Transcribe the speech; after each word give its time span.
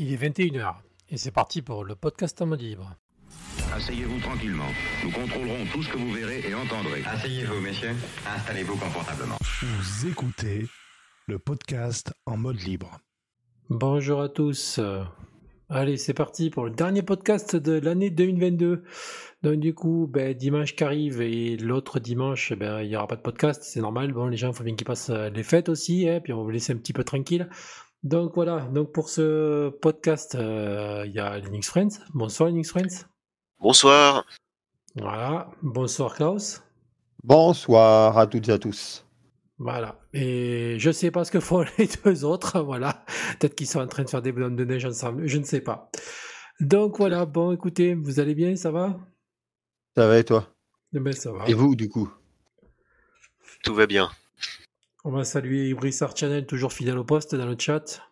Il 0.00 0.12
est 0.12 0.16
21h 0.16 0.76
et 1.10 1.16
c'est 1.16 1.32
parti 1.32 1.60
pour 1.60 1.82
le 1.82 1.96
podcast 1.96 2.40
en 2.40 2.46
mode 2.46 2.60
libre. 2.60 2.94
Asseyez-vous 3.74 4.20
tranquillement. 4.20 4.68
Nous 5.02 5.10
contrôlerons 5.10 5.66
tout 5.72 5.82
ce 5.82 5.88
que 5.88 5.96
vous 5.96 6.12
verrez 6.12 6.40
et 6.48 6.54
entendrez. 6.54 7.02
Asseyez-vous, 7.04 7.60
messieurs. 7.60 7.96
Installez-vous 8.24 8.76
confortablement. 8.76 9.34
Vous 9.60 10.06
écoutez 10.06 10.68
le 11.26 11.40
podcast 11.40 12.12
en 12.26 12.36
mode 12.36 12.60
libre. 12.60 13.00
Bonjour 13.70 14.20
à 14.20 14.28
tous. 14.28 14.78
Allez, 15.68 15.96
c'est 15.96 16.14
parti 16.14 16.48
pour 16.48 16.64
le 16.64 16.70
dernier 16.70 17.02
podcast 17.02 17.56
de 17.56 17.72
l'année 17.72 18.10
2022. 18.10 18.84
Donc 19.42 19.58
du 19.58 19.74
coup, 19.74 20.08
ben, 20.08 20.32
dimanche 20.32 20.76
qui 20.76 20.84
arrive 20.84 21.20
et 21.20 21.56
l'autre 21.56 21.98
dimanche, 21.98 22.52
ben, 22.52 22.82
il 22.82 22.88
n'y 22.88 22.96
aura 22.96 23.08
pas 23.08 23.16
de 23.16 23.22
podcast, 23.22 23.64
c'est 23.64 23.80
normal. 23.80 24.12
Bon, 24.12 24.28
les 24.28 24.36
gens, 24.36 24.52
il 24.52 24.54
faut 24.54 24.62
bien 24.62 24.76
qu'ils 24.76 24.86
passent 24.86 25.10
les 25.10 25.42
fêtes 25.42 25.68
aussi, 25.68 26.08
hein, 26.08 26.20
puis 26.22 26.32
on 26.32 26.36
va 26.36 26.42
vous 26.44 26.50
laisser 26.50 26.72
un 26.72 26.76
petit 26.76 26.92
peu 26.92 27.02
tranquille. 27.02 27.48
Donc 28.04 28.34
voilà, 28.36 28.60
donc 28.60 28.92
pour 28.92 29.08
ce 29.08 29.70
podcast, 29.70 30.36
euh, 30.36 31.02
il 31.06 31.12
y 31.12 31.18
a 31.18 31.38
Linux 31.38 31.68
Friends. 31.68 31.98
Bonsoir 32.14 32.48
Linux 32.48 32.70
Friends. 32.70 33.06
Bonsoir. 33.58 34.24
Voilà, 34.94 35.50
bonsoir 35.62 36.14
Klaus. 36.14 36.62
Bonsoir 37.24 38.16
à 38.16 38.26
toutes 38.28 38.48
et 38.48 38.52
à 38.52 38.58
tous. 38.58 39.04
Voilà, 39.58 39.98
et 40.12 40.76
je 40.78 40.92
sais 40.92 41.10
pas 41.10 41.24
ce 41.24 41.32
que 41.32 41.40
font 41.40 41.64
les 41.78 41.88
deux 42.04 42.24
autres, 42.24 42.60
voilà. 42.60 43.04
Peut-être 43.40 43.56
qu'ils 43.56 43.66
sont 43.66 43.80
en 43.80 43.88
train 43.88 44.04
de 44.04 44.08
faire 44.08 44.22
des 44.22 44.30
ballons 44.30 44.54
de 44.54 44.64
neige 44.64 44.84
ensemble, 44.84 45.26
je 45.26 45.38
ne 45.38 45.44
sais 45.44 45.60
pas. 45.60 45.90
Donc 46.60 46.98
voilà, 46.98 47.26
bon 47.26 47.50
écoutez, 47.50 47.94
vous 47.94 48.20
allez 48.20 48.36
bien, 48.36 48.54
ça 48.54 48.70
va? 48.70 48.96
Ça 49.96 50.06
va 50.06 50.18
et 50.18 50.24
toi? 50.24 50.54
Eh 50.94 51.00
ben, 51.00 51.12
ça 51.12 51.32
va. 51.32 51.48
Et 51.48 51.54
vous 51.54 51.74
du 51.74 51.88
coup? 51.88 52.08
Tout 53.64 53.74
va 53.74 53.86
bien. 53.88 54.08
On 55.04 55.12
va 55.12 55.22
saluer 55.22 55.68
Ibris 55.68 56.00
Channel, 56.16 56.44
toujours 56.44 56.72
fidèle 56.72 56.98
au 56.98 57.04
poste 57.04 57.36
dans 57.36 57.46
le 57.46 57.54
chat. 57.56 58.02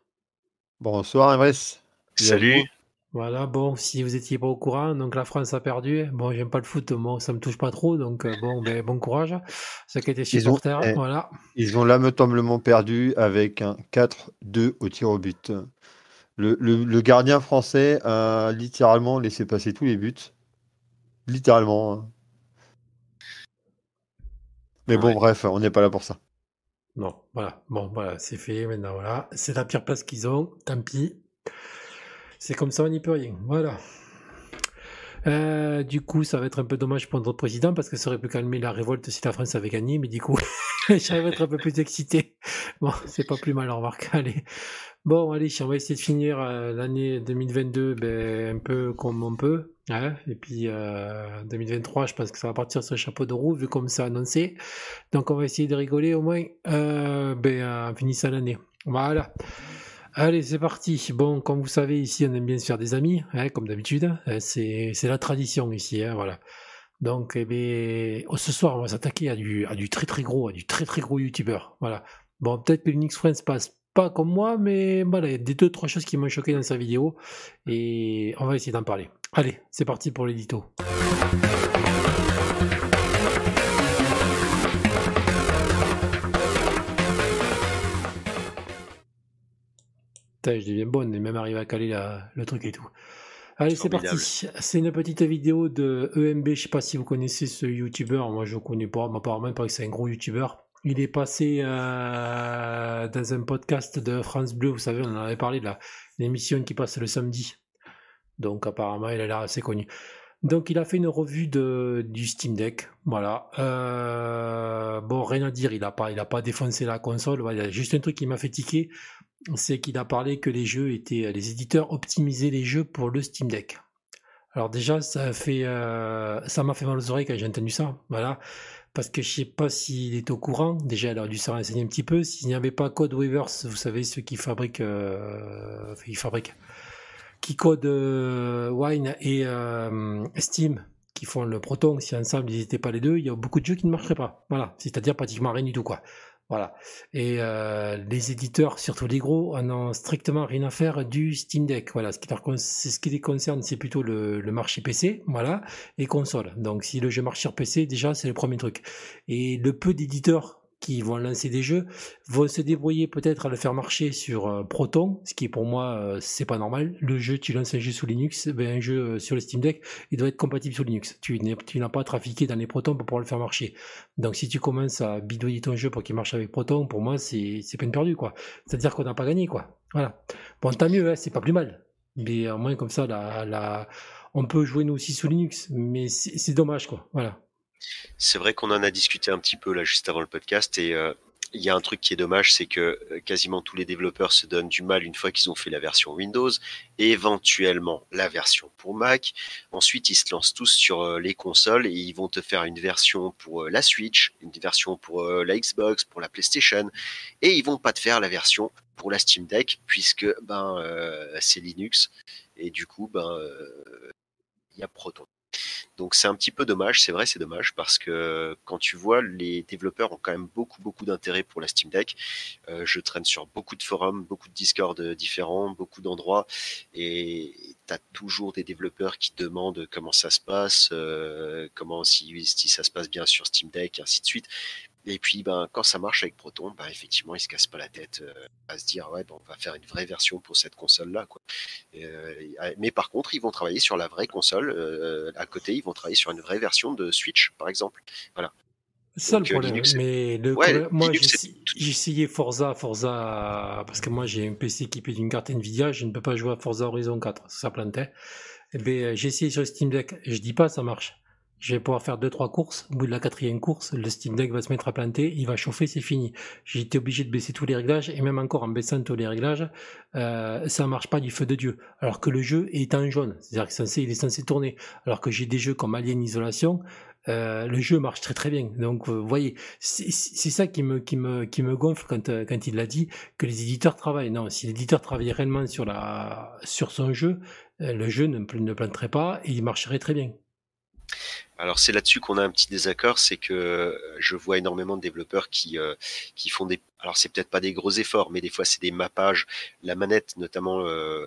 Bonsoir 0.81 1.35
Ibris. 1.35 1.81
Salut. 2.15 2.63
Voilà, 3.13 3.47
bon, 3.47 3.75
si 3.75 4.05
vous 4.05 4.15
étiez 4.15 4.39
pas 4.39 4.47
au 4.47 4.57
courant, 4.57 4.95
donc 4.95 5.17
la 5.17 5.25
France 5.25 5.53
a 5.53 5.61
perdu. 5.61 6.05
Bon, 6.13 6.31
j'aime 6.33 6.49
pas 6.49 6.59
le 6.59 6.65
foot, 6.65 6.93
moi, 6.93 7.19
ça 7.19 7.33
me 7.33 7.41
touche 7.41 7.59
pas 7.59 7.73
trop, 7.73 7.97
donc 7.97 8.25
euh, 8.25 8.37
bon, 8.41 8.63
ben, 8.63 8.85
bon 8.85 8.99
courage. 9.01 9.35
Ça 9.89 10.01
qui 10.01 10.11
était 10.13 10.25
supporter, 10.25 10.79
ils 10.83 10.87
ont, 10.87 10.91
eh, 10.91 10.93
voilà. 10.93 11.31
Ils 11.57 11.77
ont 11.77 11.85
lamentablement 11.85 12.61
perdu 12.61 13.15
avec 13.17 13.63
un 13.63 13.77
4-2 13.93 14.75
au 14.79 14.89
tir 14.89 15.11
au 15.11 15.19
but. 15.19 15.53
Le, 16.37 16.57
le, 16.61 17.01
gardien 17.01 17.41
français 17.41 18.01
a 18.05 18.53
littéralement 18.53 19.19
laissé 19.19 19.45
passer 19.47 19.73
tous 19.73 19.87
les 19.87 19.97
buts. 19.97 20.15
Littéralement. 21.27 21.93
Hein. 21.95 22.09
Mais 24.87 24.99
bon, 24.99 25.15
bref, 25.15 25.47
on 25.47 25.59
n'est 25.59 25.71
pas 25.71 25.81
là 25.81 25.91
pour 25.91 26.05
ça. 26.05 26.19
Non, 26.97 27.15
voilà. 27.35 27.63
Bon, 27.69 27.91
voilà, 27.93 28.19
c'est 28.19 28.37
fait. 28.37 28.67
Maintenant, 28.67 28.95
voilà. 28.95 29.29
C'est 29.33 29.55
la 29.55 29.65
pire 29.65 29.85
place 29.85 30.03
qu'ils 30.03 30.27
ont. 30.27 30.53
Tant 30.65 30.81
pis. 30.81 31.15
C'est 32.39 32.55
comme 32.55 32.71
ça, 32.71 32.85
on 32.85 32.89
n'y 32.89 33.01
peut 33.01 33.13
rien. 33.13 33.37
Voilà. 33.45 33.77
Euh, 35.27 35.83
du 35.83 36.01
coup, 36.01 36.25
ça 36.25 36.39
va 36.39 36.47
être 36.47 36.61
un 36.61 36.65
peu 36.65 36.77
dommage 36.77 37.09
pour 37.09 37.19
notre 37.21 37.37
président 37.37 37.75
parce 37.75 37.89
que 37.89 37.97
ça 37.97 38.11
aurait 38.11 38.21
pu 38.21 38.29
calmer 38.29 38.61
la 38.61 38.73
révolte 38.73 39.11
si 39.11 39.21
la 39.25 39.33
France 39.33 39.55
avait 39.57 39.71
gagné, 39.71 39.99
mais 39.99 40.09
du 40.09 40.21
coup, 40.21 40.39
j'arrive 40.89 41.27
à 41.27 41.29
être 41.31 41.43
un 41.43 41.49
peu 41.49 41.57
plus 41.57 41.79
excité. 41.81 42.37
Bon, 42.81 42.93
c'est 43.07 43.27
pas 43.27 43.37
plus 43.37 43.53
mal, 43.53 43.71
remarque. 43.71 44.09
Allez. 44.13 44.45
Bon, 45.05 45.33
allez, 45.33 45.49
on 45.61 45.67
va 45.67 45.77
essayer 45.77 45.97
de 45.97 46.01
finir 46.01 46.41
euh, 46.41 46.73
l'année 46.73 47.21
2022 47.21 47.95
ben, 47.95 48.57
un 48.57 48.59
peu 48.59 48.93
comme 48.93 49.23
on 49.23 49.37
peut. 49.37 49.76
Hein, 49.89 50.17
et 50.27 50.35
puis 50.35 50.67
euh, 50.67 51.45
2023, 51.45 52.07
je 52.07 52.15
pense 52.15 52.33
que 52.33 52.39
ça 52.39 52.49
va 52.49 52.55
partir 52.55 52.83
sur 52.83 52.95
le 52.95 52.99
chapeau 52.99 53.25
de 53.25 53.33
roue, 53.33 53.55
vu 53.55 53.69
comme 53.69 53.89
c'est 53.89 54.03
annoncé. 54.03 54.57
Donc 55.13 55.31
on 55.31 55.37
va 55.37 55.45
essayer 55.45 55.69
de 55.69 55.77
rigoler 55.77 56.15
au 56.15 56.23
moins 56.23 56.43
euh, 56.67 57.35
ben, 57.37 57.91
en 57.91 57.95
finissant 57.95 58.31
l'année. 58.31 58.59
Voilà. 58.85 59.33
Allez, 60.15 60.43
c'est 60.43 60.59
parti. 60.59 61.13
Bon, 61.13 61.41
comme 61.41 61.61
vous 61.61 61.69
savez, 61.69 62.01
ici, 62.01 62.27
on 62.27 62.35
aime 62.35 62.47
bien 62.47 62.59
se 62.59 62.65
faire 62.65 62.79
des 62.79 62.95
amis, 62.95 63.23
hein, 63.33 63.49
comme 63.51 63.69
d'habitude. 63.69 64.17
Hein, 64.27 64.41
c'est, 64.41 64.93
la 65.05 65.19
tradition 65.19 65.71
ici, 65.71 66.03
hein, 66.03 66.15
voilà. 66.15 66.41
Donc, 67.01 67.37
eh 67.37 67.45
ben, 67.45 68.25
oh, 68.29 68.37
ce 68.39 68.51
soir, 68.51 68.77
on 68.79 68.81
va 68.81 68.89
s'attaquer 68.89 69.29
à 69.29 69.37
du, 69.37 69.67
à 69.67 69.75
du 69.75 69.91
très 69.91 70.07
très 70.07 70.23
gros, 70.23 70.49
à 70.49 70.53
du 70.53 70.65
très 70.67 70.87
très 70.87 71.03
gros 71.03 71.19
youtubeur. 71.19 71.77
Voilà. 71.81 72.03
Bon, 72.41 72.59
peut-être 72.59 72.83
que 72.85 72.91
Unix 72.91 73.15
Friends 73.15 73.43
passe 73.45 73.77
pas 73.95 74.11
comme 74.11 74.29
moi, 74.31 74.57
mais 74.59 75.03
voilà, 75.03 75.29
il 75.29 75.33
y 75.33 75.35
a 75.35 75.39
des 75.39 75.55
deux, 75.55 75.71
trois 75.71 75.89
choses 75.89 76.05
qui 76.05 76.17
m'ont 76.17 76.29
choqué 76.29 76.53
dans 76.55 76.63
sa 76.63 76.77
vidéo. 76.77 77.17
Et 77.67 78.35
on 78.39 78.47
va 78.47 78.57
essayer 78.57 78.73
d'en 78.73 78.83
parler. 78.83 79.11
Allez, 79.33 79.61
c'est 79.71 79.85
parti 79.85 80.11
pour 80.11 80.27
l'édito. 80.27 80.65
je 90.55 90.67
deviens 90.67 90.87
bonne 90.87 91.15
et 91.15 91.21
même 91.21 91.37
arriver 91.37 91.59
à 91.59 91.65
caler 91.65 91.99
le 92.35 92.47
truc 92.47 92.65
et 92.65 92.73
tout. 92.73 92.89
Allez, 93.59 93.75
c'est 93.75 93.89
parti. 93.89 94.47
C'est 94.61 94.79
une 94.79 94.93
petite 94.93 95.23
vidéo 95.23 95.69
de 95.69 96.11
EMB. 96.15 96.51
Je 96.51 96.63
sais 96.63 96.69
pas 96.69 96.81
si 96.81 96.97
vous 96.97 97.05
connaissez 97.05 97.47
ce 97.47 97.67
youtubeur. 97.67 98.31
Moi, 98.31 98.45
je 98.45 98.57
connais 98.59 98.87
pas. 98.87 99.09
Mais 99.09 99.17
apparemment, 99.17 99.53
que 99.53 99.69
c'est 99.69 99.85
un 99.85 99.89
gros 99.89 100.09
youtubeur. 100.09 100.65
Il 100.85 101.01
est 101.01 101.09
passé 101.09 101.63
euh, 101.65 103.09
dans 103.09 103.35
un 103.35 103.41
podcast 103.43 103.99
de 103.99 104.23
France 104.23 104.55
Bleu. 104.55 104.71
Vous 104.71 104.79
savez, 104.79 105.03
on 105.05 105.11
en 105.11 105.17
avait 105.17 105.37
parlé 105.37 105.61
de 105.61 105.71
l'émission 106.19 106.63
qui 106.63 106.75
passe 106.75 106.99
le 106.99 107.07
samedi. 107.07 107.55
Donc 108.39 108.67
apparemment, 108.67 109.09
il 109.09 109.21
a 109.21 109.27
l'air 109.27 109.39
assez 109.39 109.61
connu. 109.61 109.87
Donc 110.43 110.71
il 110.71 110.79
a 110.79 110.85
fait 110.85 110.97
une 110.99 111.09
revue 111.09 111.49
de, 111.49 112.05
du 112.09 112.27
Steam 112.27 112.55
Deck. 112.55 112.89
Voilà. 113.05 113.51
Euh, 113.59 115.01
bon, 115.01 115.25
rien 115.25 115.43
à 115.45 115.51
dire, 115.51 115.73
il 115.73 115.81
n'a 115.81 115.93
pas, 115.93 116.11
a 116.11 116.25
pas 116.25 116.43
défoncé 116.43 116.85
la 116.85 116.99
console. 116.99 117.47
a 117.49 117.71
juste 117.71 117.95
un 117.95 118.01
truc 118.01 118.17
qui 118.17 118.27
m'a 118.27 118.37
fait 118.37 118.51
tiquer, 118.51 118.91
c'est 119.55 119.81
qu'il 119.81 119.99
a 119.99 120.05
parlé 120.05 120.39
que 120.39 120.51
les 120.51 120.67
jeux 120.67 120.93
étaient, 120.93 121.33
les 121.33 121.51
éditeurs 121.51 121.93
optimisaient 121.93 122.51
les 122.51 122.65
jeux 122.65 122.85
pour 122.85 123.11
le 123.11 123.23
Steam 123.23 123.51
Deck. 123.51 123.79
Alors 124.53 124.71
déjà, 124.71 125.03
ça 125.03 125.33
fait, 125.33 125.65
euh, 125.65 126.41
ça 126.49 126.63
m'a 126.63 126.73
fait 126.75 126.87
mal 126.87 126.97
aux 126.97 127.11
oreilles 127.11 127.27
quand 127.27 127.37
j'ai 127.37 127.47
entendu 127.47 127.71
ça. 127.71 127.99
Voilà. 128.09 128.39
Parce 128.95 129.11
que 129.11 129.21
je 129.21 129.31
sais 129.31 129.45
pas 129.45 129.69
s'il 129.69 130.15
est 130.15 130.31
au 130.31 130.39
courant. 130.39 130.73
Déjà, 130.73 131.13
il 131.13 131.19
aurait 131.19 131.29
dû 131.29 131.37
se 131.37 131.51
renseigner 131.51 131.83
un 131.83 131.87
petit 131.87 132.03
peu. 132.03 132.25
S'il 132.25 132.49
n'y 132.49 132.55
avait 132.55 132.71
pas 132.71 132.89
Code 132.89 133.13
Weavers, 133.13 133.51
vous 133.65 133.77
savez, 133.77 134.03
ceux 134.03 134.23
qui 134.23 134.37
fabriquent, 134.37 134.81
euh, 134.81 135.95
ils 136.07 136.17
fabriquent 136.17 136.55
qui 137.47 137.55
codent 137.55 137.85
euh, 137.85 138.71
Wine 138.71 139.15
et 139.21 139.47
euh, 139.47 140.25
Steam, 140.35 140.85
qui 141.15 141.27
font 141.27 141.45
le 141.45 141.61
Proton, 141.61 142.01
si 142.01 142.17
ensemble 142.17 142.51
ils 142.51 142.59
n'étaient 142.59 142.81
pas 142.81 142.91
les 142.91 142.99
deux, 142.99 143.19
il 143.19 143.25
y 143.25 143.31
a 143.31 143.37
beaucoup 143.37 143.61
de 143.61 143.67
jeux 143.67 143.77
qui 143.77 143.87
ne 143.87 143.93
marcheraient 143.93 144.17
pas. 144.17 144.45
Voilà, 144.51 144.75
c'est-à-dire 144.79 145.15
pratiquement 145.15 145.53
rien 145.53 145.63
du 145.63 145.73
tout, 145.73 145.85
quoi. 145.85 146.03
Voilà. 146.49 146.75
Et 147.13 147.37
euh, 147.39 147.99
les 148.11 148.33
éditeurs, 148.33 148.81
surtout 148.81 149.07
les 149.07 149.19
gros, 149.19 149.57
en 149.57 149.71
ont 149.71 149.93
strictement 149.93 150.45
rien 150.45 150.65
à 150.65 150.71
faire 150.71 151.05
du 151.05 151.35
Steam 151.37 151.67
Deck. 151.67 151.93
Voilà, 151.93 152.11
ce 152.11 152.19
qui, 152.19 152.29
ce 152.29 152.99
qui 152.99 153.11
les 153.11 153.21
concerne, 153.21 153.63
c'est 153.63 153.77
plutôt 153.77 154.03
le, 154.03 154.41
le, 154.41 154.53
marché 154.53 154.81
PC, 154.81 155.23
voilà, 155.29 155.63
et 155.99 156.07
console. 156.07 156.53
Donc, 156.57 156.83
si 156.83 156.99
le 156.99 157.11
jeu 157.11 157.23
marche 157.23 157.39
sur 157.39 157.55
PC, 157.55 157.87
déjà, 157.87 158.13
c'est 158.13 158.27
le 158.27 158.35
premier 158.35 158.57
truc. 158.57 158.83
Et 159.29 159.57
le 159.57 159.73
peu 159.73 159.95
d'éditeurs 159.95 160.66
qui 160.87 161.03
vont 161.03 161.17
lancer 161.17 161.49
des 161.49 161.63
jeux 161.63 161.87
vont 162.29 162.47
se 162.47 162.61
débrouiller 162.61 163.09
peut-être 163.09 163.47
à 163.47 163.49
le 163.49 163.57
faire 163.57 163.75
marcher 163.75 164.13
sur 164.13 164.47
euh, 164.47 164.63
Proton, 164.63 165.21
ce 165.25 165.35
qui 165.35 165.49
pour 165.49 165.65
moi 165.65 165.99
euh, 165.99 166.19
c'est 166.21 166.45
pas 166.45 166.59
normal. 166.59 166.95
Le 167.01 167.19
jeu, 167.19 167.39
tu 167.39 167.53
lances 167.53 167.75
un 167.75 167.81
jeu 167.81 167.91
sous 167.91 168.07
Linux, 168.07 168.47
ben, 168.47 168.77
un 168.77 168.81
jeu 168.81 169.15
euh, 169.15 169.19
sur 169.19 169.35
le 169.35 169.41
Steam 169.41 169.61
Deck, 169.61 169.83
il 170.13 170.19
doit 170.19 170.29
être 170.29 170.37
compatible 170.37 170.77
sous 170.77 170.85
Linux. 170.85 171.19
Tu, 171.21 171.41
n'as 171.41 171.89
pas 171.89 172.05
trafiqué 172.05 172.47
dans 172.47 172.55
les 172.55 172.69
Proton 172.69 172.95
pour 172.95 173.05
pouvoir 173.05 173.19
le 173.19 173.27
faire 173.27 173.41
marcher. 173.41 173.75
Donc 174.17 174.37
si 174.37 174.49
tu 174.49 174.61
commences 174.61 175.01
à 175.01 175.19
bidouiller 175.19 175.61
ton 175.61 175.75
jeu 175.75 175.91
pour 175.91 176.05
qu'il 176.05 176.15
marche 176.15 176.35
avec 176.35 176.53
Proton, 176.53 176.87
pour 176.87 177.01
moi 177.01 177.19
c'est 177.19 177.65
peine 177.77 177.91
perdue 177.91 178.15
quoi. 178.15 178.33
C'est-à-dire 178.67 178.95
qu'on 178.95 179.03
n'a 179.03 179.15
pas 179.15 179.27
gagné 179.27 179.49
quoi. 179.49 179.81
Voilà. 179.93 180.23
Bon 180.63 180.71
tant 180.71 180.89
mieux, 180.89 181.11
hein, 181.11 181.17
c'est 181.17 181.31
pas 181.33 181.41
plus 181.41 181.53
mal. 181.53 181.85
Mais 182.15 182.49
au 182.49 182.59
moins 182.59 182.77
comme 182.77 182.91
ça, 182.91 183.09
la, 183.09 183.89
on 184.35 184.47
peut 184.47 184.65
jouer 184.65 184.85
nous 184.85 184.95
aussi 184.95 185.13
sous 185.13 185.27
Linux, 185.27 185.67
mais 185.71 186.09
c'est 186.09 186.55
dommage 186.55 186.87
quoi. 186.87 187.09
Voilà. 187.13 187.41
C'est 188.19 188.39
vrai 188.39 188.55
qu'on 188.55 188.71
en 188.71 188.83
a 188.83 188.91
discuté 188.91 189.31
un 189.31 189.39
petit 189.39 189.57
peu 189.57 189.73
là 189.73 189.85
juste 189.85 190.09
avant 190.09 190.21
le 190.21 190.27
podcast 190.27 190.79
et 190.79 190.95
euh, 190.95 191.13
il 191.53 191.63
y 191.63 191.71
a 191.71 191.75
un 191.75 191.81
truc 191.81 192.01
qui 192.01 192.13
est 192.13 192.17
dommage, 192.17 192.53
c'est 192.53 192.67
que 192.67 192.99
euh, 193.11 193.21
quasiment 193.21 193.63
tous 193.63 193.77
les 193.77 193.85
développeurs 193.85 194.33
se 194.33 194.47
donnent 194.47 194.69
du 194.69 194.83
mal 194.83 195.05
une 195.05 195.15
fois 195.15 195.31
qu'ils 195.31 195.51
ont 195.51 195.55
fait 195.55 195.71
la 195.71 195.79
version 195.79 196.13
Windows 196.13 196.51
éventuellement 196.99 198.07
la 198.11 198.29
version 198.29 198.71
pour 198.77 198.95
Mac. 198.95 199.33
Ensuite, 199.71 200.11
ils 200.11 200.15
se 200.15 200.25
lancent 200.33 200.55
tous 200.55 200.73
sur 200.73 201.03
euh, 201.03 201.21
les 201.21 201.35
consoles 201.35 201.87
et 201.87 201.91
ils 201.91 202.15
vont 202.15 202.29
te 202.29 202.41
faire 202.41 202.65
une 202.65 202.81
version 202.81 203.33
pour 203.33 203.69
la 203.69 203.83
Switch, 203.83 204.35
une 204.41 204.51
version 204.51 204.97
pour 204.97 205.25
la 205.25 205.59
Xbox, 205.59 206.05
pour 206.05 206.21
la 206.21 206.29
PlayStation 206.29 206.91
et 207.43 207.57
ils 207.57 207.65
vont 207.65 207.79
pas 207.79 207.93
te 207.93 208.01
faire 208.01 208.21
la 208.21 208.29
version 208.29 208.73
pour 208.97 209.11
la 209.11 209.19
Steam 209.19 209.47
Deck 209.47 209.81
puisque 209.87 210.27
ben 210.43 210.83
c'est 211.41 211.61
Linux 211.61 212.11
et 212.57 212.71
du 212.71 212.87
coup 212.87 213.11
ben 213.13 213.39
il 214.75 214.81
y 214.81 214.83
a 214.83 214.89
Proton. 214.89 215.27
Donc 215.97 216.15
c'est 216.15 216.29
un 216.29 216.35
petit 216.35 216.51
peu 216.51 216.65
dommage, 216.65 217.03
c'est 217.03 217.13
vrai, 217.13 217.27
c'est 217.27 217.39
dommage 217.39 217.75
parce 217.75 217.99
que 217.99 218.57
quand 218.65 218.79
tu 218.79 218.97
vois, 218.97 219.23
les 219.23 219.63
développeurs 219.63 220.13
ont 220.13 220.19
quand 220.21 220.33
même 220.33 220.49
beaucoup 220.55 220.83
beaucoup 220.83 221.05
d'intérêt 221.05 221.43
pour 221.43 221.61
la 221.61 221.69
Steam 221.69 221.91
Deck. 221.91 222.17
Euh, 222.69 222.83
je 222.85 223.01
traîne 223.01 223.25
sur 223.25 223.47
beaucoup 223.47 223.77
de 223.77 223.83
forums, 223.83 224.25
beaucoup 224.25 224.49
de 224.49 224.55
Discord 224.55 225.01
différents, 225.15 225.71
beaucoup 225.71 226.01
d'endroits 226.03 226.47
et 226.95 227.77
tu 227.87 227.95
as 227.95 227.99
toujours 228.13 228.53
des 228.53 228.65
développeurs 228.65 229.19
qui 229.19 229.33
demandent 229.37 229.87
comment 229.91 230.13
ça 230.13 230.31
se 230.31 230.41
passe, 230.41 230.91
euh, 230.93 231.69
comment 231.75 232.05
si, 232.05 232.45
si 232.45 232.69
ça 232.69 232.83
se 232.83 232.91
passe 232.91 233.09
bien 233.09 233.27
sur 233.27 233.47
Steam 233.47 233.71
Deck, 233.71 233.99
et 233.99 234.03
ainsi 234.03 234.21
de 234.21 234.27
suite. 234.27 234.47
Et 235.09 235.19
puis, 235.21 235.43
ben, 235.45 235.69
quand 235.73 235.85
ça 235.85 235.99
marche 235.99 236.25
avec 236.25 236.37
Proton, 236.37 236.73
ben, 236.77 236.87
effectivement, 236.91 237.35
ils 237.37 237.41
se 237.41 237.47
cassent 237.49 237.69
pas 237.69 237.79
la 237.79 237.89
tête 237.89 238.21
euh, 238.23 238.33
à 238.69 238.77
se 238.77 238.85
dire, 238.87 239.09
ouais, 239.13 239.23
ben, 239.25 239.37
on 239.41 239.49
va 239.49 239.57
faire 239.57 239.75
une 239.77 239.85
vraie 239.87 240.05
version 240.05 240.41
pour 240.41 240.57
cette 240.57 240.75
console-là, 240.75 241.27
quoi. 241.27 241.41
Euh, 241.95 242.35
mais 242.79 242.91
par 242.91 243.09
contre, 243.11 243.35
ils 243.35 243.41
vont 243.41 243.53
travailler 243.53 243.79
sur 243.81 243.97
la 243.97 244.09
vraie 244.09 244.27
console. 244.27 244.71
euh, 244.71 245.31
à 245.37 245.47
côté, 245.47 245.75
ils 245.75 245.83
vont 245.83 245.93
travailler 245.93 246.17
sur 246.17 246.33
une 246.33 246.41
vraie 246.41 246.59
version 246.59 246.93
de 246.95 247.11
Switch, 247.13 247.53
par 247.57 247.69
exemple. 247.69 248.03
Voilà. 248.35 248.53
C'est 249.19 249.31
ça 249.31 249.39
Donc, 249.39 249.49
le 249.49 249.55
problème. 249.55 249.73
Linux, 249.73 249.95
mais 249.95 250.37
le 250.39 250.55
Ouais, 250.55 250.73
problème- 250.73 250.89
moi, 250.91 251.11
j'ai 251.13 251.91
essayé- 251.91 252.27
Forza, 252.27 252.75
Forza, 252.75 253.85
parce 253.87 254.01
que 254.03 254.11
moi 254.11 254.27
j'ai 254.27 254.47
un 254.47 254.53
PC 254.53 254.85
équipé 254.85 255.13
d'une 255.13 255.31
carte 255.31 255.49
Nvidia, 255.49 255.91
je 255.93 256.05
ne 256.05 256.13
peux 256.13 256.21
pas 256.21 256.37
jouer 256.37 256.53
à 256.53 256.57
Forza 256.57 256.85
Horizon 256.87 257.19
4, 257.19 257.51
ça 257.51 257.71
plantait. 257.71 258.13
Eh 258.75 258.79
ben, 258.79 259.15
j'ai 259.17 259.29
essayé 259.29 259.51
sur 259.51 259.67
Steam 259.67 259.89
Deck, 259.89 260.17
je 260.25 260.37
dis 260.37 260.53
pas 260.53 260.69
ça 260.69 260.83
marche. 260.83 261.15
Je 261.59 261.75
vais 261.75 261.81
pouvoir 261.81 262.03
faire 262.03 262.19
deux 262.19 262.31
trois 262.31 262.51
courses. 262.51 262.87
Au 262.93 262.97
bout 262.97 263.07
de 263.07 263.11
la 263.11 263.21
quatrième 263.21 263.61
course, 263.61 263.93
le 263.93 264.09
Steam 264.11 264.37
Deck 264.37 264.53
va 264.53 264.63
se 264.63 264.71
mettre 264.71 264.89
à 264.89 264.93
planter, 264.93 265.33
il 265.35 265.47
va 265.47 265.57
chauffer, 265.57 265.87
c'est 265.87 266.01
fini. 266.01 266.33
J'ai 266.65 266.81
été 266.81 266.99
obligé 266.99 267.25
de 267.25 267.31
baisser 267.31 267.53
tous 267.53 267.67
les 267.67 267.75
réglages 267.77 268.11
et 268.11 268.21
même 268.21 268.39
encore 268.39 268.63
en 268.63 268.69
baissant 268.69 269.03
tous 269.03 269.15
les 269.15 269.27
réglages, 269.27 269.69
euh, 270.15 270.69
ça 270.69 270.87
marche 270.87 271.09
pas 271.09 271.21
du 271.21 271.31
feu 271.31 271.47
de 271.47 271.55
dieu. 271.55 271.79
Alors 272.01 272.21
que 272.21 272.31
le 272.31 272.43
jeu 272.43 272.69
est 272.73 272.95
en 272.95 273.11
jaune, 273.11 273.37
c'est-à-dire 273.41 273.69
que 273.69 273.73
censé, 273.73 274.03
il 274.03 274.11
est 274.11 274.15
censé 274.15 274.43
tourner. 274.43 274.77
Alors 275.07 275.21
que 275.21 275.31
j'ai 275.31 275.47
des 275.47 275.59
jeux 275.59 275.75
comme 275.75 275.95
Alien 275.95 276.23
Isolation, 276.23 276.81
euh, 277.29 277.67
le 277.67 277.81
jeu 277.81 277.99
marche 277.99 278.21
très 278.21 278.35
très 278.35 278.51
bien. 278.51 278.71
Donc, 278.79 279.09
euh, 279.09 279.13
vous 279.13 279.27
voyez, 279.27 279.57
c'est 279.81 280.11
c'est 280.11 280.51
ça 280.51 280.67
qui 280.67 280.83
me, 280.83 281.01
qui 281.01 281.17
me, 281.17 281.45
qui 281.45 281.63
me 281.63 281.77
gonfle 281.77 282.07
quand, 282.09 282.29
euh, 282.29 282.45
quand 282.45 282.67
il 282.67 282.77
l'a 282.77 282.87
dit, 282.87 283.09
que 283.39 283.47
les 283.47 283.63
éditeurs 283.63 283.97
travaillent. 283.97 284.31
Non, 284.31 284.49
si 284.49 284.67
l'éditeur 284.67 285.01
travaillait 285.01 285.33
réellement 285.33 285.67
sur, 285.67 285.85
la, 285.85 286.57
sur 286.63 286.91
son 286.93 287.13
jeu, 287.13 287.41
euh, 287.81 287.93
le 287.93 288.09
jeu 288.09 288.27
ne, 288.27 288.39
ne 288.39 288.73
planterait 288.73 289.09
pas 289.09 289.41
et 289.45 289.53
il 289.53 289.63
marcherait 289.65 289.99
très 289.99 290.15
bien. 290.15 290.33
Alors 291.59 291.79
c'est 291.79 291.93
là-dessus 291.93 292.21
qu'on 292.21 292.37
a 292.37 292.43
un 292.43 292.51
petit 292.51 292.69
désaccord, 292.69 293.19
c'est 293.19 293.39
que 293.39 293.55
euh, 293.55 294.17
je 294.19 294.37
vois 294.37 294.59
énormément 294.59 294.97
de 294.97 295.03
développeurs 295.03 295.49
qui 295.49 295.79
euh, 295.79 295.95
qui 296.35 296.51
font 296.51 296.67
des, 296.67 296.81
alors 296.99 297.17
c'est 297.17 297.31
peut-être 297.31 297.49
pas 297.49 297.61
des 297.61 297.73
gros 297.73 297.91
efforts, 297.91 298.31
mais 298.31 298.41
des 298.43 298.51
fois 298.51 298.65
c'est 298.67 298.81
des 298.81 298.91
mappages. 298.91 299.47
La 299.83 299.95
manette 299.95 300.37
notamment 300.37 300.87
euh, 300.87 301.27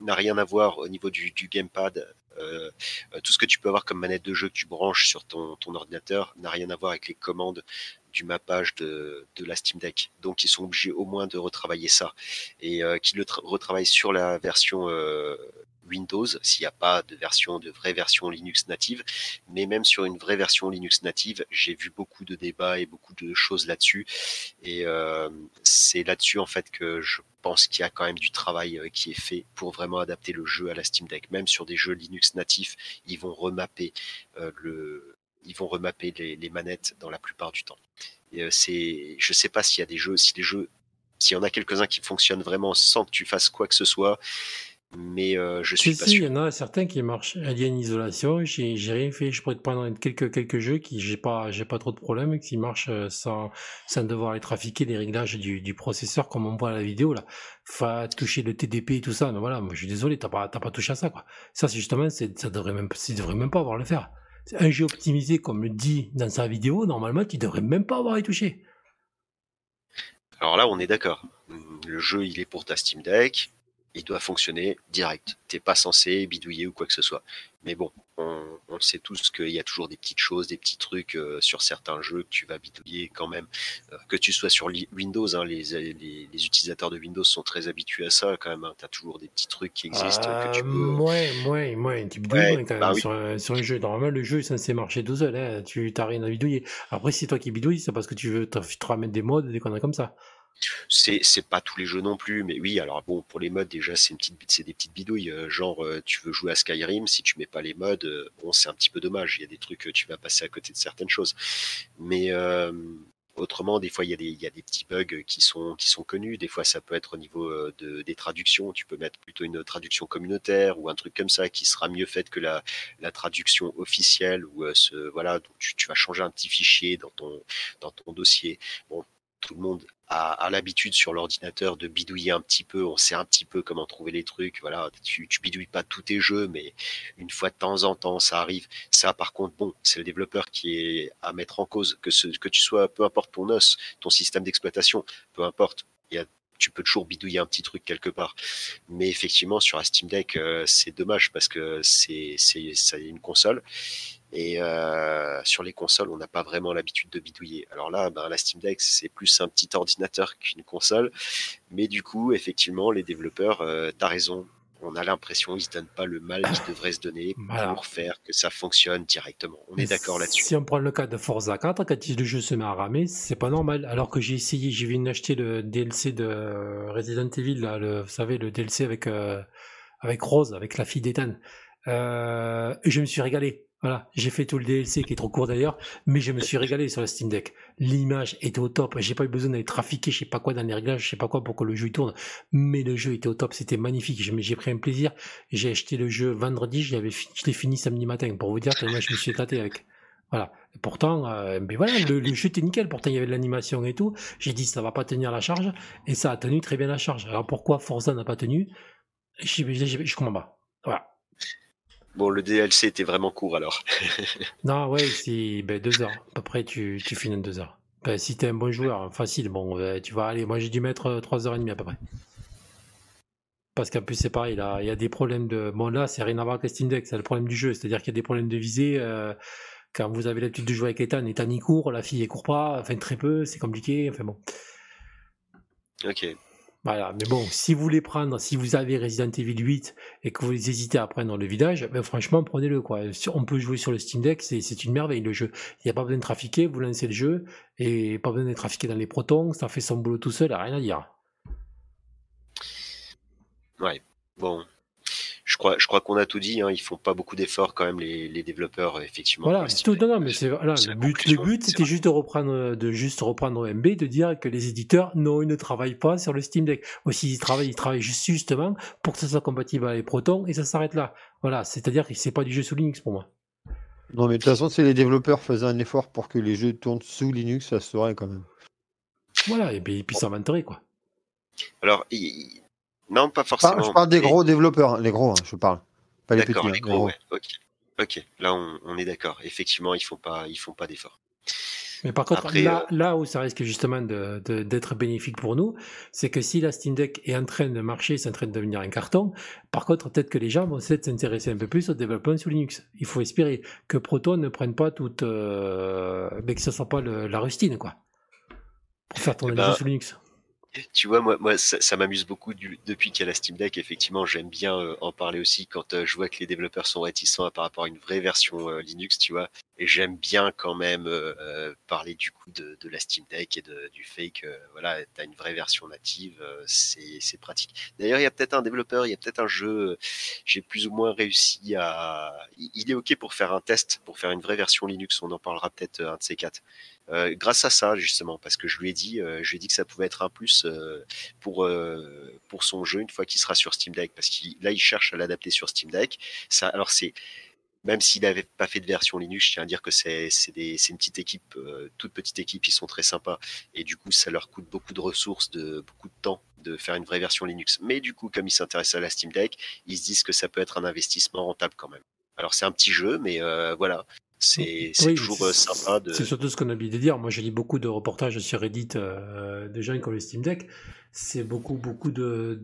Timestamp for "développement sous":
301.94-302.50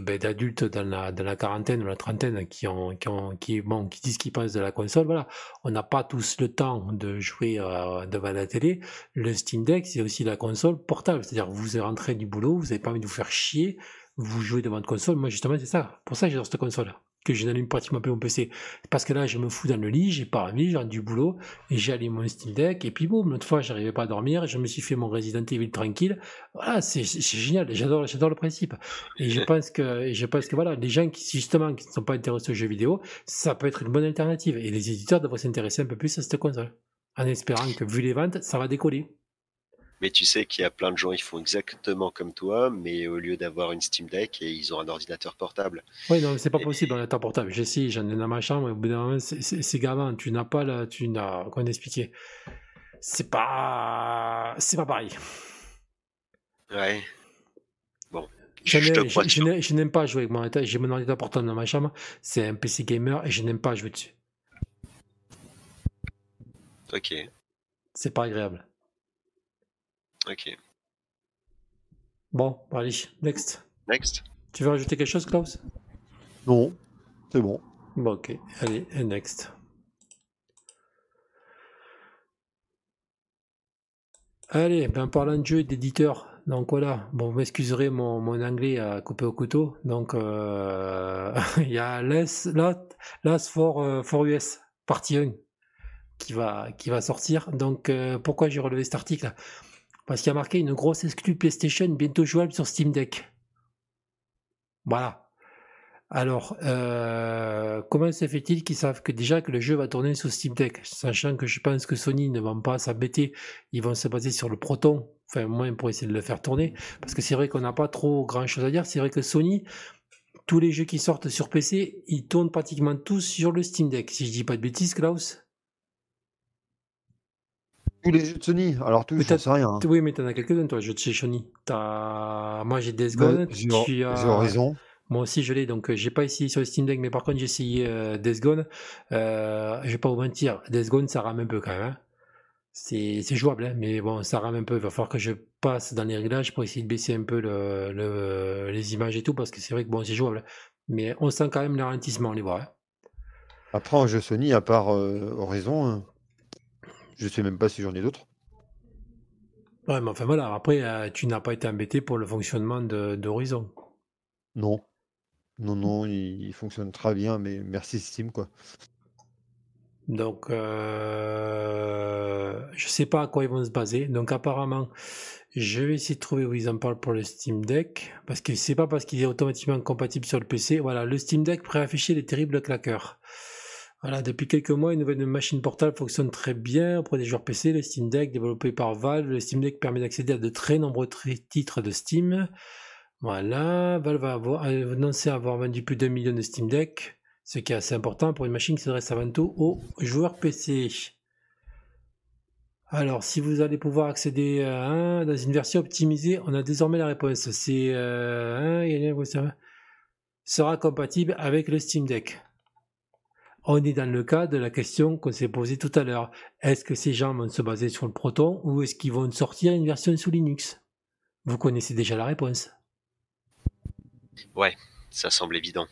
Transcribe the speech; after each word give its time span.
ben, 0.00 0.18
d'adultes 0.18 0.64
dans 0.64 0.88
la, 0.88 1.12
dans 1.12 1.24
la 1.24 1.36
quarantaine 1.36 1.82
ou 1.82 1.86
la 1.86 1.96
trentaine 1.96 2.46
qui 2.46 2.66
ont, 2.66 2.96
qui, 2.96 3.08
ont, 3.08 3.36
qui, 3.36 3.60
bon, 3.60 3.88
qui 3.88 4.00
disent 4.00 4.16
qu'ils 4.16 4.32
pensent 4.32 4.54
de 4.54 4.60
la 4.60 4.72
console. 4.72 5.04
Voilà, 5.04 5.28
on 5.64 5.70
n'a 5.70 5.82
pas 5.82 6.02
tous 6.02 6.36
le 6.40 6.48
temps 6.48 6.92
de 6.92 7.20
jouer 7.20 7.58
euh, 7.58 8.06
devant 8.06 8.32
la 8.32 8.46
télé. 8.46 8.80
Le 9.12 9.34
Steam 9.34 9.64
Deck, 9.64 9.86
c'est 9.86 10.00
aussi 10.00 10.24
la 10.24 10.36
console 10.36 10.82
portable. 10.82 11.24
C'est-à-dire, 11.24 11.50
vous 11.50 11.76
êtes 11.76 11.82
rentré 11.82 12.14
du 12.14 12.26
boulot, 12.26 12.56
vous 12.56 12.66
n'avez 12.66 12.78
pas 12.78 12.90
envie 12.90 13.00
de 13.00 13.06
vous 13.06 13.12
faire 13.12 13.30
chier, 13.30 13.78
vous 14.16 14.40
jouez 14.40 14.62
devant 14.62 14.76
votre 14.76 14.88
console. 14.88 15.16
Moi, 15.16 15.28
justement, 15.28 15.58
c'est 15.58 15.66
ça. 15.66 16.00
Pour 16.06 16.16
ça, 16.16 16.28
j'adore 16.28 16.46
cette 16.46 16.56
console 16.56 16.94
que 17.24 17.34
je 17.34 17.46
n'allume 17.46 17.68
pratiquement 17.68 18.00
plus 18.00 18.10
mon 18.10 18.18
PC. 18.18 18.50
Parce 18.88 19.04
que 19.04 19.12
là, 19.12 19.26
je 19.26 19.38
me 19.38 19.48
fous 19.48 19.68
dans 19.68 19.80
le 19.80 19.88
lit, 19.88 20.10
j'ai 20.10 20.24
pas 20.24 20.50
envie, 20.50 20.70
j'ai 20.70 20.84
du 20.84 21.02
boulot, 21.02 21.36
et 21.70 21.76
j'ai 21.76 21.92
allumé 21.92 22.08
mon 22.10 22.28
Steam 22.28 22.54
Deck, 22.54 22.84
et 22.84 22.90
puis 22.90 23.06
bon, 23.06 23.24
l'autre 23.24 23.46
fois, 23.46 23.60
j'arrivais 23.60 23.92
pas 23.92 24.04
à 24.04 24.06
dormir, 24.06 24.46
je 24.46 24.58
me 24.58 24.66
suis 24.66 24.82
fait 24.82 24.96
mon 24.96 25.08
Resident 25.08 25.44
Evil 25.44 25.70
tranquille. 25.70 26.18
Voilà, 26.54 26.80
c'est 26.80 27.04
génial, 27.04 27.68
j'adore, 27.72 28.06
j'adore 28.06 28.30
le 28.30 28.34
principe. 28.34 28.74
Et 29.18 29.30
je 29.30 29.40
pense 29.42 29.70
que, 29.70 30.12
je 30.12 30.26
pense 30.26 30.46
que 30.46 30.54
voilà, 30.54 30.74
les 30.74 30.88
gens 30.88 31.08
qui, 31.08 31.24
justement, 31.30 31.74
qui 31.74 31.86
ne 31.86 31.92
sont 31.92 32.02
pas 32.02 32.14
intéressés 32.14 32.52
aux 32.52 32.54
jeux 32.54 32.68
vidéo, 32.68 33.00
ça 33.26 33.54
peut 33.54 33.66
être 33.66 33.82
une 33.82 33.88
bonne 33.92 34.04
alternative. 34.04 34.56
Et 34.56 34.70
les 34.70 34.90
éditeurs 34.90 35.20
devraient 35.20 35.38
s'intéresser 35.38 35.82
un 35.82 35.86
peu 35.86 35.96
plus 35.96 36.18
à 36.18 36.22
cette 36.22 36.38
console. 36.38 36.74
En 37.16 37.26
espérant 37.26 37.70
que, 37.76 37.84
vu 37.84 38.02
les 38.02 38.12
ventes, 38.12 38.42
ça 38.42 38.58
va 38.58 38.68
décoller. 38.68 39.08
Mais 40.00 40.10
tu 40.10 40.24
sais 40.24 40.46
qu'il 40.46 40.62
y 40.62 40.64
a 40.64 40.70
plein 40.70 40.92
de 40.92 40.96
gens, 40.96 41.12
ils 41.12 41.20
font 41.20 41.38
exactement 41.38 42.10
comme 42.10 42.32
toi, 42.32 42.70
mais 42.70 43.06
au 43.06 43.18
lieu 43.18 43.36
d'avoir 43.36 43.72
une 43.72 43.82
Steam 43.82 44.08
Deck, 44.08 44.40
ils 44.40 44.72
ont 44.72 44.80
un 44.80 44.88
ordinateur 44.88 45.36
portable. 45.36 45.84
Oui, 46.08 46.22
non, 46.22 46.38
c'est 46.38 46.48
pas 46.48 46.58
possible, 46.58 46.92
un 46.92 46.94
ordinateur 46.94 47.20
portable. 47.20 47.52
J'essaie, 47.52 47.90
j'en 47.90 48.08
ai 48.08 48.16
dans 48.16 48.28
ma 48.28 48.40
chambre, 48.40 48.70
au 48.70 48.74
bout 48.74 48.88
d'un 48.88 48.98
moment, 48.98 49.18
c'est 49.18 49.78
gamin, 49.78 50.14
tu 50.14 50.32
n'as 50.32 50.44
pas 50.44 50.64
là, 50.64 50.86
tu 50.86 51.08
n'as, 51.08 51.44
comment 51.50 51.66
expliquer? 51.66 52.12
C'est 53.02 53.30
pas, 53.30 54.54
c'est 54.58 54.76
pas 54.76 54.86
pareil. 54.86 55.10
Ouais. 56.70 57.02
Bon. 58.10 58.26
Je, 58.64 59.72
n'aime 59.74 59.90
pas 59.90 60.06
jouer 60.06 60.22
avec 60.22 60.30
mon 60.30 60.38
ordinateur, 60.38 60.64
j'ai 60.64 60.78
mon 60.78 60.90
ordinateur 60.90 61.18
portable 61.18 61.46
dans 61.46 61.54
ma 61.54 61.66
chambre, 61.66 61.92
c'est 62.22 62.46
un 62.46 62.54
PC 62.54 62.84
gamer 62.84 63.26
et 63.26 63.30
je 63.30 63.42
n'aime 63.42 63.58
pas 63.58 63.74
jouer 63.74 63.90
dessus. 63.90 64.14
Ok. 66.92 67.14
C'est 67.94 68.14
pas 68.14 68.24
agréable. 68.24 68.66
Ok. 70.30 70.56
Bon, 72.32 72.56
allez, 72.70 73.08
next. 73.20 73.64
Next. 73.88 74.22
Tu 74.52 74.62
veux 74.62 74.70
rajouter 74.70 74.96
quelque 74.96 75.08
chose, 75.08 75.26
Klaus? 75.26 75.58
Non, 76.46 76.72
c'est 77.32 77.40
bon. 77.40 77.60
Bon, 77.96 78.12
ok. 78.12 78.38
Allez, 78.60 78.86
next. 79.04 79.50
Allez, 84.50 84.86
ben 84.86 85.08
parlant 85.08 85.36
de 85.36 85.44
jeu 85.44 85.60
et 85.60 85.64
d'éditeur, 85.64 86.26
donc 86.46 86.70
voilà, 86.70 87.08
bon, 87.12 87.30
vous 87.30 87.38
m'excuserez 87.38 87.90
mon, 87.90 88.20
mon, 88.20 88.40
anglais 88.42 88.78
à 88.78 89.00
couper 89.00 89.24
au 89.24 89.32
couteau. 89.32 89.76
Donc, 89.84 90.14
euh, 90.14 91.34
il 91.56 91.70
y 91.70 91.78
a 91.78 92.02
Last, 92.02 92.50
Last 93.24 93.48
for, 93.48 93.82
euh, 93.82 94.02
for 94.02 94.26
US, 94.26 94.60
partie 94.86 95.16
1, 95.16 95.32
qui 96.18 96.32
va, 96.32 96.70
qui 96.78 96.90
va 96.90 97.00
sortir. 97.00 97.50
Donc, 97.50 97.88
euh, 97.88 98.18
pourquoi 98.18 98.48
j'ai 98.48 98.60
relevé 98.60 98.84
cet 98.84 98.94
article? 98.94 99.32
Parce 100.06 100.22
qu'il 100.22 100.30
y 100.30 100.32
a 100.32 100.34
marqué 100.34 100.58
une 100.58 100.74
grosse 100.74 101.04
exclue 101.04 101.36
PlayStation 101.36 101.88
bientôt 101.88 102.24
jouable 102.24 102.52
sur 102.52 102.66
Steam 102.66 102.92
Deck. 102.92 103.24
Voilà. 104.84 105.30
Alors, 106.12 106.56
euh, 106.64 107.82
comment 107.88 108.10
se 108.10 108.26
fait-il 108.26 108.64
qu'ils 108.64 108.74
savent 108.74 109.00
que 109.00 109.12
déjà 109.12 109.40
que 109.42 109.52
le 109.52 109.60
jeu 109.60 109.76
va 109.76 109.86
tourner 109.86 110.14
sur 110.14 110.32
Steam 110.32 110.54
Deck 110.54 110.80
Sachant 110.82 111.36
que 111.36 111.46
je 111.46 111.60
pense 111.60 111.86
que 111.86 111.94
Sony 111.94 112.30
ne 112.30 112.40
va 112.40 112.52
pas 112.62 112.78
s'embêter, 112.78 113.32
ils 113.70 113.80
vont 113.80 113.94
se 113.94 114.08
baser 114.08 114.32
sur 114.32 114.48
le 114.48 114.56
Proton, 114.56 115.08
enfin 115.28 115.44
au 115.44 115.48
moins 115.48 115.72
pour 115.72 115.88
essayer 115.88 116.08
de 116.08 116.12
le 116.12 116.20
faire 116.20 116.42
tourner. 116.42 116.74
Parce 117.00 117.14
que 117.14 117.22
c'est 117.22 117.36
vrai 117.36 117.48
qu'on 117.48 117.60
n'a 117.60 117.72
pas 117.72 117.86
trop 117.86 118.26
grand-chose 118.26 118.64
à 118.64 118.72
dire. 118.72 118.86
C'est 118.86 118.98
vrai 118.98 119.10
que 119.10 119.22
Sony, 119.22 119.62
tous 120.46 120.58
les 120.58 120.72
jeux 120.72 120.84
qui 120.84 120.98
sortent 120.98 121.28
sur 121.28 121.48
PC, 121.48 122.02
ils 122.08 122.26
tournent 122.26 122.50
pratiquement 122.50 122.96
tous 122.96 123.20
sur 123.20 123.52
le 123.52 123.62
Steam 123.62 123.88
Deck. 123.88 124.10
Si 124.10 124.26
je 124.26 124.32
dis 124.32 124.44
pas 124.44 124.56
de 124.56 124.62
bêtises, 124.62 124.94
Klaus 124.94 125.44
tous 128.02 128.10
les 128.10 128.24
jeux 128.24 128.38
de 128.38 128.42
Sony, 128.42 128.76
alors 128.84 129.04
tout, 129.06 129.18
je 129.18 129.36
sais 129.36 129.50
rien. 129.50 129.68
Hein. 129.68 129.78
Oui, 129.84 130.00
mais 130.00 130.12
t'en 130.12 130.26
as 130.26 130.34
quelques-uns, 130.34 130.66
toi, 130.66 130.80
jeux 130.80 130.94
de 130.94 130.98
chez 130.98 131.12
Sony. 131.12 131.44
As... 131.68 132.62
Moi, 132.64 132.80
j'ai 132.80 132.92
Death 132.92 133.16
Gone. 133.16 133.46
j'ai 133.50 134.04
Horizon. 134.04 134.76
Moi 135.10 135.22
aussi, 135.22 135.42
je 135.42 135.52
l'ai, 135.52 135.66
donc 135.66 135.90
euh, 135.90 135.96
j'ai 135.96 136.10
pas 136.10 136.22
essayé 136.22 136.48
sur 136.48 136.60
le 136.60 136.64
Steam 136.64 136.86
Deck, 136.86 137.00
mais 137.00 137.10
par 137.10 137.24
contre, 137.24 137.38
j'ai 137.38 137.44
essayé 137.44 137.84
euh, 137.86 138.16
Death 138.16 138.40
Gone. 138.40 138.66
Euh, 139.10 139.80
je 139.82 139.90
vais 139.90 139.98
pas 139.98 140.08
vous 140.08 140.16
mentir, 140.16 140.62
Death 140.68 140.88
Gone, 140.88 141.08
ça 141.08 141.20
rame 141.20 141.40
un 141.40 141.46
peu 141.46 141.60
quand 141.60 141.72
même. 141.72 141.82
Hein. 141.82 141.96
C'est 142.72 143.34
jouable, 143.34 143.64
hein, 143.64 143.74
mais 143.76 144.00
bon, 144.00 144.22
ça 144.22 144.38
rame 144.38 144.54
un 144.54 144.62
peu. 144.62 144.76
Il 144.76 144.80
va 144.80 144.90
falloir 144.90 145.08
que 145.08 145.18
je 145.18 145.32
passe 145.60 145.94
dans 145.94 146.04
les 146.04 146.16
réglages 146.16 146.54
pour 146.54 146.62
essayer 146.62 146.82
de 146.82 146.88
baisser 146.88 147.12
un 147.12 147.24
peu 147.24 147.40
le, 147.40 147.92
le, 147.92 148.70
les 148.70 148.94
images 148.94 149.16
et 149.16 149.24
tout, 149.24 149.34
parce 149.34 149.50
que 149.50 149.60
c'est 149.60 149.74
vrai 149.74 149.84
que 149.84 149.90
bon, 149.90 150.04
c'est 150.04 150.14
jouable. 150.14 150.44
Mais 150.88 151.16
on 151.18 151.28
sent 151.30 151.50
quand 151.52 151.60
même 151.60 151.76
le 151.76 151.82
ralentissement, 151.82 152.30
on 152.30 152.32
les 152.32 152.42
voit. 152.42 152.60
Hein. 152.62 152.68
Après, 153.72 153.96
en 153.96 154.06
jeu 154.06 154.20
Sony, 154.20 154.52
à 154.52 154.60
part 154.60 154.94
euh, 154.94 155.34
Horizon, 155.36 156.04
Je 157.20 157.28
sais 157.28 157.42
même 157.42 157.58
pas 157.58 157.68
si 157.68 157.82
j'en 157.82 157.94
ai 157.94 158.00
d'autres. 158.00 158.26
Ouais, 159.86 160.00
mais 160.00 160.10
enfin 160.10 160.24
voilà, 160.24 160.54
après, 160.54 160.82
euh, 160.82 161.10
tu 161.10 161.26
n'as 161.26 161.40
pas 161.40 161.52
été 161.52 161.68
embêté 161.68 162.00
pour 162.00 162.16
le 162.16 162.26
fonctionnement 162.26 162.80
d'Horizon. 162.80 163.70
Non. 164.54 164.80
Non, 165.58 165.76
non, 165.76 166.06
il, 166.06 166.42
il 166.42 166.54
fonctionne 166.54 166.92
très 166.92 167.14
bien, 167.14 167.38
mais 167.38 167.58
merci 167.58 168.00
Steam, 168.00 168.32
quoi. 168.32 168.48
Donc, 170.08 170.50
euh, 170.50 171.80
je 172.72 172.88
sais 172.88 173.06
pas 173.06 173.22
à 173.22 173.26
quoi 173.28 173.44
ils 173.44 173.50
vont 173.50 173.62
se 173.64 173.70
baser. 173.70 174.06
Donc, 174.08 174.32
apparemment, 174.32 174.88
je 175.54 175.82
vais 175.82 175.94
essayer 175.94 176.14
de 176.14 176.20
trouver 176.20 176.44
où 176.46 176.54
ils 176.54 176.68
en 176.68 176.78
parlent 176.78 176.98
pour 176.98 177.12
le 177.12 177.22
Steam 177.22 177.64
Deck. 177.64 178.12
Parce 178.26 178.40
que 178.40 178.54
c'est 178.54 178.74
pas 178.74 178.86
parce 178.86 179.04
qu'il 179.04 179.20
est 179.20 179.26
automatiquement 179.26 179.78
compatible 179.80 180.24
sur 180.24 180.40
le 180.40 180.46
PC. 180.46 180.80
Voilà, 180.80 181.04
le 181.04 181.18
Steam 181.18 181.44
Deck 181.44 181.62
préaffiché 181.62 182.14
les 182.14 182.24
terribles 182.24 182.62
claqueurs. 182.62 183.20
Voilà, 184.02 184.22
depuis 184.22 184.48
quelques 184.48 184.70
mois, 184.70 184.94
une 184.94 185.00
nouvelle 185.00 185.24
machine 185.26 185.60
portable 185.60 185.94
fonctionne 185.96 186.30
très 186.30 186.54
bien 186.54 187.00
auprès 187.00 187.18
des 187.18 187.24
joueurs 187.26 187.44
PC. 187.44 187.72
Le 187.72 187.82
Steam 187.82 188.08
Deck, 188.08 188.32
développé 188.32 188.72
par 188.72 188.94
Valve, 188.94 189.28
le 189.28 189.40
Steam 189.40 189.60
Deck 189.60 189.78
permet 189.78 190.00
d'accéder 190.00 190.32
à 190.32 190.38
de 190.38 190.48
très 190.48 190.78
nombreux 190.78 191.06
titres 191.50 191.82
de 191.82 191.90
Steam. 191.90 192.48
Voilà, 193.20 193.98
Valve 193.98 194.24
a 194.24 194.32
avoir- 194.32 194.62
annoncé 194.62 195.28
avoir 195.28 195.58
vendu 195.58 195.82
plus 195.84 195.96
d'un 195.96 196.08
million 196.08 196.32
de 196.32 196.40
Steam 196.40 196.68
Deck, 196.68 197.18
ce 197.44 197.58
qui 197.58 197.74
est 197.74 197.76
assez 197.76 197.94
important 197.94 198.32
pour 198.32 198.46
une 198.46 198.52
machine 198.52 198.76
qui 198.76 198.82
s'adresse 198.82 199.10
avant 199.10 199.30
tout 199.30 199.52
aux 199.58 199.82
joueurs 199.98 200.36
PC. 200.38 200.88
Alors, 202.92 203.22
si 203.22 203.40
vous 203.40 203.60
allez 203.60 203.76
pouvoir 203.76 204.08
accéder 204.08 204.62
à 204.62 204.82
un 204.86 205.24
dans 205.26 205.36
une 205.36 205.52
version 205.52 205.80
optimisée, 205.80 206.40
on 206.46 206.54
a 206.54 206.62
désormais 206.62 206.98
la 206.98 207.06
réponse. 207.06 207.50
C'est 207.50 207.90
euh, 207.94 208.82
une- 208.82 209.54
sera 210.44 210.76
compatible 210.78 211.34
avec 211.38 211.68
le 211.68 211.78
Steam 211.78 212.06
Deck. 212.06 212.40
On 213.64 213.82
est 213.84 213.92
dans 213.92 214.10
le 214.10 214.24
cas 214.24 214.46
de 214.46 214.56
la 214.56 214.70
question 214.70 215.18
qu'on 215.18 215.32
s'est 215.32 215.48
posée 215.48 215.76
tout 215.76 215.92
à 215.94 216.02
l'heure. 216.02 216.30
Est-ce 216.60 216.84
que 216.84 216.94
ces 216.94 217.12
gens 217.12 217.34
vont 217.34 217.48
se 217.48 217.60
baser 217.60 217.90
sur 217.90 218.06
le 218.06 218.12
Proton 218.12 218.60
ou 218.64 218.82
est-ce 218.82 218.94
qu'ils 218.94 219.12
vont 219.12 219.30
sortir 219.30 219.72
une 219.72 219.84
version 219.84 220.16
sous 220.16 220.30
Linux? 220.30 220.80
Vous 221.44 221.58
connaissez 221.58 221.94
déjà 221.94 222.16
la 222.16 222.24
réponse. 222.24 222.70
Ouais, 224.54 224.74
ça 225.10 225.28
semble 225.28 225.56
évident. 225.56 225.86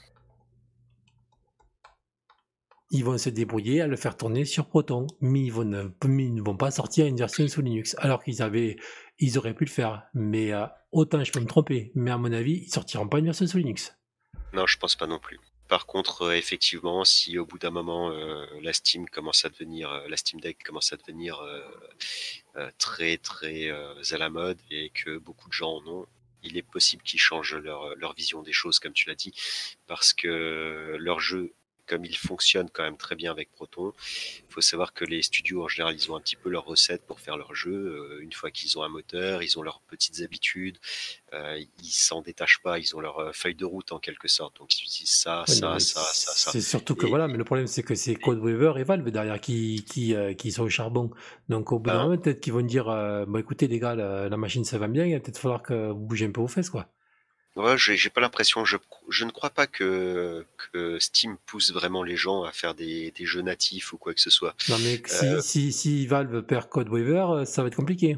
Ils 2.90 3.04
vont 3.04 3.18
se 3.18 3.28
débrouiller 3.28 3.82
à 3.82 3.86
le 3.86 3.96
faire 3.96 4.16
tourner 4.16 4.46
sur 4.46 4.66
Proton, 4.66 5.06
mais 5.20 5.42
ils, 5.42 5.52
vont 5.52 5.64
ne, 5.64 5.90
mais 6.06 6.24
ils 6.24 6.34
ne 6.34 6.42
vont 6.42 6.56
pas 6.56 6.70
sortir 6.70 7.04
une 7.04 7.18
version 7.18 7.46
sous 7.48 7.60
Linux. 7.60 7.94
Alors 7.98 8.24
qu'ils 8.24 8.40
avaient, 8.40 8.76
ils 9.18 9.36
auraient 9.36 9.52
pu 9.52 9.66
le 9.66 9.70
faire. 9.70 10.04
Mais 10.14 10.52
euh, 10.54 10.66
autant 10.90 11.22
je 11.22 11.30
peux 11.32 11.40
me 11.40 11.46
tromper, 11.46 11.92
mais 11.94 12.10
à 12.10 12.16
mon 12.16 12.32
avis, 12.32 12.62
ils 12.64 12.72
sortiront 12.72 13.08
pas 13.08 13.18
une 13.18 13.26
version 13.26 13.46
sous 13.46 13.58
Linux. 13.58 13.94
Non, 14.54 14.66
je 14.66 14.78
pense 14.78 14.96
pas 14.96 15.06
non 15.06 15.18
plus. 15.18 15.38
Par 15.68 15.84
contre, 15.84 16.22
euh, 16.22 16.36
effectivement, 16.36 17.04
si 17.04 17.38
au 17.38 17.44
bout 17.44 17.58
d'un 17.58 17.70
moment 17.70 18.10
euh, 18.10 18.46
la 18.62 18.72
Steam 18.72 19.08
commence 19.08 19.44
à 19.44 19.50
devenir, 19.50 19.90
euh, 19.90 20.08
la 20.08 20.16
Steam 20.16 20.40
Deck 20.40 20.62
commence 20.64 20.92
à 20.92 20.96
devenir 20.96 21.42
très 22.78 23.18
très 23.18 23.70
à 23.70 24.18
la 24.18 24.30
mode 24.30 24.58
et 24.70 24.90
que 24.90 25.18
beaucoup 25.18 25.48
de 25.48 25.52
gens 25.52 25.76
en 25.76 25.86
ont, 25.86 26.06
il 26.42 26.56
est 26.56 26.62
possible 26.62 27.02
qu'ils 27.02 27.20
changent 27.20 27.54
leur, 27.54 27.94
leur 27.96 28.14
vision 28.14 28.42
des 28.42 28.52
choses, 28.52 28.78
comme 28.78 28.92
tu 28.92 29.08
l'as 29.08 29.14
dit, 29.14 29.32
parce 29.86 30.12
que 30.12 30.96
leur 30.98 31.20
jeu, 31.20 31.52
comme 31.88 32.04
il 32.04 32.16
fonctionne 32.16 32.68
quand 32.72 32.82
même 32.84 32.96
très 32.96 33.16
bien 33.16 33.30
avec 33.30 33.50
Proton, 33.52 33.92
il 34.48 34.52
faut 34.52 34.60
savoir 34.60 34.92
que 34.92 35.04
les 35.04 35.22
studios 35.22 35.64
en 35.64 35.68
général, 35.68 35.94
ils 35.96 36.10
ont 36.12 36.16
un 36.16 36.20
petit 36.20 36.36
peu 36.36 36.48
leur 36.50 36.64
recette 36.64 37.02
pour 37.06 37.18
faire 37.20 37.36
leur 37.36 37.54
jeu. 37.54 37.72
Euh, 37.72 38.20
une 38.22 38.32
fois 38.32 38.50
qu'ils 38.50 38.78
ont 38.78 38.82
un 38.82 38.88
moteur, 38.88 39.42
ils 39.42 39.58
ont 39.58 39.62
leurs 39.62 39.80
petites 39.80 40.20
habitudes, 40.20 40.78
euh, 41.34 41.58
ils 41.82 41.86
s'en 41.90 42.22
détachent 42.22 42.60
pas, 42.62 42.78
ils 42.78 42.94
ont 42.94 43.00
leur 43.00 43.18
euh, 43.18 43.32
feuille 43.32 43.54
de 43.54 43.64
route 43.64 43.92
en 43.92 43.98
quelque 43.98 44.28
sorte. 44.28 44.58
Donc 44.58 44.76
ils 44.78 44.84
utilisent 44.84 45.10
ça, 45.10 45.44
Ouais, 45.48 45.54
ça, 45.54 45.78
ça, 45.80 46.00
ça, 46.12 46.32
ça. 46.32 46.50
C'est 46.52 46.60
surtout 46.60 46.94
que 46.94 47.06
Et- 47.06 47.08
voilà, 47.08 47.26
mais 47.28 47.38
le 47.38 47.44
problème 47.44 47.66
c'est 47.66 47.82
que 47.82 47.94
c'est 47.94 48.14
Code 48.14 48.38
Weaver 48.38 48.74
et 48.78 48.84
Valve 48.84 49.10
derrière 49.10 49.40
qui, 49.40 49.84
qui, 49.88 50.14
euh, 50.14 50.34
qui 50.34 50.52
sont 50.52 50.64
au 50.64 50.68
charbon. 50.68 51.10
Donc 51.48 51.72
au 51.72 51.78
bout 51.78 51.90
d'un 51.90 52.00
Ah. 52.00 52.02
moment, 52.04 52.18
peut-être 52.18 52.40
qu'ils 52.40 52.52
vont 52.52 52.60
dire 52.62 52.88
euh, 52.88 53.24
bon, 53.26 53.38
écoutez 53.38 53.66
les 53.68 53.78
gars, 53.78 53.94
la, 53.94 54.28
la 54.28 54.36
machine 54.36 54.64
ça 54.64 54.78
va 54.78 54.88
bien, 54.88 55.06
il 55.06 55.14
va 55.14 55.20
peut-être 55.20 55.38
falloir 55.38 55.62
que 55.62 55.90
vous 55.90 55.98
bougez 56.00 56.26
un 56.26 56.32
peu 56.32 56.40
vos 56.40 56.48
fesses 56.48 56.70
quoi. 56.70 56.88
Ouais, 57.58 57.76
j'ai 57.76 58.10
pas 58.10 58.20
l'impression. 58.20 58.64
Je, 58.64 58.76
je 59.08 59.24
ne 59.24 59.30
crois 59.30 59.50
pas 59.50 59.66
que, 59.66 60.44
que 60.72 60.98
Steam 61.00 61.36
pousse 61.46 61.72
vraiment 61.72 62.02
les 62.02 62.16
gens 62.16 62.44
à 62.44 62.52
faire 62.52 62.74
des, 62.74 63.10
des 63.16 63.26
jeux 63.26 63.42
natifs 63.42 63.92
ou 63.92 63.98
quoi 63.98 64.14
que 64.14 64.20
ce 64.20 64.30
soit. 64.30 64.54
Non 64.68 64.76
mais 64.78 65.02
si, 65.06 65.26
Euh. 65.26 65.40
si, 65.40 65.72
si 65.72 66.06
Valve 66.06 66.42
perd 66.42 66.68
Code 66.68 66.88
Weaver, 66.88 67.26
euh, 67.30 67.44
ça 67.44 67.62
va 67.62 67.68
être 67.68 67.76
compliqué. 67.76 68.16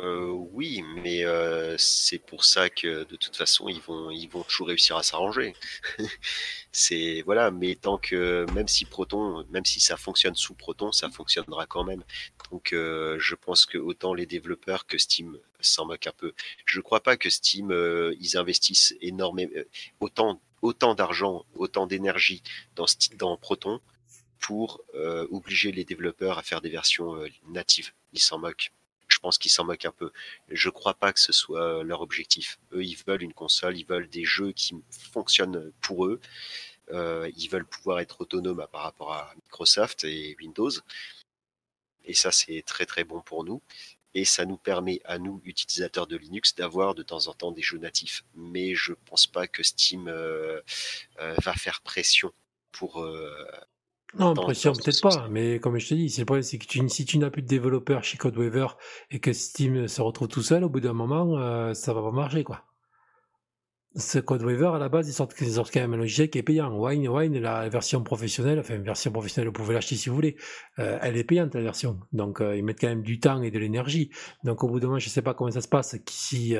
Euh, 0.00 0.28
oui, 0.52 0.82
mais 1.02 1.24
euh, 1.24 1.76
c'est 1.78 2.18
pour 2.18 2.44
ça 2.44 2.68
que 2.68 3.04
de 3.04 3.16
toute 3.16 3.34
façon 3.34 3.66
ils 3.68 3.80
vont 3.80 4.10
ils 4.10 4.28
vont 4.28 4.42
toujours 4.42 4.68
réussir 4.68 4.96
à 4.96 5.02
s'arranger. 5.02 5.54
c'est 6.72 7.22
voilà, 7.24 7.50
mais 7.50 7.76
tant 7.76 7.96
que 7.96 8.44
même 8.52 8.68
si 8.68 8.84
Proton, 8.84 9.46
même 9.48 9.64
si 9.64 9.80
ça 9.80 9.96
fonctionne 9.96 10.34
sous 10.34 10.52
Proton, 10.54 10.92
ça 10.92 11.08
fonctionnera 11.08 11.66
quand 11.66 11.82
même. 11.84 12.04
Donc 12.50 12.74
euh, 12.74 13.16
je 13.18 13.34
pense 13.34 13.64
que 13.64 13.78
autant 13.78 14.12
les 14.12 14.26
développeurs 14.26 14.86
que 14.86 14.98
Steam 14.98 15.38
s'en 15.60 15.86
moquent 15.86 16.06
un 16.08 16.12
peu. 16.12 16.34
Je 16.66 16.80
crois 16.80 17.00
pas 17.02 17.16
que 17.16 17.30
Steam 17.30 17.70
euh, 17.72 18.14
ils 18.20 18.36
investissent 18.36 18.94
énormément 19.00 19.52
euh, 19.56 19.64
autant 20.00 20.40
autant 20.62 20.94
d'argent, 20.94 21.46
autant 21.54 21.86
d'énergie 21.86 22.42
dans 22.74 22.86
dans 23.16 23.36
Proton 23.38 23.80
pour 24.40 24.82
euh, 24.94 25.26
obliger 25.30 25.72
les 25.72 25.84
développeurs 25.84 26.38
à 26.38 26.42
faire 26.42 26.60
des 26.60 26.70
versions 26.70 27.16
natives. 27.48 27.92
Ils 28.12 28.20
s'en 28.20 28.38
moquent. 28.38 28.72
Pense 29.26 29.38
qu'ils 29.38 29.50
s'en 29.50 29.64
moquent 29.64 29.86
un 29.86 29.90
peu. 29.90 30.12
Je 30.50 30.70
crois 30.70 30.94
pas 30.94 31.12
que 31.12 31.18
ce 31.18 31.32
soit 31.32 31.82
leur 31.82 32.00
objectif. 32.00 32.60
Eux, 32.70 32.84
ils 32.84 32.96
veulent 33.08 33.24
une 33.24 33.32
console, 33.32 33.76
ils 33.76 33.84
veulent 33.84 34.08
des 34.08 34.24
jeux 34.24 34.52
qui 34.52 34.72
fonctionnent 35.12 35.72
pour 35.80 36.06
eux. 36.06 36.20
Euh, 36.92 37.28
ils 37.36 37.48
veulent 37.48 37.66
pouvoir 37.66 37.98
être 37.98 38.20
autonomes 38.20 38.60
à- 38.60 38.68
par 38.68 38.82
rapport 38.82 39.12
à 39.12 39.34
Microsoft 39.42 40.04
et 40.04 40.36
Windows. 40.38 40.70
Et 42.04 42.14
ça, 42.14 42.30
c'est 42.30 42.62
très 42.64 42.86
très 42.86 43.02
bon 43.02 43.20
pour 43.20 43.42
nous. 43.42 43.60
Et 44.14 44.24
ça 44.24 44.44
nous 44.44 44.58
permet 44.58 45.00
à 45.04 45.18
nous, 45.18 45.42
utilisateurs 45.44 46.06
de 46.06 46.16
Linux, 46.16 46.54
d'avoir 46.54 46.94
de 46.94 47.02
temps 47.02 47.26
en 47.26 47.32
temps 47.34 47.50
des 47.50 47.62
jeux 47.62 47.78
natifs. 47.78 48.22
Mais 48.36 48.76
je 48.76 48.92
pense 49.06 49.26
pas 49.26 49.48
que 49.48 49.64
Steam 49.64 50.06
euh, 50.06 50.60
euh, 51.18 51.34
va 51.42 51.52
faire 51.54 51.80
pression 51.80 52.32
pour. 52.70 53.04
Non, 54.18 54.34
pression 54.34 54.72
peut-être 54.72 55.00
pas, 55.00 55.28
mais 55.28 55.58
comme 55.60 55.78
je 55.78 55.88
te 55.88 55.94
dis, 55.94 56.08
c'est 56.10 56.22
le 56.22 56.26
problème, 56.26 56.42
c'est 56.42 56.58
que 56.58 56.66
tu- 56.66 56.88
si 56.88 57.04
tu 57.04 57.18
n'as 57.18 57.30
plus 57.30 57.42
de 57.42 57.46
développeurs 57.48 58.02
chez 58.02 58.16
Code 58.16 58.36
Weaver 58.36 58.68
et 59.10 59.20
que 59.20 59.32
Steam 59.32 59.88
se 59.88 60.00
retrouve 60.00 60.28
tout 60.28 60.42
seul, 60.42 60.64
au 60.64 60.68
bout 60.70 60.80
d'un 60.80 60.92
moment, 60.94 61.38
euh, 61.38 61.74
ça 61.74 61.92
va 61.92 62.02
pas 62.02 62.10
marcher 62.12 62.42
quoi. 62.44 62.62
Ce 63.94 64.18
Code 64.18 64.42
Weaver, 64.42 64.72
à 64.74 64.78
la 64.78 64.90
base, 64.90 65.08
ils 65.08 65.12
sortent, 65.14 65.34
ils 65.40 65.52
sortent 65.54 65.72
quand 65.72 65.80
même 65.80 65.94
un 65.94 65.96
logiciel 65.96 66.28
qui 66.28 66.36
est 66.38 66.42
payant. 66.42 66.70
Wine, 66.78 67.08
Wine, 67.08 67.38
la 67.40 67.66
version 67.70 68.02
professionnelle, 68.02 68.58
enfin, 68.58 68.76
version 68.76 69.10
professionnelle, 69.10 69.48
vous 69.48 69.52
pouvez 69.54 69.72
l'acheter 69.72 69.96
si 69.96 70.10
vous 70.10 70.14
voulez. 70.14 70.36
Euh, 70.78 70.98
elle 71.00 71.16
est 71.16 71.24
payante, 71.24 71.54
la 71.54 71.62
version. 71.62 71.98
Donc, 72.12 72.42
euh, 72.42 72.56
ils 72.56 72.62
mettent 72.62 72.78
quand 72.80 72.88
même 72.88 73.02
du 73.02 73.20
temps 73.20 73.40
et 73.42 73.50
de 73.50 73.58
l'énergie. 73.58 74.10
Donc, 74.44 74.62
au 74.64 74.68
bout 74.68 74.80
d'un 74.80 74.88
moment, 74.88 74.98
je 74.98 75.08
sais 75.08 75.22
pas 75.22 75.32
comment 75.32 75.50
ça 75.50 75.62
se 75.62 75.68
passe, 75.68 75.96
si, 76.10 76.54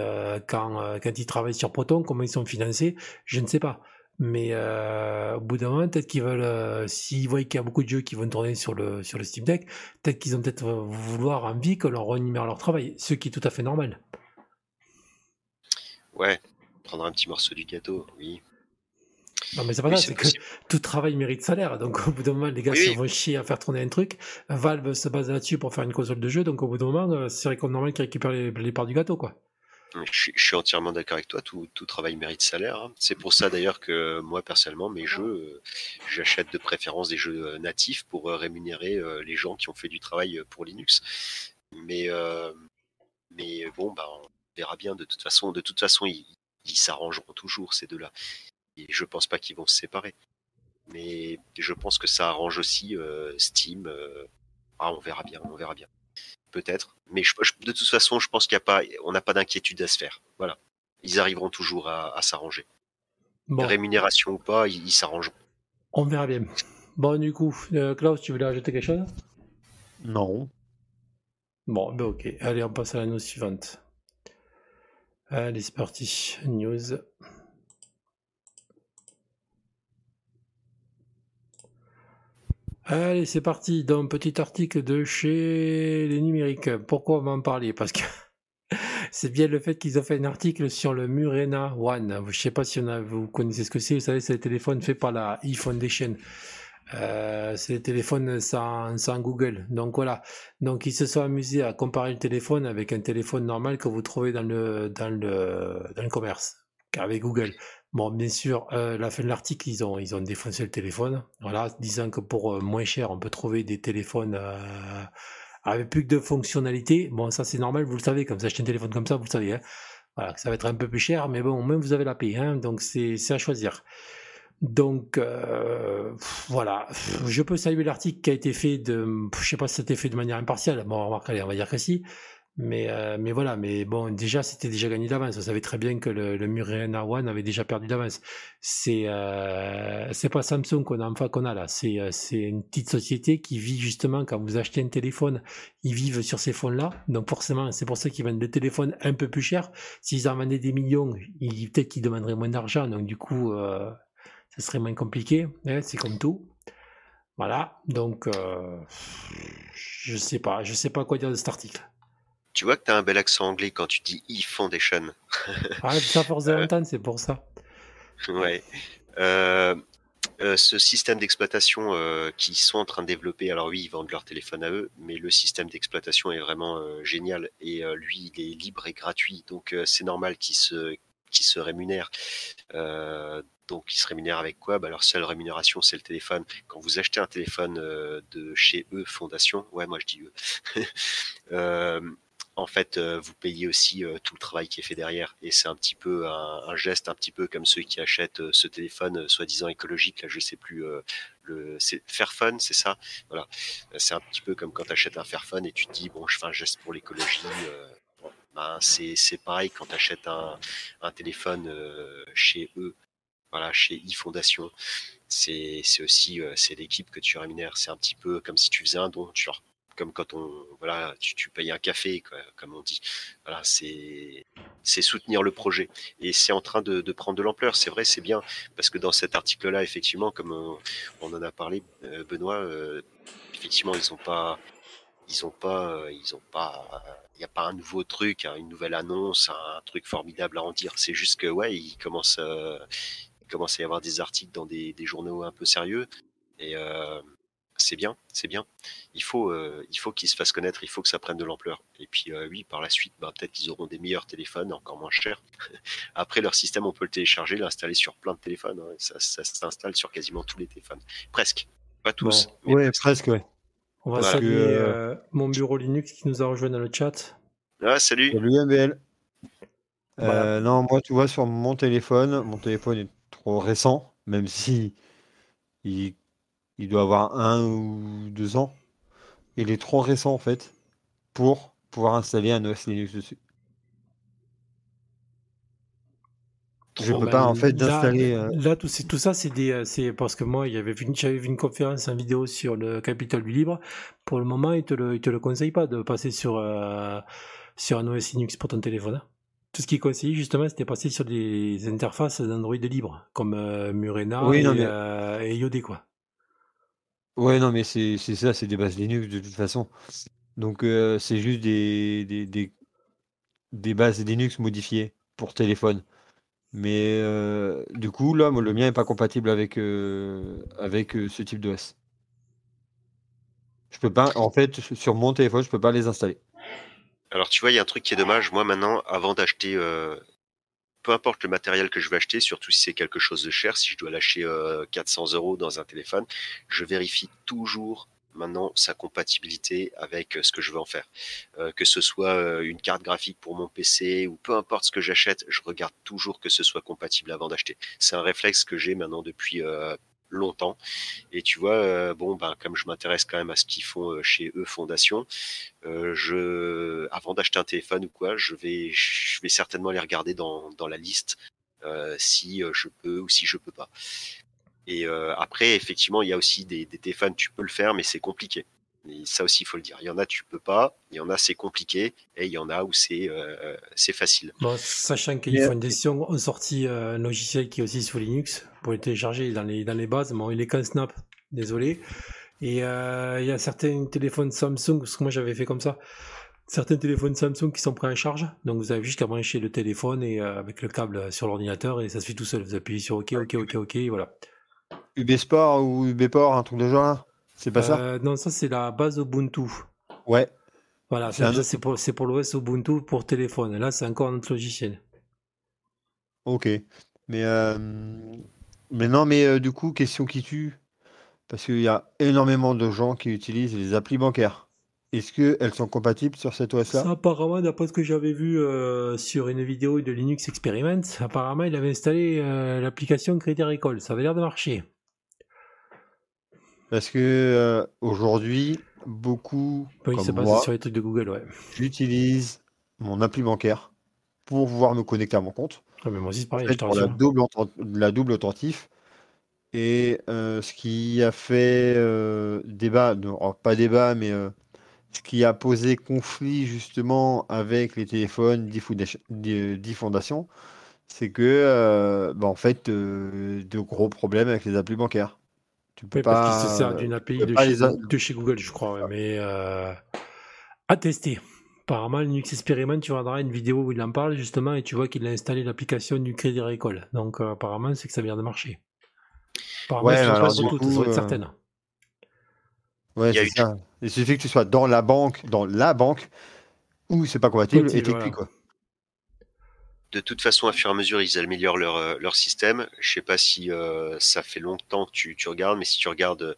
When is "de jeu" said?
26.20-26.42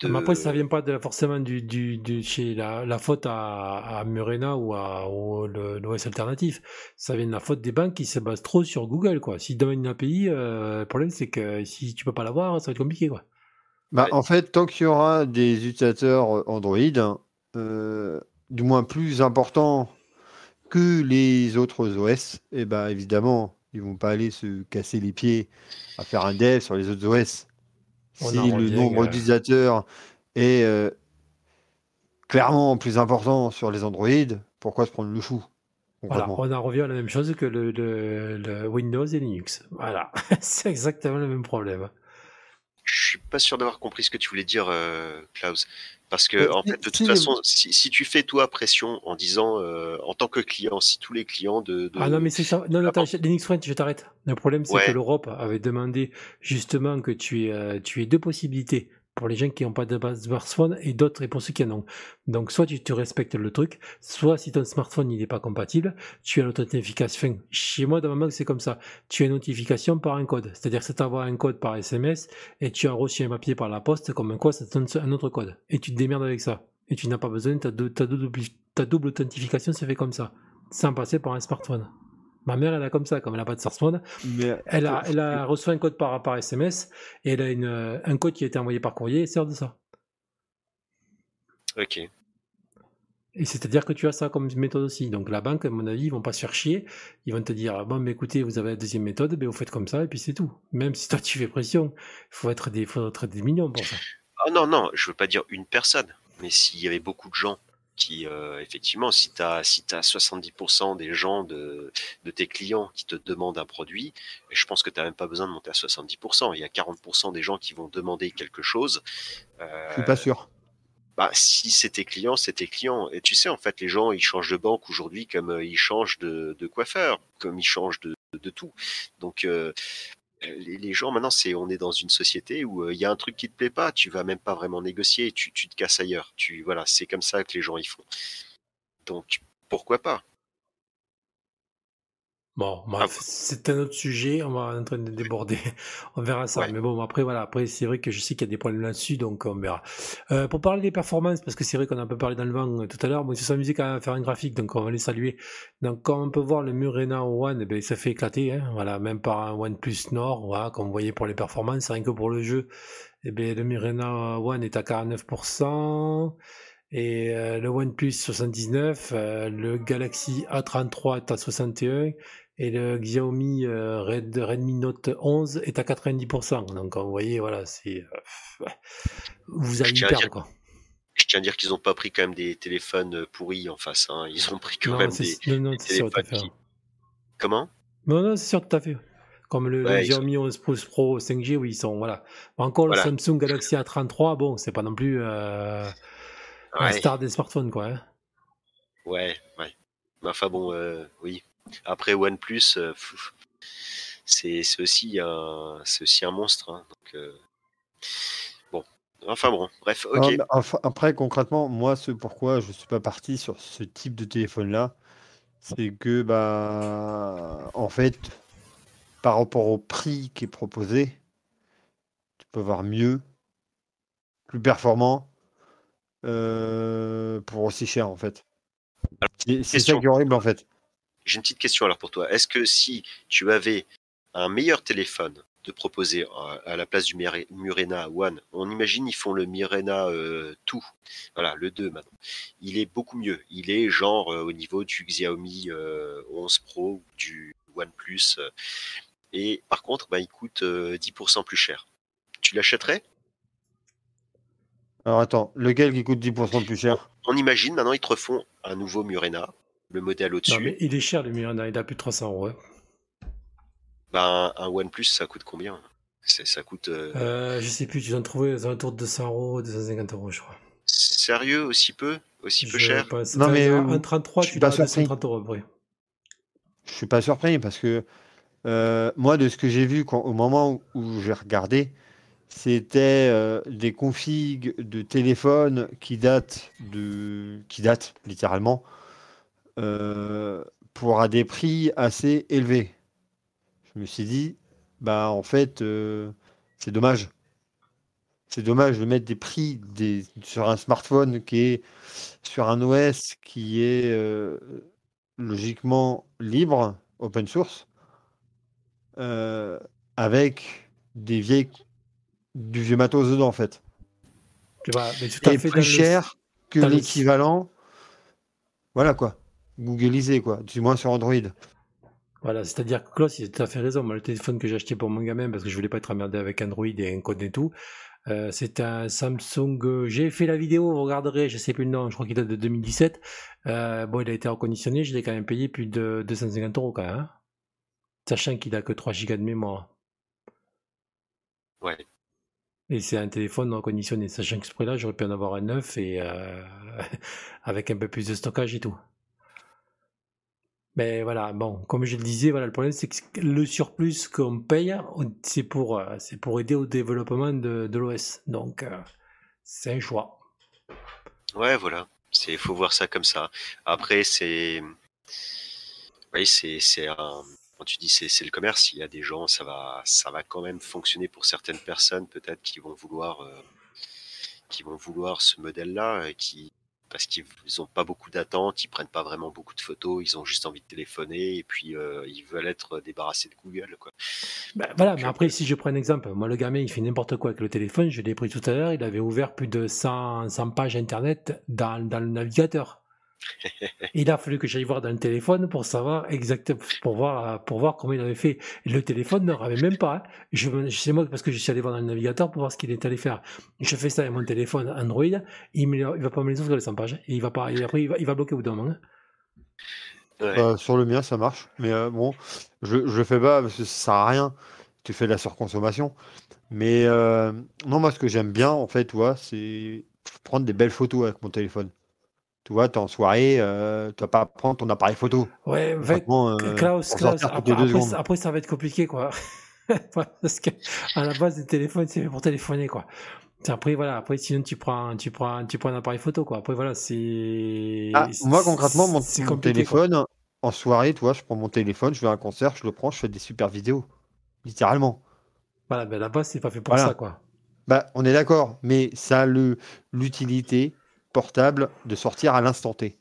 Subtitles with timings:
[0.00, 0.08] de...
[0.08, 3.78] Mais après, ça vient pas de, forcément du, du, du- chez la, la faute à,
[3.78, 6.60] à Murena ou à ou le- l'OS alternatif.
[6.96, 9.38] Ça vient de la faute des banques qui se basent trop sur Google, quoi.
[9.38, 12.66] S'ils demandent une API, euh, le problème c'est que si tu peux pas l'avoir, ça
[12.66, 13.24] va être compliqué, quoi.
[13.92, 16.78] Bah, en fait, tant qu'il y aura des utilisateurs euh, Android,
[17.56, 19.88] euh, du moins plus importants
[20.70, 25.48] que les autres OS, et bah, évidemment, ils vont pas aller se casser les pieds
[25.98, 27.48] à faire un dev sur les autres OS.
[28.14, 29.84] Si le nombre euh, d'utilisateurs
[30.36, 30.90] est euh,
[32.28, 34.08] clairement plus important sur les Android,
[34.60, 35.44] pourquoi se prendre le chou
[36.02, 39.64] Voilà, on en revient à la même chose que le, le- le Windows et Linux.
[39.70, 41.88] Voilà, c'est exactement le même problème.
[42.84, 45.66] Je suis pas sûr d'avoir compris ce que tu voulais dire, euh, Klaus.
[46.14, 49.16] Parce que, en si- fait, de toute façon, si, si tu fais toi pression en
[49.16, 51.88] disant, euh, en tant que client, si tous les clients de.
[51.88, 52.64] de- Ah non, mais c'est ça.
[52.70, 54.06] Non, non, attends, Linux French, je t'arrête.
[54.26, 54.86] Le problème, c'est Ouais.
[54.86, 59.36] que l'Europe avait demandé justement que tu aies, euh, tu aies deux possibilités pour les
[59.36, 61.84] gens qui n'ont pas de smartphone et d'autres et pour ceux qui en ont.
[62.26, 66.40] Donc, soit tu, tu respectes le truc, soit si ton smartphone n'est pas compatible, tu
[66.40, 67.28] as l'authentification.
[67.28, 68.78] Enfin, chez moi, dans ma banque, c'est comme ça.
[69.08, 70.50] Tu as une notification par un code.
[70.54, 72.28] C'est-à-dire que ça t'envoie un code par SMS
[72.60, 75.28] et tu as reçu un papier par la poste comme quoi, ça donne un autre
[75.28, 75.56] code.
[75.70, 76.66] Et tu te démerdes avec ça.
[76.88, 80.32] Et tu n'as pas besoin, ta, ta double, authentification se fait comme ça,
[80.70, 81.88] sans passer par un smartphone.
[82.46, 84.02] Ma mère, elle a comme ça, comme elle n'a pas de smartphone.
[84.24, 86.90] Mais Elle a, faut- elle a reçu un code par, par SMS
[87.24, 89.46] et elle a une, euh, un code qui a été envoyé par courrier et sert
[89.46, 89.76] de ça.
[91.76, 91.98] Ok.
[93.36, 95.10] Et c'est-à-dire que tu as ça comme méthode aussi.
[95.10, 96.84] Donc la banque, à mon avis, ils vont pas se faire chier.
[97.26, 99.70] Ils vont te dire, bon, mais écoutez, vous avez la deuxième méthode, ben, vous faites
[99.72, 100.52] comme ça et puis c'est tout.
[100.70, 103.84] Même si toi tu fais pression, il faut être des, faut être des millions pour
[103.84, 103.96] ça.
[104.46, 106.06] Ah non, non, je veux pas dire une personne,
[106.42, 107.58] mais s'il y avait beaucoup de gens
[107.96, 111.92] qui, euh, effectivement, si tu as, si t'as 70% des gens de,
[112.24, 114.12] de tes clients qui te demandent un produit,
[114.50, 116.54] je pense que tu n'as même pas besoin de monter à 70%.
[116.54, 119.02] Il y a 40% des gens qui vont demander quelque chose.
[119.60, 120.48] Euh, je suis pas sûr.
[121.16, 123.08] bah, si c'est tes clients, c'est tes clients.
[123.10, 125.76] Et tu sais, en fait, les gens, ils changent de banque aujourd'hui comme euh, ils
[125.76, 128.72] changent de, de coiffeur, comme ils changent de, de tout.
[129.20, 129.72] Donc, euh,
[130.46, 133.16] les, gens, maintenant, c'est, on est dans une société où euh, il y a un
[133.16, 136.00] truc qui te plaît pas, tu vas même pas vraiment négocier, tu, tu te casses
[136.00, 136.32] ailleurs.
[136.36, 138.04] Tu, voilà, c'est comme ça que les gens y font.
[139.06, 140.24] Donc, pourquoi pas?
[142.56, 145.58] Bon, Ah, bref, c'est un autre sujet, on va en train de déborder,
[146.16, 146.60] on verra ça.
[146.60, 146.72] Ouais.
[146.72, 148.82] Mais bon, après, voilà, après, c'est vrai que je sais qu'il y a des problèmes
[148.82, 149.82] là-dessus, donc on verra.
[150.30, 152.44] Euh, pour parler des performances, parce que c'est vrai qu'on a un peu parlé dans
[152.44, 154.12] le vent euh, tout à l'heure, bon, ils se sont amusés quand même à faire
[154.12, 155.36] un graphique, donc on va les saluer.
[155.82, 159.00] Donc, comme on peut voir, le Murena One, eh ben, ça fait éclater, hein, voilà,
[159.00, 162.30] même par un OnePlus Nord, voilà, comme vous voyez pour les performances, rien que pour
[162.30, 162.68] le jeu,
[163.24, 166.36] eh ben, le Murena One est à 49%.
[166.96, 172.12] Et euh, le OnePlus 79%, euh, le Galaxy A33 est à 61
[172.58, 176.66] et le Xiaomi euh, Red, Redmi Note 11 est à 90%.
[176.74, 178.02] Donc vous voyez, voilà, c'est
[178.60, 178.66] euh,
[179.48, 180.46] vous allez perdre dire- quoi.
[181.14, 183.76] Je tiens à dire qu'ils n'ont pas pris quand même des téléphones euh, pourris en
[183.76, 184.08] face.
[184.10, 184.26] Hein.
[184.30, 186.30] Ils ont pris quand Non, même des, non, non, des c'est sûr, tout à fait.
[186.30, 186.56] téléphones qui...
[187.38, 187.68] Comment?
[188.06, 188.96] Non, non, c'est sûr, tout à fait.
[189.48, 191.98] Comme le, sont- Xiaomi 11 Plus Pro 5G, oui, ils sont.
[191.98, 192.24] Voilà.
[192.56, 193.04] Encore Voilà.
[193.08, 195.88] le Samsung Galaxy A33, bon, c'est pas non plus euh,
[196.72, 197.86] un Ouais, star des smartphones, quoi.
[197.86, 198.02] hein.
[199.06, 199.72] ouais, ouais.
[200.22, 201.44] Mais enfin bon, euh, oui.
[201.84, 202.94] Après OnePlus, euh,
[204.24, 206.70] c'est aussi un, c'est aussi un monstre.
[206.70, 207.32] hein, donc, euh,
[208.72, 208.84] bon,
[209.26, 210.38] enfin bon, bref, ok.
[210.50, 214.96] Enfin, après, concrètement, moi, ce pourquoi je suis pas parti sur ce type de téléphone-là,
[215.60, 218.18] c'est que, bah, en fait,
[219.22, 221.18] par rapport au prix qui est proposé,
[222.38, 223.20] tu peux avoir mieux,
[224.46, 225.30] plus performant,
[226.24, 228.44] euh, pour aussi cher, en fait.
[229.46, 230.66] C'est ça qui est horrible, en fait.
[231.24, 232.30] J'ai une petite question alors pour toi.
[232.30, 233.86] Est-ce que si tu avais
[234.34, 236.26] un meilleur téléphone de proposer
[236.66, 240.78] à- la place du Murena One, on imagine ils font le Murena euh, 2,
[241.34, 242.18] voilà le 2 maintenant.
[242.60, 243.42] Il est beaucoup mieux.
[243.50, 248.36] Il est genre euh, au niveau du Xiaomi euh, 11 Pro ou du OnePlus.
[248.38, 248.50] euh,
[249.32, 251.88] et par contre, bah, il coûte euh, 10% plus cher.
[252.42, 253.02] Tu l'achèterais?
[255.06, 257.10] Alors, attends, lequel qui coûte 10% plus cher?
[257.26, 259.52] On imagine maintenant ils te refont un nouveau Murena,
[259.90, 260.60] le modèle Non, au-dessus.
[260.62, 262.46] mais il est cher, le Miranda, il a plus de 300 euros.
[262.48, 262.56] hein.
[264.12, 265.80] Ben, un OnePlus ça coûte combien?
[266.22, 268.96] C'est- Ça coûte euh, Euh, je sais plus, tu dois en trouver aux alentours de
[268.98, 270.56] 200 euros, 250 euros, je crois.
[270.86, 272.18] Sérieux, aussi peu?
[272.42, 273.06] Aussi peu cher?
[273.36, 275.02] Non, mais, un euh, 33, je suis tu pas l'as à surpris.
[275.02, 275.64] 230 euros, après.
[276.86, 278.04] Je suis pas surpris parce que
[278.66, 281.90] euh, moi, de ce que j'ai vu quand, au moment où j'ai regardé,
[282.48, 288.90] c'était euh, des configs de téléphone qui datent de, qui datent littéralement euh,
[289.76, 292.94] pour à des prix assez élevés.
[293.94, 294.56] Je me suis dit,
[295.00, 296.32] bah en fait, euh,
[296.78, 297.28] c'est dommage.
[298.48, 301.82] C'est dommage de mettre des prix des, sur un smartphone qui est
[302.42, 304.58] sur un OS qui est euh,
[305.38, 307.88] logiquement libre, open source,
[309.18, 309.78] euh,
[310.16, 311.68] avec des vieilles,
[312.54, 313.82] du vieux matos dedans en fait.
[314.92, 316.36] Vois, mais tout à Et fait dans plus le- cher
[316.70, 317.68] que l'équivalent.
[318.94, 319.36] Voilà quoi.
[319.78, 321.34] Googleisé quoi, du moins sur Android.
[322.42, 324.02] Voilà, c'est-à-dire que Klaus, il a tout à fait raison.
[324.02, 326.10] Moi, le téléphone que j'ai acheté pour mon gamin, parce que je voulais pas être
[326.10, 327.72] emmerdé avec Android et un code et tout,
[328.28, 329.78] euh, c'est un Samsung.
[329.84, 332.36] euh, J'ai fait la vidéo, vous regarderez, je sais plus le nom, je crois qu'il
[332.36, 333.20] date de 2017.
[333.66, 336.92] Euh, bon, il a été reconditionné, je l'ai quand même payé plus de 250 euros
[336.92, 337.18] quand même.
[337.20, 337.30] hein.
[338.28, 339.88] Sachant qu'il a que 3 Go de mémoire.
[341.80, 342.04] Ouais.
[342.88, 344.28] Et c'est un téléphone reconditionné.
[344.28, 346.62] Sachant que ce prix-là, j'aurais pu en avoir un neuf et euh,
[347.62, 348.96] avec un peu plus de stockage et tout.
[350.96, 354.60] Mais voilà, bon, comme je le disais, voilà, le problème c'est que le surplus qu'on
[354.60, 354.94] paye,
[355.42, 358.40] c'est pour, euh, c'est pour aider au développement de, l'OS.
[358.46, 359.00] Donc, euh,
[359.64, 360.38] c'est un choix.
[361.56, 362.08] Ouais, voilà.
[362.30, 363.50] C'est, faut voir ça comme ça.
[363.84, 364.82] Après, c'est,
[366.32, 367.42] oui, c'est, un,
[367.76, 370.44] quand tu dis c'est, le commerce, il y a des gens, ça va, ça va
[370.44, 373.62] quand même fonctionner pour certaines personnes, peut-être qui vont vouloir, euh,
[374.68, 376.72] qui vont vouloir ce modèle-là, qui,
[377.14, 377.44] parce qu'ils
[377.78, 380.80] n'ont pas beaucoup d'attentes, ils prennent pas vraiment beaucoup de photos, ils ont juste envie
[380.80, 384.10] de téléphoner et puis euh, ils veulent être débarrassés de Google, quoi.
[384.74, 387.36] Ben, voilà, mais après, si je prends un exemple, moi, le gamin, il fait n'importe
[387.36, 389.86] quoi avec le téléphone, je l'ai pris tout à l'heure, il avait ouvert plus de
[389.86, 393.03] 100, 100 pages internet dans, dans le navigateur.
[394.14, 397.78] Il a fallu que j'aille voir dans le téléphone pour savoir exactement, pour voir, pour
[397.80, 398.58] voir comment il avait fait.
[398.86, 400.16] Le téléphone ne avait même pas.
[400.16, 400.22] hein.
[400.52, 402.72] Je, me- c'est moi parce que je suis allé voir dans le navigateur pour voir
[402.72, 403.42] ce qu'il est allé faire.
[403.80, 405.40] Je fais ça avec mon téléphone Android, il,
[405.74, 407.14] il va pas me les ouvrir les 100 pages.
[407.26, 408.90] Et il va pas, et après, il va, il va bloquer au bout d'un moment.
[408.90, 408.98] hein.
[410.40, 410.54] Ouais.
[410.56, 411.68] Bah, sur le mien, ça marche.
[411.78, 412.34] Mais euh, bon,
[412.82, 414.54] je, le fais pas parce que ça sert à rien.
[415.04, 416.14] Tu fais de la surconsommation.
[416.70, 417.52] Mais euh,
[417.86, 420.04] non, moi, ce que j'aime bien, en fait, c'est
[420.44, 421.90] prendre des belles photos avec mon téléphone.
[422.64, 425.48] Tu vois, t'es en soirée, euh, tu vas pas prendre ton appareil photo.
[425.66, 429.30] Ouais, avec Concrètement, euh, Klaus, Klaus, après, après, après, ça va être compliqué, quoi.
[430.14, 430.70] Parce que
[431.14, 433.04] à la base, le téléphone, c'est fait pour téléphoner, quoi.
[433.68, 436.58] Après, voilà, après, sinon, tu prends, tu prends, tu prends un appareil photo, quoi.
[436.58, 438.12] Après, voilà, c'est.
[438.14, 439.56] Ah, moi, concrètement, mon, quoi.
[439.58, 440.24] téléphone,
[440.62, 442.92] en soirée, tu vois, je prends mon téléphone, je vais à un concert, je le
[442.92, 444.06] prends, je fais des super vidéos.
[444.64, 445.22] Littéralement.
[445.90, 447.08] Voilà, ben là-bas, c'est pas fait pour Voilà.
[447.08, 447.40] ça, quoi.
[447.86, 449.76] Bah, on est d'accord, mais ça a le
[450.12, 450.94] l'utilité
[451.34, 453.18] portable de sortir à l'instant T.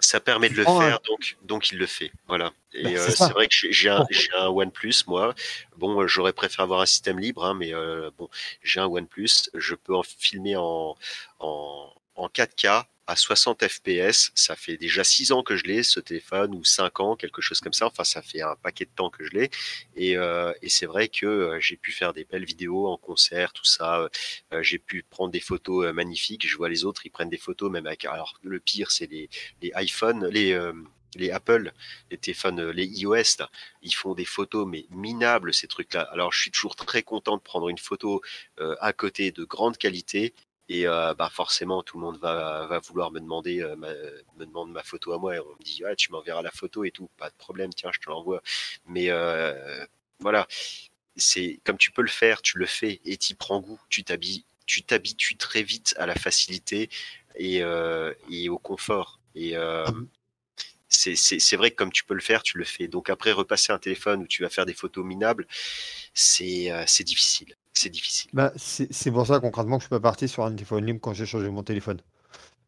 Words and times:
Ça 0.00 0.18
permet 0.18 0.48
de 0.48 0.54
le 0.54 0.64
faire, 0.64 1.00
donc, 1.06 1.36
donc 1.42 1.70
il 1.70 1.78
le 1.78 1.86
fait. 1.86 2.10
Voilà. 2.26 2.52
Et 2.72 2.82
Bah, 2.82 2.90
euh, 2.90 3.08
c'est 3.10 3.32
vrai 3.32 3.46
que 3.48 3.88
un, 3.88 4.06
j'ai 4.10 4.32
un 4.34 4.48
OnePlus, 4.48 5.04
moi. 5.06 5.34
Bon, 5.76 6.00
euh, 6.00 6.06
j'aurais 6.06 6.32
préféré 6.32 6.62
avoir 6.62 6.80
un 6.80 6.86
système 6.86 7.18
libre, 7.18 7.44
hein, 7.44 7.54
mais 7.54 7.72
euh, 7.74 8.10
bon, 8.18 8.28
j'ai 8.62 8.80
un 8.80 8.86
OnePlus. 8.86 9.50
Je 9.54 9.74
peux 9.74 9.94
en 9.94 10.02
filmer 10.02 10.56
en, 10.56 10.96
en, 11.38 11.92
en 12.16 12.26
4K 12.28 12.84
à 13.10 13.16
60 13.16 13.66
FPS. 13.66 14.30
Ça 14.36 14.54
fait 14.54 14.76
déjà 14.76 15.02
6 15.02 15.32
ans 15.32 15.42
que 15.42 15.56
je 15.56 15.64
l'ai, 15.64 15.82
ce 15.82 15.98
téléphone, 15.98 16.54
ou 16.54 16.64
5 16.64 17.00
ans, 17.00 17.16
quelque 17.16 17.42
chose 17.42 17.58
comme 17.58 17.72
ça. 17.72 17.86
Enfin, 17.86 18.04
ça 18.04 18.22
fait 18.22 18.40
un 18.40 18.54
paquet 18.54 18.84
de 18.84 18.90
temps 18.94 19.10
que 19.10 19.24
je 19.24 19.30
l'ai. 19.32 19.50
Et, 19.96 20.16
euh, 20.16 20.52
c'est 20.68 20.86
vrai 20.86 21.08
que 21.08 21.26
euh, 21.26 21.60
j'ai 21.60 21.76
pu 21.76 21.90
faire 21.90 22.12
des 22.12 22.24
belles 22.24 22.44
vidéos 22.44 22.86
en 22.86 22.96
concert, 22.96 23.52
tout 23.52 23.64
ça. 23.64 24.08
Euh, 24.52 24.62
j'ai 24.62 24.78
pu 24.78 25.02
prendre 25.02 25.32
des 25.32 25.40
photos 25.40 25.92
magnifiques. 25.92 26.48
Je 26.48 26.56
vois 26.56 26.68
les 26.68 26.84
autres, 26.84 27.04
ils 27.04 27.10
prennent 27.10 27.28
des 27.28 27.36
photos 27.36 27.68
même 27.70 27.86
avec. 27.86 28.04
Alors, 28.04 28.38
le 28.42 28.60
pire, 28.60 28.92
c'est 28.92 29.10
les, 29.10 29.28
les 29.60 29.72
iPhones, 29.74 30.26
les, 30.28 31.30
Apple, 31.32 31.72
les 32.12 32.18
téléphones, 32.18 32.70
les 32.70 32.86
iOS, 32.86 33.42
ils 33.82 33.94
font 33.94 34.14
des 34.14 34.24
photos 34.24 34.68
mais 34.68 34.86
minables 34.90 35.52
ces 35.52 35.66
trucs-là. 35.66 36.02
Alors 36.12 36.32
je 36.32 36.40
suis 36.40 36.52
toujours 36.52 36.76
très 36.76 37.02
content 37.02 37.36
de 37.36 37.42
prendre 37.42 37.68
une 37.68 37.78
photo 37.78 38.22
à 38.58 38.92
côté 38.92 39.32
de 39.32 39.42
grande 39.42 39.76
qualité 39.76 40.34
et 40.70 40.86
euh, 40.86 41.14
bah 41.14 41.28
forcément 41.30 41.82
tout 41.82 41.98
le 41.98 42.04
monde 42.04 42.18
va, 42.18 42.66
va 42.66 42.78
vouloir 42.78 43.10
me 43.10 43.18
demander 43.18 43.60
euh, 43.60 43.74
ma, 43.74 43.88
me 44.36 44.46
demande 44.46 44.70
ma 44.70 44.84
photo 44.84 45.12
à 45.12 45.18
moi 45.18 45.36
et 45.36 45.40
on 45.40 45.48
me 45.58 45.64
dit 45.64 45.82
ah 45.84 45.96
tu 45.96 46.12
m'enverras 46.12 46.42
la 46.42 46.52
photo 46.52 46.84
et 46.84 46.92
tout, 46.92 47.10
pas 47.18 47.28
de 47.28 47.34
problème, 47.34 47.70
tiens 47.74 47.90
je 47.92 47.98
te 47.98 48.08
l'envoie. 48.08 48.40
Mais 48.86 49.10
voilà, 50.20 50.46
c'est 51.16 51.60
comme 51.64 51.76
tu 51.76 51.90
peux 51.90 52.02
le 52.02 52.08
faire, 52.08 52.40
tu 52.40 52.56
le 52.58 52.66
fais 52.66 53.00
et 53.04 53.16
t'y 53.16 53.34
prends 53.34 53.60
goût, 53.60 53.80
tu 53.88 54.04
t'habilles, 54.04 54.44
tu 54.64 54.82
t'habitues 54.84 55.36
très 55.36 55.62
vite 55.62 55.94
à 55.98 56.06
la 56.06 56.14
facilité 56.14 56.88
et, 57.36 57.62
et 58.30 58.48
au 58.48 58.58
confort. 58.58 59.20
Et 59.34 59.56
mmh 59.56 60.06
c'est 60.90 61.56
vrai 61.56 61.70
que 61.70 61.76
comme 61.76 61.92
tu 61.92 62.04
peux 62.04 62.14
le 62.14 62.20
faire, 62.20 62.42
tu 62.42 62.58
le 62.58 62.64
fais. 62.64 62.88
Donc 62.88 63.10
après, 63.10 63.32
repasser 63.32 63.72
un 63.72 63.78
téléphone 63.78 64.22
où 64.22 64.26
tu 64.26 64.42
vas 64.42 64.50
faire 64.50 64.66
des 64.66 64.74
photos 64.74 65.04
minables, 65.04 65.46
c'est 66.14 66.70
euh, 66.70 66.84
difficile. 67.00 67.54
C'est 67.80 67.88
difficile. 67.88 68.30
Bah, 68.34 68.52
c'est 68.56 69.10
pour 69.10 69.26
ça 69.26 69.40
concrètement 69.40 69.78
que 69.78 69.84
je 69.84 69.86
suis 69.86 69.90
pas 69.90 70.00
parti 70.00 70.28
sur 70.28 70.44
un 70.44 70.50
téléphone 70.50 70.84
libre 70.84 71.00
quand 71.00 71.14
j'ai 71.14 71.24
changé 71.24 71.48
mon 71.48 71.62
téléphone. 71.62 71.98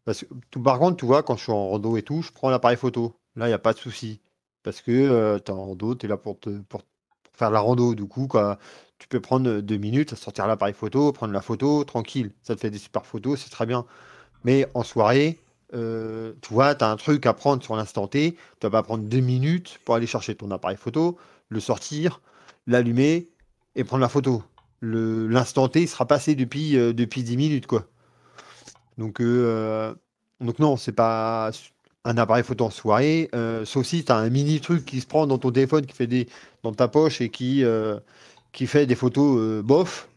Parce 0.06 0.22
que, 0.22 0.34
tout, 0.50 0.62
par 0.62 0.78
contre, 0.78 0.96
tu 0.96 1.04
vois, 1.04 1.22
quand 1.22 1.36
je 1.36 1.42
suis 1.42 1.52
en 1.52 1.68
rando 1.68 1.98
et 1.98 2.02
tout, 2.02 2.22
je 2.22 2.32
prends 2.32 2.48
l'appareil 2.48 2.78
photo. 2.78 3.14
Là, 3.36 3.44
il 3.44 3.50
n'y 3.50 3.54
a 3.54 3.58
pas 3.58 3.74
de 3.74 3.78
souci. 3.78 4.22
Parce 4.62 4.80
que 4.80 4.90
euh, 4.90 5.38
tu 5.38 5.52
es 5.52 5.54
en 5.54 5.66
rando, 5.66 5.94
tu 5.94 6.06
es 6.06 6.08
là 6.08 6.16
pour, 6.16 6.40
te, 6.40 6.48
pour, 6.62 6.80
faire 7.34 7.50
la 7.50 7.60
rando. 7.60 7.94
Du 7.94 8.06
coup, 8.06 8.26
quoi, 8.26 8.58
tu 8.98 9.06
peux 9.06 9.20
prendre 9.20 9.60
deux 9.60 9.76
minutes, 9.76 10.14
sortir 10.14 10.46
l'appareil 10.46 10.72
photo, 10.72 11.12
prendre 11.12 11.34
la 11.34 11.42
photo, 11.42 11.84
tranquille. 11.84 12.32
Ça 12.42 12.54
te 12.54 12.60
fait 12.60 12.70
des 12.70 12.78
super 12.78 13.04
photos, 13.04 13.38
c'est 13.38 13.50
très 13.50 13.66
bien. 13.66 13.84
Mais 14.44 14.66
en 14.72 14.82
soirée, 14.82 15.40
euh, 15.74 16.32
tu 16.40 16.54
vois, 16.54 16.74
tu 16.74 16.84
as 16.84 16.90
un 16.90 16.96
truc 16.96 17.26
à 17.26 17.34
prendre 17.34 17.62
sur 17.62 17.76
l'instant 17.76 18.06
T, 18.06 18.32
tu 18.32 18.66
vas 18.66 18.70
pas 18.70 18.82
prendre 18.82 19.04
deux 19.04 19.20
minutes 19.20 19.78
pour 19.84 19.94
aller 19.94 20.06
chercher 20.06 20.34
ton 20.36 20.50
appareil 20.50 20.78
photo, 20.78 21.18
le 21.50 21.60
sortir, 21.60 22.22
l'allumer 22.66 23.28
et 23.74 23.84
prendre 23.84 24.00
la 24.00 24.08
photo. 24.08 24.42
L'instant 24.82 25.68
T 25.68 25.86
sera 25.86 26.06
passé 26.06 26.34
depuis, 26.34 26.76
euh, 26.76 26.92
depuis 26.92 27.22
10 27.22 27.36
minutes. 27.36 27.66
quoi. 27.66 27.86
Donc, 28.98 29.20
euh, 29.20 29.94
donc 30.40 30.58
non, 30.58 30.76
c'est 30.76 30.92
pas 30.92 31.50
un 32.04 32.18
appareil 32.18 32.42
photo 32.42 32.64
en 32.64 32.70
soirée, 32.70 33.30
sauf 33.64 33.86
si 33.86 34.04
tu 34.04 34.10
as 34.10 34.16
un 34.16 34.28
mini 34.28 34.60
truc 34.60 34.84
qui 34.84 35.00
se 35.00 35.06
prend 35.06 35.26
dans 35.26 35.38
ton 35.38 35.52
téléphone, 35.52 35.86
qui 35.86 35.94
fait 35.94 36.08
des 36.08 36.28
dans 36.64 36.72
ta 36.72 36.88
poche 36.88 37.20
et 37.20 37.30
qui, 37.30 37.64
qui 38.50 38.66
fait 38.66 38.86
des 38.86 38.96
photos 38.96 39.62
bof, 39.62 40.08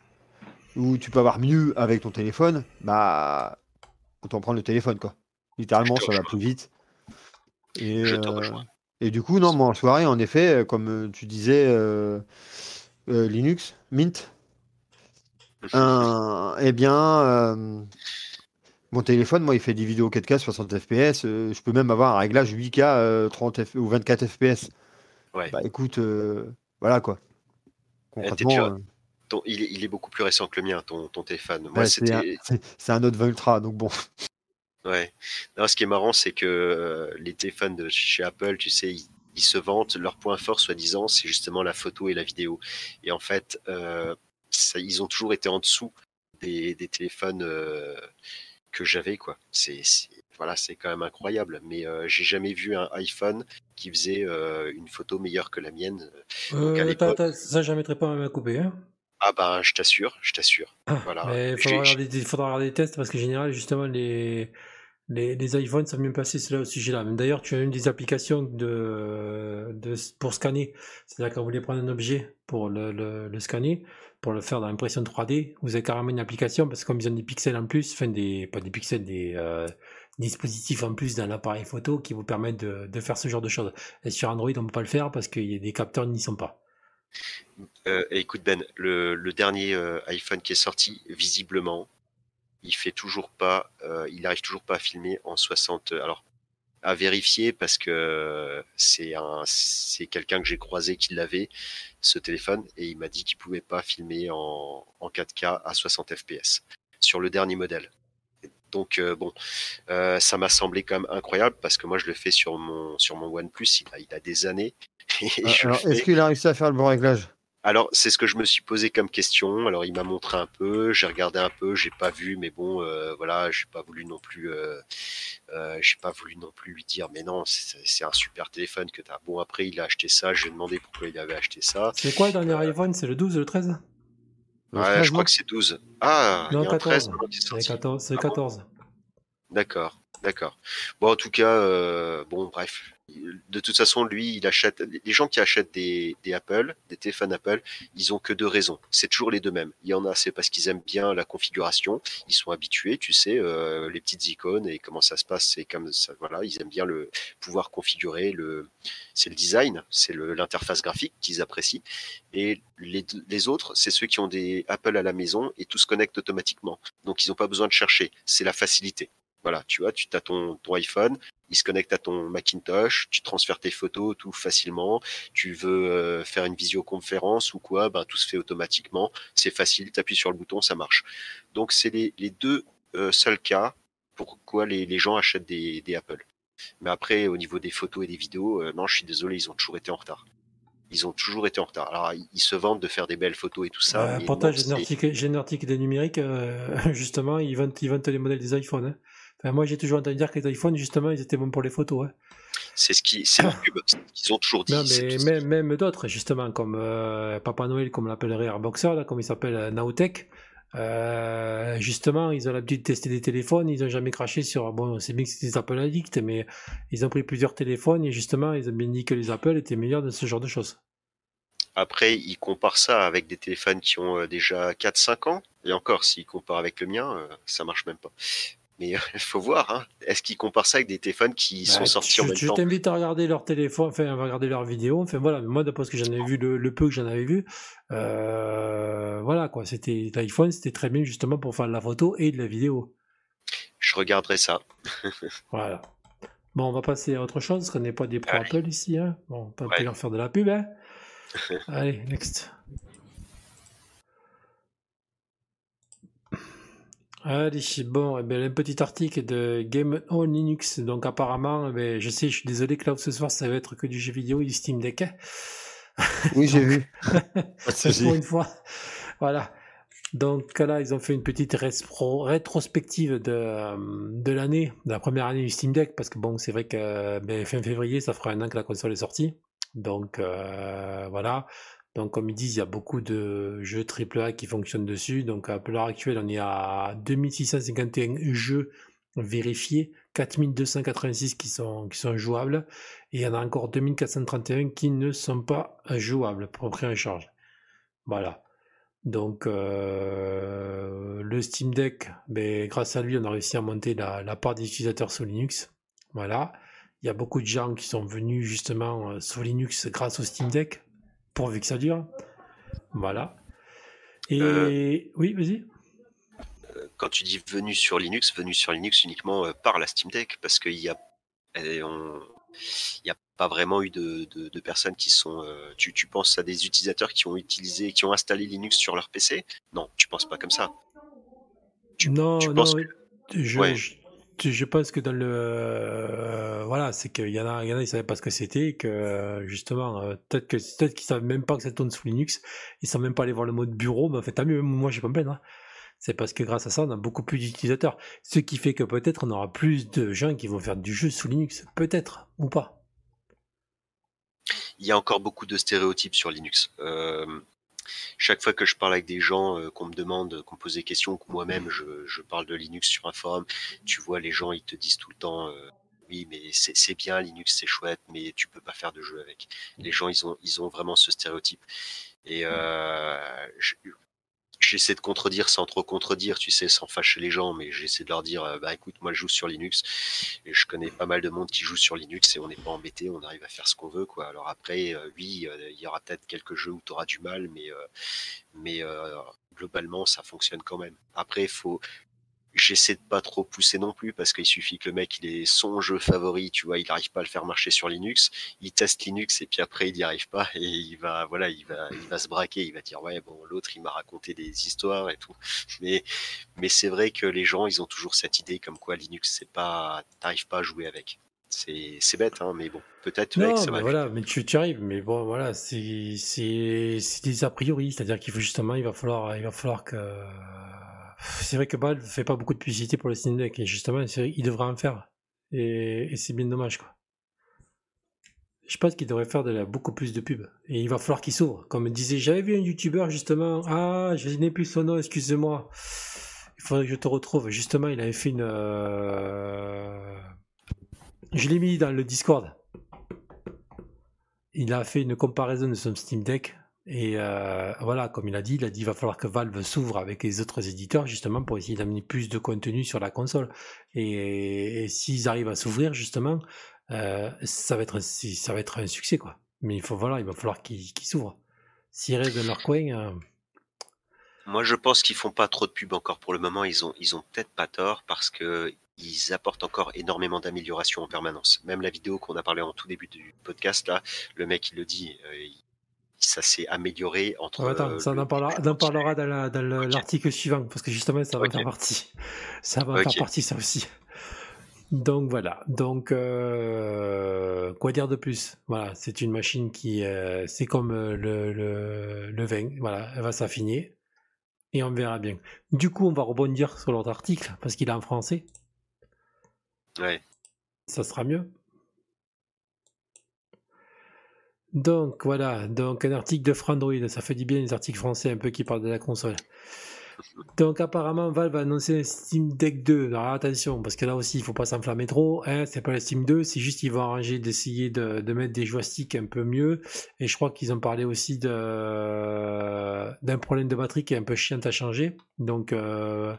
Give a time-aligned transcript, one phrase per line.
[0.76, 3.59] où tu peux avoir mieux avec ton téléphone, bah
[4.24, 5.13] autant prendre le téléphone quoi.
[5.57, 6.70] Littéralement, ça va plus vite.
[7.80, 8.20] Et, euh,
[9.01, 11.66] et du coup, non, moi en soirée, en effet, euh, comme euh, tu disais,
[13.07, 14.32] Linux, Mint,
[15.74, 17.55] eh bien,
[18.91, 21.24] mon téléphone, moi, il fait des vidéos 4K 60 FPS.
[21.24, 24.70] je peux même avoir un réglage 8K 30 ou 24 FPS.
[25.34, 25.49] Ouais.
[25.51, 25.99] Bah écoute,
[26.80, 27.20] voilà quoi.
[28.18, 28.30] Eh,
[29.45, 31.70] il, est, beaucoup plus récent que le mien, ton, ton téléphone.
[31.86, 32.22] c'est un,
[32.95, 33.89] un, autre 20 Ultra, donc bon.
[34.86, 35.11] Ouais.
[35.57, 38.93] Non, ce qui est marrant, c'est que euh, les téléphones de chez Apple, tu sais,
[38.93, 42.59] ils, se vantent, leur point fort, soi-disant, c'est justement la photo et la vidéo.
[43.03, 44.16] Et en fait, euh,
[44.50, 45.93] ça, ils ont toujours été en dessous
[46.41, 47.96] des, des téléphones euh,
[48.72, 49.38] que j'avais, quoi.
[49.52, 49.82] C'est
[50.38, 51.62] voilà, c'est quand même incroyable.
[51.64, 55.72] Mais euh, j'ai jamais vu un iPhone qui faisait euh, une photo meilleure que la
[55.72, 56.10] mienne.
[56.54, 58.74] Euh, ça, jamais très pas à couper, hein
[59.22, 60.76] ah ben, je t'assure, je t'assure.
[60.88, 61.52] Ah, voilà.
[61.52, 64.52] il faudra regarder, faudra regarder des tests parce que général, justement, les,
[65.08, 67.04] les, les iPhones savent mieux passer cela au sujet-là.
[67.06, 70.74] D'ailleurs, tu as une des applications de, de pour scanner.
[71.08, 73.84] C'est-à-dire quand vous voulez prendre un objet pour le, le, scanner,
[74.26, 77.07] pour le faire dans l'impression 3D, vous avez carrément une application parce que comme ils
[77.07, 79.67] ont des pixels en plus, enfin des, pas des pixels, des euh,
[80.17, 83.71] dispositifs en plus dans l'appareil photo qui vous permettent de, faire ce genre de choses.
[84.03, 86.19] Et sur Android, on peut pas le faire parce qu'il y a des capteurs n'y
[86.19, 86.59] sont pas.
[87.86, 91.88] Euh, écoute Ben, le, dernier euh, iPhone qui est sorti, visiblement,
[92.63, 93.69] il fait toujours pas,
[94.09, 95.91] il arrive toujours pas à filmer en 60.
[95.91, 96.23] Alors,
[96.86, 101.50] à vérifier parce que c'est un, c'est quelqu'un que j'ai croisé qui l'avait
[102.00, 106.16] ce téléphone et il m'a dit qu'il pouvait pas filmer en, en 4K à 60
[106.16, 106.62] fps
[107.00, 107.90] sur le dernier modèle.
[108.72, 109.34] Donc euh, bon,
[109.90, 113.00] euh, ça m'a semblé quand même incroyable parce que moi je le fais sur mon
[113.00, 114.76] sur mon OnePlus, il a, il a des années.
[115.64, 117.30] Ah, est-ce qu'il a réussi à faire le bon réglage?
[117.66, 119.66] Alors, c'est ce que je me suis posé comme question.
[119.66, 122.84] Alors, il m'a montré un peu, j'ai regardé un peu, j'ai pas vu, mais bon,
[122.84, 124.80] euh, voilà, j'ai pas voulu non plus, euh,
[125.51, 129.01] euh, j'ai pas voulu non plus lui dire, mais non, c'est un super téléphone que
[129.01, 129.20] tu as.
[129.26, 131.91] Bon, après, il a acheté ça, je lui ai demandé pourquoi il avait acheté ça.
[131.95, 132.93] C'est quoi le dernier iPhone?
[132.93, 133.80] C'est le 12 ou le 13
[134.72, 135.80] Ouais, je crois que c'est 12.
[136.01, 137.09] Ah, non, 14.
[137.32, 138.16] C'est 14.
[138.22, 138.61] 14.
[139.49, 140.57] D'accord, d'accord.
[140.99, 141.59] Bon, en tout cas,
[142.26, 144.84] bon, bref, de toute façon, lui, il achète.
[145.05, 147.61] Les gens qui achètent des, Apple, des téléphones Apple,
[147.95, 148.80] ils ont que deux raisons.
[148.89, 149.71] C'est toujours les deux mêmes.
[149.84, 152.01] Il y en a, c'est parce qu'ils aiment bien la configuration.
[152.28, 155.47] Ils sont habitués, tu sais, euh, les petites icônes et comment ça se passe.
[155.53, 156.13] C'est comme ça.
[156.19, 158.36] Voilà, ils aiment bien le pouvoir configurer.
[159.13, 161.82] C'est le design, c'est l'interface graphique qu'ils apprécient.
[162.34, 165.78] Et les, les autres, c'est ceux qui ont des Apple à la maison et tout
[165.78, 166.80] se connecte automatiquement.
[167.03, 168.11] Donc, ils n'ont pas besoin de chercher.
[168.26, 169.11] C'est la facilité.
[169.46, 171.20] Voilà, tu vois, tu as ton, ton iPhone,
[171.50, 175.02] il se connecte à ton Macintosh, tu transfères tes photos tout facilement,
[175.36, 179.91] tu veux euh, faire une visioconférence ou quoi, ben, tout se fait automatiquement, c'est facile,
[179.91, 181.04] tu appuies sur le bouton, ça marche.
[181.54, 182.66] Donc c'est les, les, deux
[182.96, 183.76] euh, seuls cas
[184.16, 186.26] pourquoi les, les gens achètent des, des, Apple.
[186.82, 189.52] Mais après, au niveau des photos et des vidéos, euh, non, je suis désolé, ils
[189.52, 190.26] ont toujours été en retard.
[190.89, 191.89] Ils ont toujours été en retard.
[191.89, 194.18] Alors, ils se vantent de faire des belles photos et tout ça.
[194.26, 196.20] pourtant, j'ai un article des numériques,
[196.93, 198.86] justement, ils vendent, ils vendent les modèles des iPhones.
[198.86, 198.96] Hein
[199.52, 202.08] moi, j'ai toujours entendu dire que les iPhones, justement, ils étaient bons pour les photos.
[202.08, 202.12] Hein.
[202.74, 203.43] C'est ce qui, c'est
[204.14, 204.74] qu'ils ont toujours dit.
[204.74, 204.84] Non,
[205.26, 209.56] mais même, d'autres, justement, comme euh, Papa Noël, comme l'appellerait Airboxer, là, comme il s'appelle
[209.56, 210.30] euh, Naotech.
[210.74, 214.74] Euh, justement, ils ont l'habitude de tester des téléphones, ils n'ont jamais craché sur.
[214.74, 216.46] Bon, c'est bien que c'est des Apple Addict, mais
[216.91, 219.78] ils ont pris plusieurs téléphones et justement, ils ont bien dit que les Apple étaient
[219.78, 220.78] meilleurs de ce genre de choses.
[221.76, 225.43] Après, ils comparent ça avec des téléphones qui ont déjà 4-5 ans.
[225.64, 228.12] Et encore, s'ils comparent avec le mien, ça marche même pas.
[228.80, 229.86] Mais il faut voir, hein.
[230.05, 232.47] est-ce qu'ils comparent ça avec des téléphones qui sont Bah, sortis je, en même je
[232.47, 232.53] temps?
[232.55, 235.01] t'invite à regarder leur téléphone, enfin, à regarder leurs vidéos.
[235.01, 237.23] Enfin, voilà, moi, d'après ce que j'en ai vu, le, le peu que j'en avais
[237.23, 237.45] vu,
[237.91, 239.65] euh, voilà, quoi.
[239.65, 242.93] C'était l'iPhone, c'était très bien justement pour faire de la photo et de la vidéo.
[243.80, 244.59] Je regarderai ça.
[245.51, 245.82] Voilà.
[246.55, 248.45] Bon, on va passer à autre chose, parce qu'on n'est pas des pro Allez.
[248.45, 249.17] Apple ici, hein.
[249.30, 249.76] Bon, on peut Ouais.
[249.78, 250.65] pas leur faire de la pub, hein.
[251.67, 252.51] Allez, next.
[257.28, 260.80] Allez, bon, eh ben, un petit article de Game on Linux.
[260.80, 263.76] Donc, apparemment, eh ben, je sais, je suis désolé, Cloud, ce soir, ça va être
[263.76, 265.01] que du jeu vidéo et du Steam Deck.
[265.01, 265.09] hein.
[266.36, 266.91] Oui, j'ai vu.
[268.03, 268.47] Pour une fois.
[269.19, 269.51] Voilà.
[270.13, 273.76] Donc là, ils ont fait une petite rétrospective de, euh,
[274.11, 277.19] de l'année, de la première année du Steam Deck, parce que bon, c'est vrai que
[277.19, 279.34] ben, fin février, ça fera un an que la console est sortie.
[279.73, 281.47] Donc euh, voilà.
[281.96, 285.24] Donc comme ils disent, il y a beaucoup de jeux AAA qui fonctionnent dessus.
[285.24, 288.72] Donc à l'heure actuelle, on est à 2651 jeux
[289.16, 292.68] vérifiés, 4286 qui sont, qui sont jouables,
[293.14, 296.96] et il y en a encore 2431 qui ne sont pas jouables pour prix en
[296.96, 297.30] charge.
[298.06, 298.43] Voilà.
[299.06, 304.22] Donc euh, le Steam Deck, ben, grâce à lui, on a réussi à monter la,
[304.24, 305.72] la part des utilisateurs sous Linux.
[306.14, 306.54] Voilà.
[307.02, 310.24] Il y a beaucoup de gens qui sont venus justement euh, sur Linux grâce au
[310.24, 310.82] Steam Deck,
[311.36, 312.08] pourvu que ça dure.
[312.94, 313.36] Voilà.
[314.30, 315.64] Et Euh, oui, vas-y.
[316.98, 320.38] Quand tu dis venu sur Linux, venu sur Linux uniquement euh, par la Steam Deck,
[320.42, 320.98] parce qu'il y a,
[321.56, 322.20] et on-
[323.04, 325.44] il y a pas vraiment eu de, de- de personnes qui sont.
[325.44, 328.96] euh, tu, tu penses à des utilisateurs qui ont utilisé, qui ont installé Linux sur
[328.96, 330.72] leur PC Non, tu penses pas comme ça.
[331.98, 332.76] Tu, non, tu non, penses
[333.34, 333.76] je, ouais.
[333.76, 333.96] je,
[334.44, 338.04] je pense que dans le euh, voilà, c'est qu'il y en a, il y savaient
[338.04, 341.58] pas ce que c'était, que euh, justement, euh, peut-être que peut-être qu'ils savent même pas
[341.58, 342.42] que ça tourne sous Linux,
[342.82, 344.92] ils sont même pas allés voir le mode bureau, mais en fait, tant mieux, moi
[344.92, 345.32] j'ai pas me plaindre.
[345.32, 345.42] hein.
[346.00, 348.84] C'est parce que grâce à ça, on a beaucoup plus d'utilisateurs, ce qui fait que
[348.84, 352.50] peut-être on aura plus de gens qui vont faire du jeu sous Linux, peut-être ou
[352.50, 352.84] pas.
[354.78, 356.72] il y a encore beaucoup de stéréotypes sur Linux.
[358.18, 360.76] Chaque fois que je parle avec des gens, euh, qu'on me demande, qu'on me pose
[360.76, 363.46] des questions, que moi-même je, parle de Linux sur un forum,
[363.86, 365.70] tu vois, les gens ils te disent tout le temps, euh,
[366.10, 369.48] oui, mais c'est bien Linux, c'est chouette, mais tu peux pas faire de jeu avec.
[369.78, 371.64] Les gens ils ont ils ont vraiment ce stéréotype.
[372.26, 373.48] Et euh,
[374.70, 378.09] j'essaie de contredire sans trop contredire, tu sais, sans fâcher les gens, mais j'essaie de
[378.09, 379.84] leur dire, euh, bah écoute, moi je joue sur Linux
[380.45, 382.72] et je connais pas mal de monde qui joue sur Linux et on n'est pas
[382.72, 384.28] embêté, on arrive à faire ce qu'on veut, quoi.
[384.28, 387.20] Alors après, euh, oui, euh, il y aura peut-être quelques jeux où tu auras du
[387.20, 387.70] mal, mais
[388.53, 388.82] mais
[389.55, 390.95] globalement, ça fonctionne quand même.
[391.13, 391.80] Après, il faut
[392.56, 395.45] J'essaie de pas trop pousser non plus parce qu'il suffit que le mec il ait
[395.45, 398.32] son jeu favori, tu vois, il n'arrive pas à le faire marcher sur Linux,
[398.62, 401.66] il teste Linux et puis après il n'y arrive pas et il va voilà, il
[401.66, 404.68] va il va se braquer, il va dire ouais bon l'autre il m'a raconté des
[404.68, 405.36] histoires et tout.
[405.82, 406.03] Mais
[406.58, 409.51] mais c'est vrai que les gens ils ont toujours cette idée comme quoi Linux c'est
[409.51, 411.20] pas t'arrives pas à jouer avec.
[411.49, 414.82] C'est c'est bête hein, mais bon peut-être Non, ça mais voilà, mais tu, tu arrives,
[414.82, 418.93] mais bon, voilà, c'est c'est c'est des a priori, c'est-à-dire qu'il faut justement, il va
[418.93, 419.95] falloir, il va falloir que.
[421.41, 424.01] C'est vrai que Valve fait pas beaucoup de publicité pour le Steam Deck, et justement,
[424.01, 425.09] il devrait en faire,
[425.51, 426.91] et, c'est bien dommage, quoi.
[428.67, 431.21] Je pense qu'il devrait faire de la, beaucoup plus de pubs, et il va falloir
[431.21, 431.67] qu'il s'ouvre.
[431.67, 435.69] Comme disait, j'avais vu un YouTuber justement, ah, je n'ai plus son nom, excusez-moi.
[436.57, 437.49] Il faudrait que je te retrouve.
[437.49, 438.41] Justement, il avait fait une.
[438.41, 440.17] euh,
[441.32, 442.55] Je l'ai mis dans le Discord
[444.55, 446.55] il a fait une comparaison de son Steam Deck.
[446.88, 449.62] Et euh, voilà, comme il a dit, il a dit il va falloir que Valve
[449.64, 453.52] s'ouvre avec les autres éditeurs justement pour essayer d'amener plus de contenu sur la console.
[453.96, 456.40] Et, s'ils arrivent à s'ouvrir justement,
[456.92, 459.40] euh, ça va être ça va être un succès quoi.
[459.62, 461.38] Mais il faut voilà, il va falloir qu'ils s'ouvrent.
[461.92, 463.12] S'ils restent dans leur coin, euh,
[464.46, 466.66] Moi, je pense qu'ils font pas trop de pub encore pour le moment.
[466.66, 471.08] Ils ont, ils ont peut-être pas tort parce que ils apportent encore énormément d'améliorations en
[471.08, 471.62] permanence.
[471.64, 474.04] Même la vidéo qu'on a parlé en tout début du podcast là,
[474.36, 475.18] le mec il le dit,
[476.26, 477.67] ça s'est amélioré entre.
[477.67, 480.82] Attends, euh, ça on en parlera, on en parlera dans la- dans l'article suivant, parce
[480.82, 482.11] que justement ça va faire partie.
[482.61, 483.03] Ça va Ok.
[483.03, 483.88] faire partie ça aussi.
[484.91, 488.57] Donc voilà, donc euh, quoi dire de plus?
[488.67, 493.32] Voilà, c'est une machine qui, euh, c'est comme le, le, le vin, voilà, elle va
[493.32, 493.95] s'affiner
[494.73, 495.38] et on verra bien.
[495.71, 498.45] Du coup, on va rebondir sur l'autre article parce qu'il est en français,
[499.99, 500.21] Ouais.
[500.88, 501.49] ça sera mieux.
[504.76, 508.38] Donc voilà, donc un article de Frandroid, ça fait du bien les articles français un
[508.38, 509.36] peu qui parlent de la console.
[510.57, 513.07] Donc apparemment Valve a annoncé un Steam Deck 2.
[513.07, 515.43] Alors attention, parce que là aussi il faut pas s'enflammer trop.
[515.45, 518.65] Hein, c'est pas le Steam 2, c'est juste qu'ils vont arranger d'essayer de, mettre des
[518.65, 519.82] joysticks un peu mieux.
[520.19, 524.36] Et je crois qu'ils ont parlé aussi d'un problème de batterie qui est un peu
[524.36, 525.15] chiant à changer.
[525.39, 526.36] Donc euh,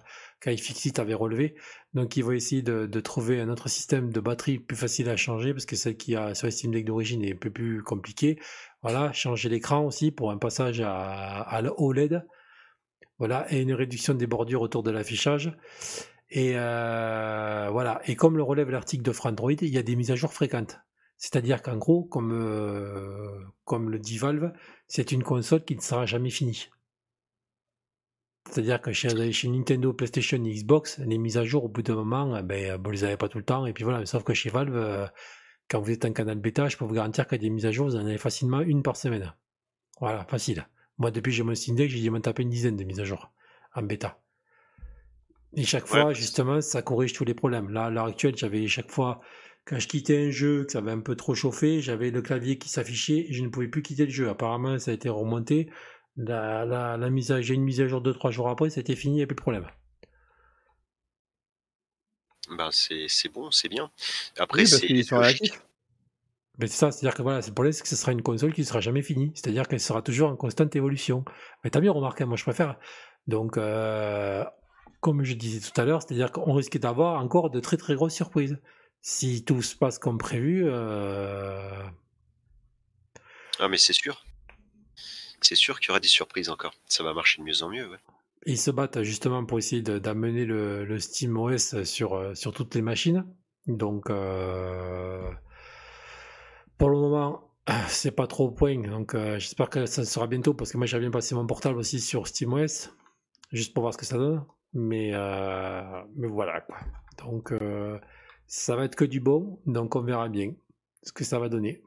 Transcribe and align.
quand 0.47 0.53
iFixit 0.53 0.99
avait 0.99 1.15
relevé. 1.15 1.57
Donc 1.95 2.17
ils 2.17 2.25
vont 2.25 2.33
essayer 2.33 2.63
de, 2.63 3.01
trouver 3.01 3.41
un 3.41 3.49
autre 3.49 3.69
système 3.69 4.13
de 4.13 4.21
batterie 4.21 4.59
plus 4.59 4.77
facile 4.77 5.09
à 5.09 5.17
changer 5.17 5.53
parce 5.53 5.67
que 5.67 5.77
celle 5.77 5.97
qui 5.97 6.15
a 6.15 6.35
sur 6.35 6.51
Steam 6.53 6.73
Deck 6.73 6.85
d'origine 6.85 7.23
est 7.25 7.35
un 7.35 7.37
peu 7.37 7.51
plus 7.51 7.83
compliquée. 7.83 8.39
Voilà, 8.83 9.13
changer 9.13 9.49
l'écran 9.49 9.85
aussi 9.85 10.13
pour 10.13 10.31
un 10.31 10.39
passage 10.39 10.81
à, 10.81 11.41
à 11.41 11.61
l'OLED. 11.63 12.25
Voilà, 13.19 13.47
et 13.53 13.63
une 13.63 13.73
réduction 13.73 14.15
des 14.15 14.27
bordures 14.27 14.61
autour 14.61 14.83
de 14.83 14.91
l'affichage. 14.91 15.57
Et 16.31 16.53
euh, 16.55 17.69
voilà. 17.71 18.01
Et 18.05 18.15
comme 18.15 18.37
le 18.37 18.43
relève 18.43 18.71
l'article 18.71 19.03
de 19.03 19.13
Frandroid, 19.13 19.53
il 19.53 19.69
y 19.69 19.79
a 19.79 19.83
des 19.83 19.97
mises 19.97 20.11
à 20.11 20.17
jour 20.17 20.33
fréquentes. 20.33 20.79
C'est-à-dire 21.17 21.63
qu'en 21.63 21.79
gros, 21.79 22.05
comme, 22.05 22.33
euh, 22.33 23.41
comme 23.65 23.91
le 23.91 23.99
dit 23.99 24.19
Valve, 24.19 24.53
c'est 24.87 25.13
une 25.13 25.23
console 25.23 25.65
qui 25.65 25.75
ne 25.77 25.81
sera 25.81 26.05
jamais 26.05 26.31
finie. 26.31 26.69
C'est-à-dire 28.51 28.81
que 28.81 28.93
chez, 28.93 29.33
chez, 29.33 29.49
Nintendo, 29.49 29.93
PlayStation 29.93 30.43
et 30.45 30.55
Xbox, 30.55 30.99
les 30.99 31.19
mises 31.19 31.37
à 31.37 31.45
jour, 31.45 31.65
au 31.65 31.69
bout 31.69 31.83
d'un 31.83 31.95
moment, 31.95 32.37
eh 32.37 32.43
ben, 32.43 32.81
vous 32.83 32.91
les 32.91 33.05
avez 33.05 33.17
pas 33.17 33.29
tout 33.29 33.39
le 33.39 33.45
temps. 33.45 33.67
Et 33.67 33.73
puis 33.73 33.85
voilà, 33.85 34.07
sauf 34.07 34.23
que 34.23 34.35
chez 34.35 34.51
Valve, 34.51 34.77
euh, 34.77 35.07
quand 35.69 35.81
vous 35.81 35.91
êtes 35.91 36.05
un 36.05 36.13
canal 36.13 36.39
bêta, 36.39 36.69
je 36.69 36.77
peux 36.77 36.85
vous 36.85 36.95
garantir 36.95 37.27
qu'il 37.27 37.39
y 37.39 37.41
a 37.41 37.43
des 37.43 37.51
mises 37.51 37.67
à 37.67 37.73
jour, 37.73 37.87
vous 37.87 37.97
en 37.97 38.07
avez 38.07 38.19
facilement 38.19 38.61
une 38.61 38.83
par 38.83 38.97
semaine. 38.97 39.35
Voilà, 40.01 40.25
facile. 40.25 40.67
Moi, 40.99 41.11
depuis 41.11 41.31
que 41.31 41.37
j'ai 41.37 41.43
mon 41.43 41.55
Steam 41.55 41.77
Deck, 41.77 41.91
j'ai 41.91 42.01
dû 42.01 42.11
m'en 42.11 42.21
taper 42.21 42.43
une 42.43 42.51
dizaine 42.51 42.77
de 42.77 42.85
mises 42.85 43.01
à 43.01 43.05
jour 43.05 43.33
en 43.75 43.83
bêta. 43.83 44.21
Et 45.55 45.65
chaque 45.65 45.87
fois, 45.87 46.13
justement, 46.13 46.61
ça 46.61 46.83
corrige 46.83 47.13
tous 47.13 47.25
les 47.25 47.35
problèmes. 47.35 47.71
Là, 47.71 47.87
à 47.87 47.91
l'heure 47.91 48.07
actuelle, 48.07 48.37
j'avais 48.37 48.67
chaque 48.67 48.91
fois, 48.91 49.21
quand 49.65 49.79
je 49.79 49.89
quittais 49.89 50.27
un 50.27 50.31
jeu, 50.31 50.65
que 50.65 50.73
ça 50.73 50.79
avait 50.79 50.91
un 50.91 51.01
peu 51.01 51.17
trop 51.17 51.35
chauffé, 51.35 51.81
j'avais 51.81 52.11
le 52.11 52.21
clavier 52.21 52.59
qui 52.59 52.69
s'affichait 52.69 53.27
et 53.29 53.33
je 53.33 53.43
ne 53.43 53.49
pouvais 53.49 53.69
plus 53.69 53.83
quitter 53.83 54.05
le 54.05 54.11
jeu. 54.11 54.29
Apparemment, 54.29 54.79
ça 54.79 54.91
a 54.91 54.95
été 54.95 55.09
remonté. 55.09 55.71
La, 56.17 56.65
la, 56.65 56.97
la 56.97 57.11
mise 57.11 57.31
à, 57.31 57.41
j'ai 57.41 57.55
une 57.55 57.65
mise 57.65 57.81
à 57.81 57.89
jour 57.89 58.01
de 58.01 58.13
3 58.13 58.31
jours 58.31 58.49
après, 58.49 58.71
c'était 58.71 58.97
fini, 58.97 59.15
il 59.15 59.19
n'y 59.19 59.23
a 59.23 59.27
plus 59.27 59.35
de 59.35 59.41
problème. 59.41 59.67
Ben 62.57 62.71
c'est 62.71 63.29
bon, 63.29 63.51
c'est 63.51 63.69
bien. 63.69 63.91
Après, 64.39 64.63
oui, 64.63 64.67
c'est 64.67 64.89
mais 66.59 66.69
c'est 66.69 66.77
ça, 66.77 66.91
c'est-à-dire 66.91 67.15
que 67.15 67.23
voilà, 67.23 67.43
c'est 67.43 67.55
pour 67.55 67.65
c'est 67.71 67.83
que 67.83 67.89
ce 67.89 67.97
sera 67.97 68.13
une 68.13 68.23
console 68.23 68.55
qui 68.55 68.63
ne 68.63 68.67
sera 68.67 68.81
jamais 68.81 69.03
finie. 69.03 69.31
C'est-à-dire 69.35 69.69
qu'elle 69.69 69.81
sera 69.81 70.01
toujours 70.01 70.31
en 70.31 70.37
constante 70.37 70.75
évolution. 70.75 71.25
Mais 71.63 71.71
t'as 71.71 71.81
bien 71.81 71.93
remarqué, 71.93 72.25
moi 72.25 72.37
je 72.37 72.45
préfère. 72.45 72.79
Donc, 73.27 73.59
euh, 73.59 74.45
comme 75.01 75.23
je 75.23 75.35
disais 75.35 75.61
tout 75.61 75.79
à 75.79 75.85
l'heure, 75.85 76.03
c'est-à-dire 76.03 76.33
qu'on 76.33 76.55
risque 76.55 76.79
d'avoir 76.79 77.21
encore 77.23 77.51
de 77.51 77.61
très 77.61 77.77
très 77.77 77.95
grosses 77.95 78.15
surprises. 78.15 78.59
Si 79.03 79.45
tout 79.45 79.63
se 79.63 79.77
passe 79.77 79.99
comme 79.99 80.19
prévu. 80.19 80.65
Euh... 80.67 81.85
Ah, 83.59 83.69
mais 83.69 83.77
c'est 83.77 83.93
sûr. 83.93 84.25
C'est 85.41 85.55
sûr 85.55 85.81
qu'il 85.81 85.89
y 85.89 85.91
aura 85.91 86.01
des 86.01 86.09
surprises 86.09 86.49
encore. 86.49 86.75
Ça 86.87 87.05
va 87.05 87.15
marcher 87.15 87.41
de 87.41 87.47
mieux 87.47 87.63
en 87.63 87.69
mieux. 87.69 87.89
Ils 88.47 88.59
se 88.59 88.71
battent 88.71 89.03
justement 89.03 89.45
pour 89.45 89.59
essayer 89.59 89.83
d'amener 89.83 90.45
le, 90.45 90.85
le 90.85 90.99
Steam 90.99 91.37
OS 91.37 91.83
sur, 91.85 92.15
euh, 92.15 92.35
sur 92.35 92.53
toutes 92.53 92.75
les 92.75 92.83
machines. 92.83 93.25
Donc. 93.67 94.11
Euh 94.11 95.31
pour 96.79 96.91
le 96.91 96.99
moment, 96.99 97.51
c'est 97.89 98.11
pas 98.11 98.27
trop 98.27 98.49
au 98.49 98.51
point, 98.51 98.79
donc 98.79 99.15
euh, 99.15 99.39
j'espère 99.39 99.71
que 99.71 99.87
ça 99.87 100.05
sera 100.05 100.27
bientôt 100.27 100.55
parce 100.55 100.73
que 100.73 100.77
moi 100.77 100.87
j'avais 100.87 101.11
passé 101.11 101.35
mon 101.35 101.47
portable 101.47 101.79
aussi 101.79 102.01
sur 102.01 102.27
SteamOS, 102.27 102.91
juste 103.53 103.73
pour 103.75 103.83
voir 103.83 103.95
ce 103.95 103.99
que 103.99 104.07
ça 104.07 104.19
donne. 104.19 104.45
Mais, 104.75 105.13
voilà 105.13 106.61
quoi. 106.61 106.77
Donc 107.19 107.55
ça 108.47 108.77
va 108.77 108.85
être 108.85 108.95
que 108.95 109.05
du 109.05 109.21
bon, 109.21 109.59
donc 109.67 109.97
on 109.97 110.03
verra 110.03 110.29
bien 110.29 110.53
ce 111.03 111.13
que 111.13 111.25
ça 111.25 111.39
va 111.39 111.49
donner. 111.49 111.83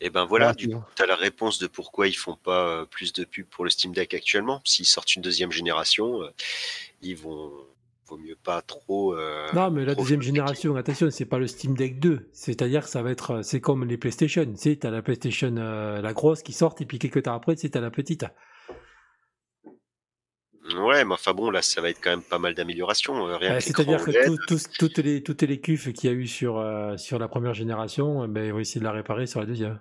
Et 0.00 0.06
eh 0.06 0.10
ben 0.10 0.26
voilà, 0.26 0.54
tu 0.54 0.70
as 0.98 1.06
la 1.06 1.16
réponse 1.16 1.58
de 1.58 1.66
pourquoi 1.66 2.06
ils 2.06 2.16
font 2.16 2.36
pas 2.36 2.84
plus 2.86 3.14
de 3.14 3.24
pubs 3.24 3.46
pour 3.46 3.64
le 3.64 3.70
Steam 3.70 3.92
Deck 3.92 4.12
actuellement. 4.12 4.60
S'ils 4.64 4.84
sortent 4.84 5.16
une 5.16 5.22
deuxième 5.22 5.50
génération, 5.50 6.20
ils 7.00 7.16
vont 7.16 7.50
vaut 8.08 8.18
mieux 8.18 8.36
pas 8.36 8.62
trop. 8.62 9.14
Euh, 9.14 9.46
non, 9.54 9.70
mais 9.70 9.84
la 9.84 9.94
deuxième 9.94 10.22
génération, 10.22 10.76
attention, 10.76 11.10
c'est 11.10 11.24
pas 11.24 11.38
le 11.38 11.46
Steam 11.46 11.76
Deck 11.76 11.98
2. 11.98 12.28
C'est-à-dire 12.32 12.84
que 12.84 12.88
ça 12.88 13.02
va 13.02 13.10
être, 13.10 13.42
c'est 13.42 13.60
comme 13.60 13.84
les 13.84 13.96
PlayStation. 13.96 14.44
Tu 14.44 14.56
sais, 14.56 14.76
t'as 14.76 14.90
la 14.90 15.02
PlayStation, 15.02 15.54
euh, 15.56 16.00
la 16.00 16.12
grosse 16.12 16.42
qui 16.42 16.52
sort, 16.52 16.74
et 16.80 16.86
puis 16.86 16.98
quelques 16.98 17.24
temps 17.24 17.34
après, 17.34 17.56
tu 17.56 17.68
as 17.72 17.80
la 17.80 17.90
petite. 17.90 18.24
Ouais, 20.74 21.04
mais 21.04 21.14
enfin 21.14 21.32
bon, 21.32 21.50
là, 21.50 21.62
ça 21.62 21.80
va 21.80 21.90
être 21.90 22.00
quand 22.00 22.10
même 22.10 22.22
pas 22.22 22.38
mal 22.38 22.54
d'améliorations. 22.54 23.28
Euh, 23.28 23.60
c'est-à-dire 23.60 24.04
que 24.04 24.78
toutes 24.78 24.98
les 24.98 25.22
toutes 25.22 25.42
les 25.42 25.60
qu'il 25.60 25.78
y 26.04 26.08
a 26.08 26.12
eu 26.12 26.26
sur 26.26 26.62
sur 26.98 27.18
la 27.18 27.28
première 27.28 27.54
génération, 27.54 28.26
ben, 28.26 28.44
ils 28.44 28.52
vont 28.52 28.58
essayer 28.58 28.80
de 28.80 28.84
la 28.84 28.92
réparer 28.92 29.26
sur 29.26 29.40
la 29.40 29.46
deuxième. 29.46 29.78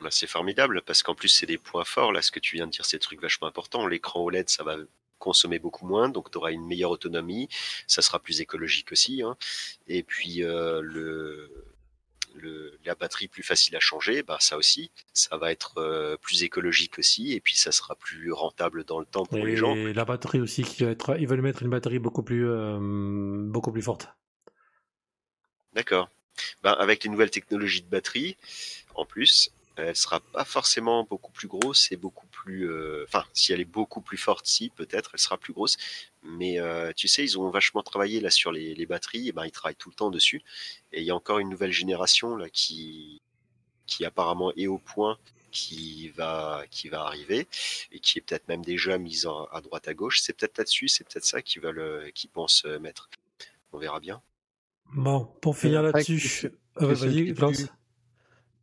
Bah, 0.00 0.08
c'est 0.10 0.26
formidable 0.26 0.82
parce 0.82 1.02
qu'en 1.02 1.14
plus 1.14 1.28
c'est 1.28 1.46
des 1.46 1.58
points 1.58 1.84
forts 1.84 2.12
là. 2.12 2.22
Ce 2.22 2.30
que 2.30 2.40
tu 2.40 2.56
viens 2.56 2.66
de 2.66 2.72
dire, 2.72 2.84
c'est 2.84 2.96
des 2.96 3.02
trucs 3.02 3.22
vachement 3.22 3.46
importants. 3.46 3.86
L'écran 3.86 4.20
OLED, 4.22 4.48
ça 4.48 4.64
va 4.64 4.76
consommer 5.18 5.58
beaucoup 5.58 5.86
moins, 5.86 6.08
donc 6.08 6.30
tu 6.30 6.38
auras 6.38 6.52
une 6.52 6.66
meilleure 6.66 6.90
autonomie, 6.90 7.48
ça 7.86 8.02
sera 8.02 8.18
plus 8.18 8.40
écologique 8.40 8.92
aussi. 8.92 9.22
Hein. 9.22 9.36
Et 9.86 10.02
puis 10.02 10.44
euh, 10.44 10.82
le, 10.82 11.50
le, 12.34 12.78
la 12.84 12.94
batterie 12.94 13.28
plus 13.28 13.42
facile 13.42 13.76
à 13.76 13.80
changer, 13.80 14.22
bah 14.22 14.38
ça 14.40 14.56
aussi, 14.56 14.90
ça 15.12 15.36
va 15.36 15.52
être 15.52 15.78
euh, 15.78 16.16
plus 16.16 16.42
écologique 16.42 16.98
aussi, 16.98 17.32
et 17.32 17.40
puis 17.40 17.56
ça 17.56 17.72
sera 17.72 17.94
plus 17.94 18.32
rentable 18.32 18.84
dans 18.84 18.98
le 18.98 19.06
temps 19.06 19.24
pour 19.24 19.38
les 19.38 19.56
gens. 19.56 19.74
Et 19.74 19.92
la 19.92 20.04
batterie 20.04 20.40
aussi, 20.40 20.62
qui 20.62 20.84
va 20.84 20.90
être, 20.90 21.16
ils 21.18 21.26
veulent 21.26 21.42
mettre 21.42 21.62
une 21.62 21.70
batterie 21.70 21.98
beaucoup 21.98 22.22
plus, 22.22 22.48
euh, 22.48 22.78
beaucoup 22.80 23.72
plus 23.72 23.82
forte. 23.82 24.08
D'accord. 25.72 26.08
Ben, 26.62 26.72
avec 26.72 27.04
les 27.04 27.10
nouvelles 27.10 27.30
technologies 27.30 27.82
de 27.82 27.88
batterie, 27.88 28.36
en 28.94 29.04
plus, 29.04 29.50
elle 29.76 29.96
sera 29.96 30.20
pas 30.20 30.44
forcément 30.44 31.04
beaucoup 31.04 31.32
plus 31.32 31.48
grosse 31.48 31.90
et 31.92 31.96
beaucoup 31.96 32.26
plus. 32.44 32.70
Euh, 32.70 33.04
enfin, 33.08 33.24
si 33.32 33.52
elle 33.52 33.60
est 33.60 33.64
beaucoup 33.64 34.00
plus 34.00 34.18
forte, 34.18 34.46
si 34.46 34.70
peut-être, 34.70 35.10
elle 35.14 35.18
sera 35.18 35.38
plus 35.38 35.52
grosse. 35.52 35.76
Mais 36.22 36.60
euh, 36.60 36.92
tu 36.94 37.08
sais, 37.08 37.24
ils 37.24 37.38
ont 37.38 37.50
vachement 37.50 37.82
travaillé 37.82 38.20
là 38.20 38.30
sur 38.30 38.52
les, 38.52 38.74
les 38.74 38.86
batteries. 38.86 39.28
Et 39.28 39.32
ben, 39.32 39.44
ils 39.44 39.50
travaillent 39.50 39.76
tout 39.76 39.88
le 39.90 39.94
temps 39.94 40.10
dessus. 40.10 40.42
Et 40.92 41.00
il 41.00 41.06
y 41.06 41.10
a 41.10 41.14
encore 41.14 41.38
une 41.38 41.48
nouvelle 41.48 41.72
génération 41.72 42.36
là 42.36 42.48
qui, 42.50 43.22
qui 43.86 44.04
apparemment 44.04 44.52
est 44.56 44.66
au 44.66 44.78
point, 44.78 45.18
qui 45.50 46.08
va, 46.10 46.64
qui 46.70 46.88
va 46.88 47.02
arriver 47.02 47.48
et 47.92 48.00
qui 48.00 48.18
est 48.18 48.22
peut-être 48.22 48.48
même 48.48 48.64
déjà 48.64 48.98
mise 48.98 49.26
à 49.52 49.60
droite 49.60 49.88
à 49.88 49.94
gauche. 49.94 50.20
C'est 50.20 50.34
peut-être 50.34 50.58
là-dessus, 50.58 50.88
c'est 50.88 51.04
peut-être 51.04 51.24
ça 51.24 51.42
qu'ils 51.42 51.62
veulent, 51.62 52.12
qu'ils 52.12 52.30
pensent 52.30 52.64
mettre. 52.80 53.08
On 53.72 53.78
verra 53.78 54.00
bien. 54.00 54.20
Bon, 54.92 55.24
pour 55.40 55.56
finir 55.56 55.82
là-dessus, 55.82 56.52
vas-y, 56.76 57.34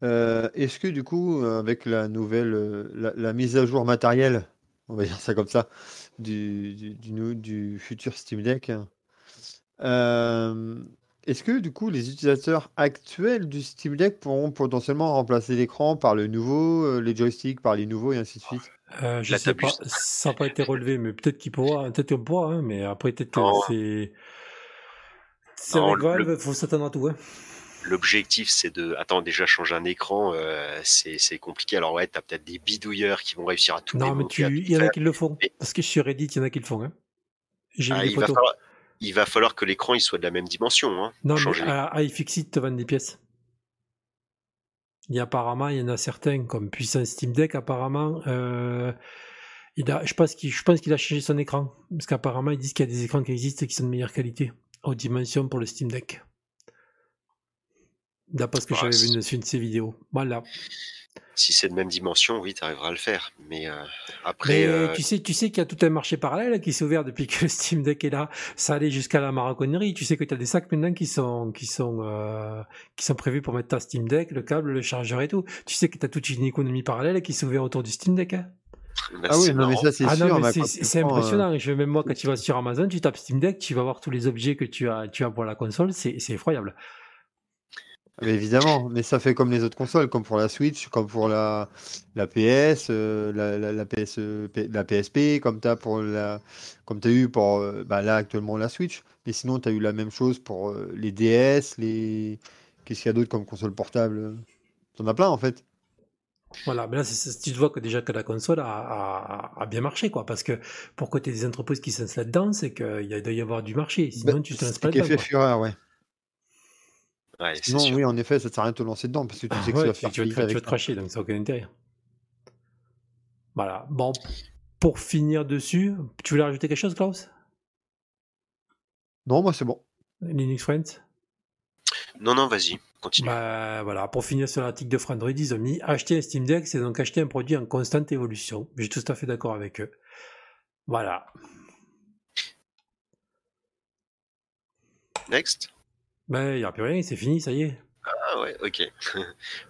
euh, 0.03 0.49
est-ce 0.55 0.79
que 0.79 0.87
du 0.87 1.03
coup, 1.03 1.43
euh, 1.43 1.59
avec 1.59 1.85
la 1.85 2.07
nouvelle, 2.07 2.53
euh, 2.53 3.13
la, 3.15 3.33
mise 3.33 3.57
à 3.57 3.65
jour 3.65 3.85
matérielle, 3.85 4.47
on 4.89 4.95
va 4.95 5.03
dire 5.05 5.19
ça 5.19 5.33
comme 5.33 5.47
ça, 5.47 5.69
du, 6.19 6.73
du, 6.75 7.79
futur 7.79 8.15
Steam 8.15 8.41
Deck, 8.41 8.71
est-ce 11.27 11.43
que 11.43 11.59
du 11.59 11.71
coup, 11.71 11.91
les 11.91 12.09
utilisateurs 12.09 12.71
actuels 12.77 13.47
du 13.47 13.61
Steam 13.61 13.95
Deck 13.95 14.19
pourront 14.19 14.49
potentiellement 14.49 15.13
remplacer 15.13 15.55
l'écran 15.55 15.95
par 15.95 16.15
le 16.15 16.25
nouveau, 16.25 16.99
les 16.99 17.15
joysticks 17.15 17.61
par 17.61 17.75
les 17.75 17.85
nouveaux 17.85 18.11
et 18.11 18.17
ainsi 18.17 18.39
de 18.39 18.43
suite? 18.43 18.71
Je 19.21 19.35
sais 19.37 19.53
pas, 19.53 19.69
ça 19.85 20.29
n'a 20.29 20.35
pas 20.35 20.47
été 20.47 20.63
relevé, 20.63 20.97
mais 20.97 21.13
peut-être 21.13 21.37
qu'il 21.37 21.51
pourra, 21.51 21.91
peut-être 21.91 22.15
qu'on 22.15 22.23
pourra, 22.23 22.53
hein, 22.53 22.61
mais 22.63 22.83
après 22.83 23.11
peut-être 23.11 23.31
que 23.31 23.41
c'est. 23.67 24.13
C'est 25.55 25.79
Valve, 25.79 26.27
il 26.27 26.37
faut 26.37 26.53
s'attendre 26.53 26.85
à 26.85 26.89
tout. 26.89 27.07
Hein. 27.07 27.15
L'objectif, 27.83 28.49
c'est 28.49 28.69
de. 28.69 28.95
Attends, 28.97 29.21
déjà 29.21 29.45
changer 29.45 29.75
un 29.75 29.83
écran, 29.83 30.33
euh, 30.35 30.79
c'est 30.83 31.39
compliqué. 31.39 31.77
Alors, 31.77 31.93
ouais, 31.93 32.07
t'as 32.07 32.21
peut-être 32.21 32.43
des 32.43 32.59
bidouilleurs 32.59 33.21
qui 33.21 33.35
vont 33.35 33.45
réussir 33.45 33.75
à 33.75 33.81
tout 33.81 33.97
Non, 33.97 34.15
mais 34.15 34.25
il 34.37 34.69
y 34.69 34.77
en 34.77 34.81
a 34.81 34.89
qui 34.89 34.99
le 34.99 35.11
font. 35.11 35.37
Parce 35.57 35.73
que 35.73 35.81
sur 35.81 36.05
Reddit, 36.05 36.25
il 36.25 36.37
y 36.37 36.39
en 36.39 36.43
a 36.43 36.49
qui 36.49 36.59
le 36.59 36.65
font. 36.65 36.83
Hein. 36.83 36.91
J'ai 37.77 37.93
ah, 37.93 38.05
il, 38.05 38.15
va 38.19 38.27
falloir, 38.27 38.53
il 38.99 39.13
va 39.13 39.25
falloir 39.25 39.55
que 39.55 39.65
l'écran 39.65 39.93
il 39.93 40.01
soit 40.01 40.17
de 40.17 40.23
la 40.23 40.31
même 40.31 40.47
dimension. 40.47 41.03
Hein, 41.03 41.13
non, 41.23 41.35
mais 41.35 41.61
à, 41.61 42.01
iFixit 42.01 42.51
te 42.51 42.59
vendent 42.59 42.77
des 42.77 42.85
pièces. 42.85 43.19
Il 45.09 45.15
y 45.15 45.19
a, 45.19 45.23
apparemment, 45.23 45.69
il 45.69 45.77
y 45.77 45.81
en 45.81 45.87
a 45.87 45.97
certains, 45.97 46.45
comme 46.45 46.69
Puissance 46.69 47.09
Steam 47.09 47.33
Deck, 47.33 47.55
apparemment. 47.55 48.21
Euh, 48.27 48.93
il 49.75 49.89
a, 49.91 50.05
je 50.05 50.13
pense 50.13 50.35
qu'il 50.35 50.93
a 50.93 50.97
changé 50.97 51.21
son 51.21 51.37
écran. 51.37 51.73
Parce 51.89 52.05
qu'apparemment, 52.05 52.51
ils 52.51 52.57
disent 52.57 52.73
qu'il 52.73 52.85
y 52.85 52.89
a 52.89 52.91
des 52.91 53.03
écrans 53.03 53.23
qui 53.23 53.31
existent 53.31 53.65
et 53.65 53.67
qui 53.67 53.75
sont 53.75 53.85
de 53.85 53.89
meilleure 53.89 54.13
qualité. 54.13 54.51
Haute 54.83 54.97
dimension 54.97 55.47
pour 55.47 55.59
le 55.59 55.65
Steam 55.65 55.89
Deck. 55.89 56.21
D'après 58.33 58.61
ce 58.61 58.67
que 58.67 58.75
j'avais 58.75 58.95
vu 58.95 59.07
une, 59.07 59.21
une 59.31 59.39
de 59.39 59.45
ces 59.45 59.59
vidéos. 59.59 59.95
Voilà. 60.11 60.43
Si 61.33 61.53
c'est 61.53 61.69
de 61.69 61.73
même 61.73 61.87
dimension, 61.87 62.39
oui, 62.41 62.53
tu 62.53 62.63
arriveras 62.63 62.89
à 62.89 62.91
le 62.91 62.97
faire. 62.97 63.31
Mais 63.49 63.67
euh, 63.67 63.83
après. 64.25 64.65
Euh, 64.67 64.89
tu 64.93 65.01
sais, 65.01 65.19
tu 65.19 65.33
sais 65.33 65.49
qu'il 65.49 65.57
y 65.59 65.61
a 65.61 65.65
tout 65.65 65.77
un 65.83 65.89
marché 65.89 66.17
parallèle 66.17 66.59
qui 66.61 66.71
s'est 66.73 66.83
ouvert 66.85 67.03
depuis 67.03 67.25
que 67.27 67.47
Steam 67.47 67.83
Deck 67.83 68.03
est 68.03 68.09
là. 68.09 68.29
Ça 68.55 68.75
allait 68.75 68.91
jusqu'à 68.91 69.21
la 69.21 69.31
maraconnerie. 69.31 69.93
Tu 69.93 70.05
sais 70.05 70.17
que 70.17 70.23
tu 70.23 70.33
as 70.33 70.37
des 70.37 70.45
sacs 70.45 70.71
maintenant 70.71 70.93
qui 70.93 71.07
sont, 71.07 71.51
qui, 71.51 71.65
sont, 71.65 71.99
euh, 72.03 72.61
qui 72.95 73.05
sont 73.05 73.15
prévus 73.15 73.41
pour 73.41 73.53
mettre 73.53 73.69
ta 73.69 73.79
Steam 73.79 74.07
Deck, 74.07 74.31
le 74.31 74.41
câble, 74.43 74.71
le 74.71 74.81
chargeur 74.81 75.21
et 75.21 75.27
tout. 75.27 75.43
Tu 75.65 75.73
sais 75.75 75.89
que 75.89 75.97
tu 75.97 76.05
as 76.05 76.09
toute 76.09 76.29
une 76.29 76.43
économie 76.43 76.83
parallèle 76.83 77.21
qui 77.21 77.33
s'est 77.33 77.45
ouverte 77.45 77.65
autour 77.65 77.83
du 77.83 77.91
Steam 77.91 78.13
Deck. 78.15 78.33
Hein. 78.33 78.47
Bah, 79.13 79.29
Ah 79.31 79.37
oui, 79.37 79.45
c'est 79.45 79.53
non, 79.53 79.69
mais 79.69 79.77
ça, 79.77 79.91
c'est 79.91 80.03
Ah 80.07 80.15
sûr. 80.15 80.27
c'est- 80.67 80.99
euh, 80.99 81.05
impressionnant. 81.05 81.57
Je, 81.57 81.71
même 81.71 81.89
moi, 81.89 82.03
quand 82.05 82.13
tu 82.13 82.27
vas 82.27 82.35
sur 82.35 82.57
Amazon, 82.57 82.87
tu 82.87 82.99
tapes 83.01 83.17
Steam 83.17 83.39
Deck, 83.39 83.57
tu 83.57 83.73
vas 83.73 83.83
voir 83.83 83.99
tous 84.01 84.11
les 84.11 84.27
objets 84.27 84.55
que 84.57 84.65
tu 84.65 84.89
as, 84.89 85.07
tu 85.07 85.23
as 85.23 85.31
pour 85.31 85.45
la 85.45 85.55
console. 85.55 85.93
C'est 85.93 86.19
c'est 86.19 86.33
effroyable. 86.33 86.75
Mais 88.21 88.33
évidemment, 88.35 88.89
mais 88.89 89.03
ça 89.03 89.19
fait 89.19 89.33
comme 89.33 89.51
les 89.51 89.63
autres 89.63 89.77
consoles, 89.77 90.07
comme 90.09 90.23
pour 90.23 90.37
la 90.37 90.47
Switch, 90.49 90.87
comme 90.89 91.07
pour 91.07 91.27
la, 91.27 91.69
la 92.15 92.27
PS, 92.27 92.87
euh, 92.89 93.33
la, 93.33 93.57
la, 93.57 93.71
la 93.73 93.85
PS, 93.85 94.19
la 94.19 94.83
PSP, 94.83 95.39
comme 95.41 95.59
tu 95.59 95.67
as 95.67 95.75
pour 95.75 96.01
la, 96.01 96.41
comme 96.85 96.99
t'as 96.99 97.09
eu 97.09 97.29
pour 97.29 97.57
euh, 97.59 97.83
bah, 97.83 98.01
là 98.01 98.17
actuellement 98.17 98.57
la 98.57 98.69
Switch. 98.69 99.03
Mais 99.25 99.33
sinon, 99.33 99.59
tu 99.59 99.69
as 99.69 99.71
eu 99.71 99.79
la 99.79 99.93
même 99.93 100.11
chose 100.11 100.39
pour 100.39 100.69
euh, 100.71 100.91
les 100.95 101.11
DS, 101.11 101.77
les. 101.77 102.39
Qu'est-ce 102.85 103.01
qu'il 103.01 103.09
y 103.09 103.11
a 103.11 103.13
d'autre 103.13 103.29
comme 103.29 103.45
console 103.45 103.73
portable? 103.73 104.35
T'en 104.95 105.07
as 105.07 105.13
plein 105.15 105.29
en 105.29 105.37
fait. 105.37 105.65
Voilà, 106.65 106.85
mais 106.87 106.97
là, 106.97 107.03
c'est- 107.03 107.15
c'est- 107.15 107.39
tu 107.41 107.51
te 107.53 107.57
vois 107.57 107.69
que 107.71 107.79
déjà 107.79 108.01
que 108.01 108.11
la 108.11 108.23
console 108.23 108.59
a, 108.59 108.65
a- 108.65 109.61
a 109.61 109.65
bien 109.65 109.81
marché, 109.81 110.11
quoi. 110.11 110.25
Parce 110.25 110.43
que 110.43 110.59
pour 110.95 111.09
côté 111.09 111.31
des 111.31 111.45
entreprises 111.45 111.79
qui 111.81 111.91
s'instalent 111.91 112.25
là-dedans, 112.25 112.53
c'est 112.53 112.73
qu'il 112.73 113.21
doit 113.23 113.33
y 113.33 113.41
avoir 113.41 113.63
du 113.63 113.73
marché. 113.75 114.11
Sinon, 114.11 114.41
Bah, 114.41 114.41
tu 114.41 114.55
te 114.55 114.63
lances 114.65 114.77
c'est 114.77 114.81
pas 114.81 114.89
ce 114.89 114.89
qui 114.89 115.03
fait 115.03 115.17
fureur, 115.17 115.59
ouais. 115.59 115.73
Ouais, 117.41 117.55
Sinon, 117.61 117.79
sûr. 117.79 117.95
oui, 117.95 118.05
en 118.05 118.15
effet, 118.17 118.39
ça 118.39 118.49
sert 118.49 118.59
à 118.59 118.63
rien 118.65 118.71
de 118.71 118.77
te 118.77 118.83
lancer 118.83 119.07
dedans 119.07 119.25
parce 119.25 119.39
que 119.39 119.47
tu 119.47 119.57
sais 119.63 119.71
que 119.71 119.77
Ouais, 119.77 119.81
ça 119.81 119.87
va 119.87 119.93
tu, 119.93 119.99
faire 119.99 120.11
tu 120.11 120.21
vas 120.21 120.27
te, 120.27 120.33
faillite 120.33 120.35
tu 120.35 120.35
vas 120.35 120.43
avec 120.43 120.57
te 120.63 120.67
cracher, 120.67 120.95
donc 120.95 121.09
ça 121.09 121.19
n'a 121.19 121.23
aucun 121.23 121.35
intérêt. 121.39 121.67
Voilà. 123.55 123.87
Bon, 123.89 124.13
pour 124.79 124.99
finir 124.99 125.43
dessus, 125.43 125.93
tu 126.23 126.33
voulais 126.35 126.43
rajouter 126.43 126.67
quelque 126.67 126.77
chose, 126.77 126.93
Klaus? 126.93 127.29
Non, 129.25 129.41
moi 129.41 129.53
c'est 129.53 129.65
bon. 129.65 129.81
Linux 130.21 130.63
Friends? 130.63 131.01
Non, 132.19 132.35
non, 132.35 132.47
vas-y, 132.47 132.79
continue. 133.01 133.27
Bah, 133.27 133.81
voilà, 133.83 134.07
pour 134.07 134.23
finir 134.23 134.47
sur 134.47 134.61
l'article 134.61 134.89
de 134.91 134.97
Frandroid, 134.99 135.31
ils 135.31 135.53
ont 135.55 135.57
mis 135.57 135.81
acheter 135.81 136.17
un 136.17 136.21
Steam 136.21 136.45
Deck, 136.45 136.67
c'est 136.67 136.79
donc 136.79 136.99
acheter 136.99 137.21
un 137.21 137.27
produit 137.27 137.57
en 137.57 137.65
constante 137.65 138.11
évolution. 138.11 138.67
Je 138.75 138.83
suis 138.83 138.89
tout 138.89 139.03
à 139.07 139.15
fait 139.15 139.25
d'accord 139.25 139.55
avec 139.55 139.81
eux. 139.81 139.91
Voilà. 140.85 141.25
Next. 145.29 145.69
Ben, 146.31 146.53
il 146.53 146.57
n'y 146.57 146.63
a 146.63 146.71
plus 146.71 146.81
rien, 146.83 147.01
c'est 147.03 147.15
fini, 147.15 147.39
ça 147.41 147.51
y 147.51 147.61
est. 147.61 147.77
Ah 148.03 148.39
ouais, 148.41 148.55
ok. 148.63 148.81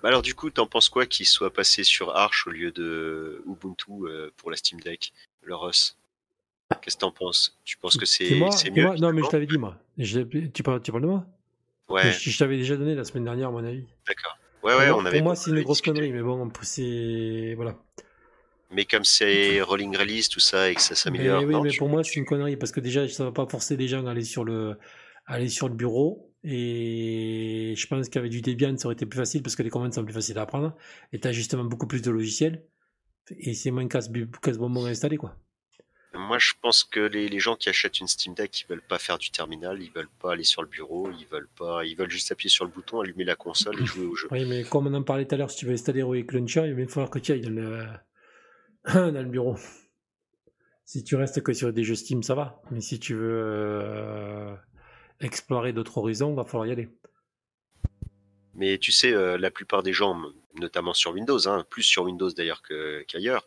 bah 0.02 0.08
alors 0.10 0.22
du 0.22 0.34
coup, 0.36 0.50
t'en 0.50 0.66
penses 0.66 0.90
quoi 0.90 1.06
qu'il 1.06 1.26
soit 1.26 1.52
passé 1.52 1.84
sur 1.84 2.16
Arch 2.16 2.48
au 2.48 2.52
lieu 2.52 2.72
de 2.72 3.44
Ubuntu 3.48 3.92
euh, 4.06 4.32
pour 4.38 4.52
la 4.52 4.58
Steam 4.58 4.80
Deck, 4.80 5.12
le 5.42 5.56
Rus 5.56 5.98
Qu'est-ce 6.82 6.96
que 6.96 7.02
t'en 7.02 7.12
penses? 7.12 7.58
Tu 7.66 7.78
penses 7.78 7.98
que 7.98 8.06
c'est 8.06 8.30
mieux 8.72 8.86
Non, 9.00 9.12
mais 9.12 9.24
je 9.24 9.30
t'avais 9.30 9.46
dit, 9.46 9.58
moi. 9.58 9.78
Je- 9.98 10.22
tu, 10.22 10.64
parles, 10.64 10.82
tu 10.82 10.92
parles 10.92 11.04
de 11.04 11.08
moi? 11.08 11.26
Ouais, 11.90 12.10
Je, 12.12 12.30
je 12.30 12.38
t'avais 12.40 12.58
déjà 12.58 12.78
donné 12.78 12.96
la 12.96 13.04
semaine 13.04 13.26
dernière, 13.26 13.50
à 13.50 13.52
mon 13.52 13.64
avis. 13.66 13.86
d'accord. 14.08 14.38
Ouais, 14.64 14.76
ouais, 14.76 14.90
pour 14.90 15.00
on 15.00 15.02
moi, 15.02 15.10
avait. 15.10 15.18
pour 15.18 15.26
moi, 15.26 15.36
c'est 15.36 15.50
une 15.52 15.62
grosse 15.62 15.78
discuté. 15.80 15.92
connerie, 15.92 16.14
mais 16.14 16.22
bon, 16.22 16.50
c'est. 16.62 17.54
Voilà. 17.56 17.76
Mais 18.72 18.86
comme 18.86 19.04
c'est 19.04 19.62
rolling 19.62 19.98
release, 19.98 20.30
tout 20.30 20.40
ça, 20.40 20.70
et 20.70 20.76
que 20.76 20.82
ça 20.82 20.96
s'améliore, 20.96 21.42
Mais 21.42 21.46
oui, 21.46 21.54
non, 21.56 21.62
mais 21.62 21.74
pour 21.74 21.90
moi, 21.90 22.04
c'est 22.06 22.16
une 22.16 22.26
connerie 22.26 22.56
parce 22.56 22.72
que 22.72 22.80
déjà, 22.80 23.08
ça 23.10 23.26
va 23.26 23.32
pas 23.34 23.46
forcer 23.48 23.76
les 23.76 23.88
gens 23.90 24.06
à 24.06 24.12
aller 24.12 24.24
sur 24.24 24.46
le, 24.46 24.78
à 25.26 25.34
aller 25.34 25.50
sur 25.50 25.68
le 25.68 25.76
bureau. 25.76 26.31
Et 26.44 27.76
je 27.78 27.88
pense 27.88 28.10
qu'avec 28.10 28.32
du 28.32 28.42
Debian, 28.42 28.76
ça 28.78 28.88
aurait 28.88 28.94
été 28.94 29.06
plus 29.06 29.20
facile 29.20 29.44
parce 29.44 29.56
que 29.56 29.64
les 29.64 29.70
commandes 29.70 29.94
sont 29.94 30.04
plus 30.04 30.14
faciles 30.14 30.38
à 30.40 30.42
apprendre. 30.42 30.76
Et 31.14 31.20
tu 31.20 31.28
as 31.28 31.32
justement 31.32 31.64
beaucoup 31.64 31.88
plus 31.88 32.02
de 32.02 32.10
logiciels. 32.10 32.64
Et 33.30 33.54
c'est 33.54 33.72
moins 33.72 33.88
casse, 33.88 34.10
casse 34.42 34.58
bonbon 34.58 34.86
à 34.86 34.90
installer, 34.90 35.18
quoi. 35.18 35.38
Moi, 36.14 36.40
je 36.40 36.54
pense 36.62 36.84
que 36.84 37.00
les, 37.00 37.30
les 37.30 37.40
gens 37.40 37.56
qui 37.56 37.70
achètent 37.70 38.00
une 38.00 38.08
Steam 38.08 38.34
Deck, 38.34 38.62
ils 38.62 38.68
veulent 38.68 38.82
pas 38.82 39.00
faire 39.00 39.18
du 39.18 39.32
terminal, 39.32 39.82
ils 39.82 39.92
veulent 39.92 40.10
pas 40.20 40.34
aller 40.34 40.44
sur 40.44 40.62
le 40.62 40.68
bureau, 40.68 41.10
ils 41.18 41.26
veulent 41.28 41.48
pas, 41.58 41.86
ils 41.86 41.96
veulent 41.96 42.10
juste 42.10 42.32
appuyer 42.32 42.50
sur 42.50 42.66
le 42.66 42.72
bouton, 42.72 43.00
allumer 43.00 43.24
la 43.24 43.36
console 43.36 43.82
et 43.82 43.86
jouer 43.86 44.06
au 44.06 44.16
jeu. 44.16 44.28
Oui, 44.32 44.46
mais 44.46 44.64
comme 44.64 44.88
on 44.88 44.94
en 44.94 45.04
parlait 45.04 45.26
tout 45.26 45.36
à 45.36 45.38
l'heure, 45.38 45.52
si 45.52 45.58
tu 45.58 45.68
veux 45.68 45.74
installer 45.74 46.00
Heroic 46.00 46.26
Launcher, 46.32 46.68
il 46.68 46.74
va 46.74 46.86
falloir 46.88 47.10
que 47.10 47.20
tu 47.20 47.32
ailles 47.32 47.42
dans 47.42 47.50
le, 47.50 47.86
dans 48.94 49.24
le 49.24 49.30
bureau. 49.30 49.56
Si 50.84 51.06
tu 51.06 51.16
restes 51.16 51.42
que 51.42 51.54
sur 51.54 51.72
des 51.72 51.86
jeux 51.86 51.96
Steam, 51.96 52.24
ça 52.24 52.36
va. 52.36 52.62
Mais 52.72 52.82
si 52.82 53.00
tu 53.00 53.14
veux 53.14 53.32
euh, 53.32 54.54
explorer 55.22 55.74
d'autres 55.74 55.98
horizons, 55.98 56.34
va 56.34 56.44
falloir 56.44 56.68
y 56.68 56.72
aller. 56.72 56.90
Mais 58.54 58.78
tu 58.78 58.92
sais, 58.92 59.14
euh, 59.14 59.38
la 59.38 59.50
plupart 59.50 59.82
des 59.84 59.94
gens, 59.94 60.22
notamment 60.56 60.94
sur 60.94 61.14
Windows, 61.14 61.48
hein, 61.48 61.66
plus 61.70 61.84
sur 61.84 62.04
Windows 62.04 62.30
d'ailleurs 62.32 62.62
qu'ailleurs, 63.08 63.46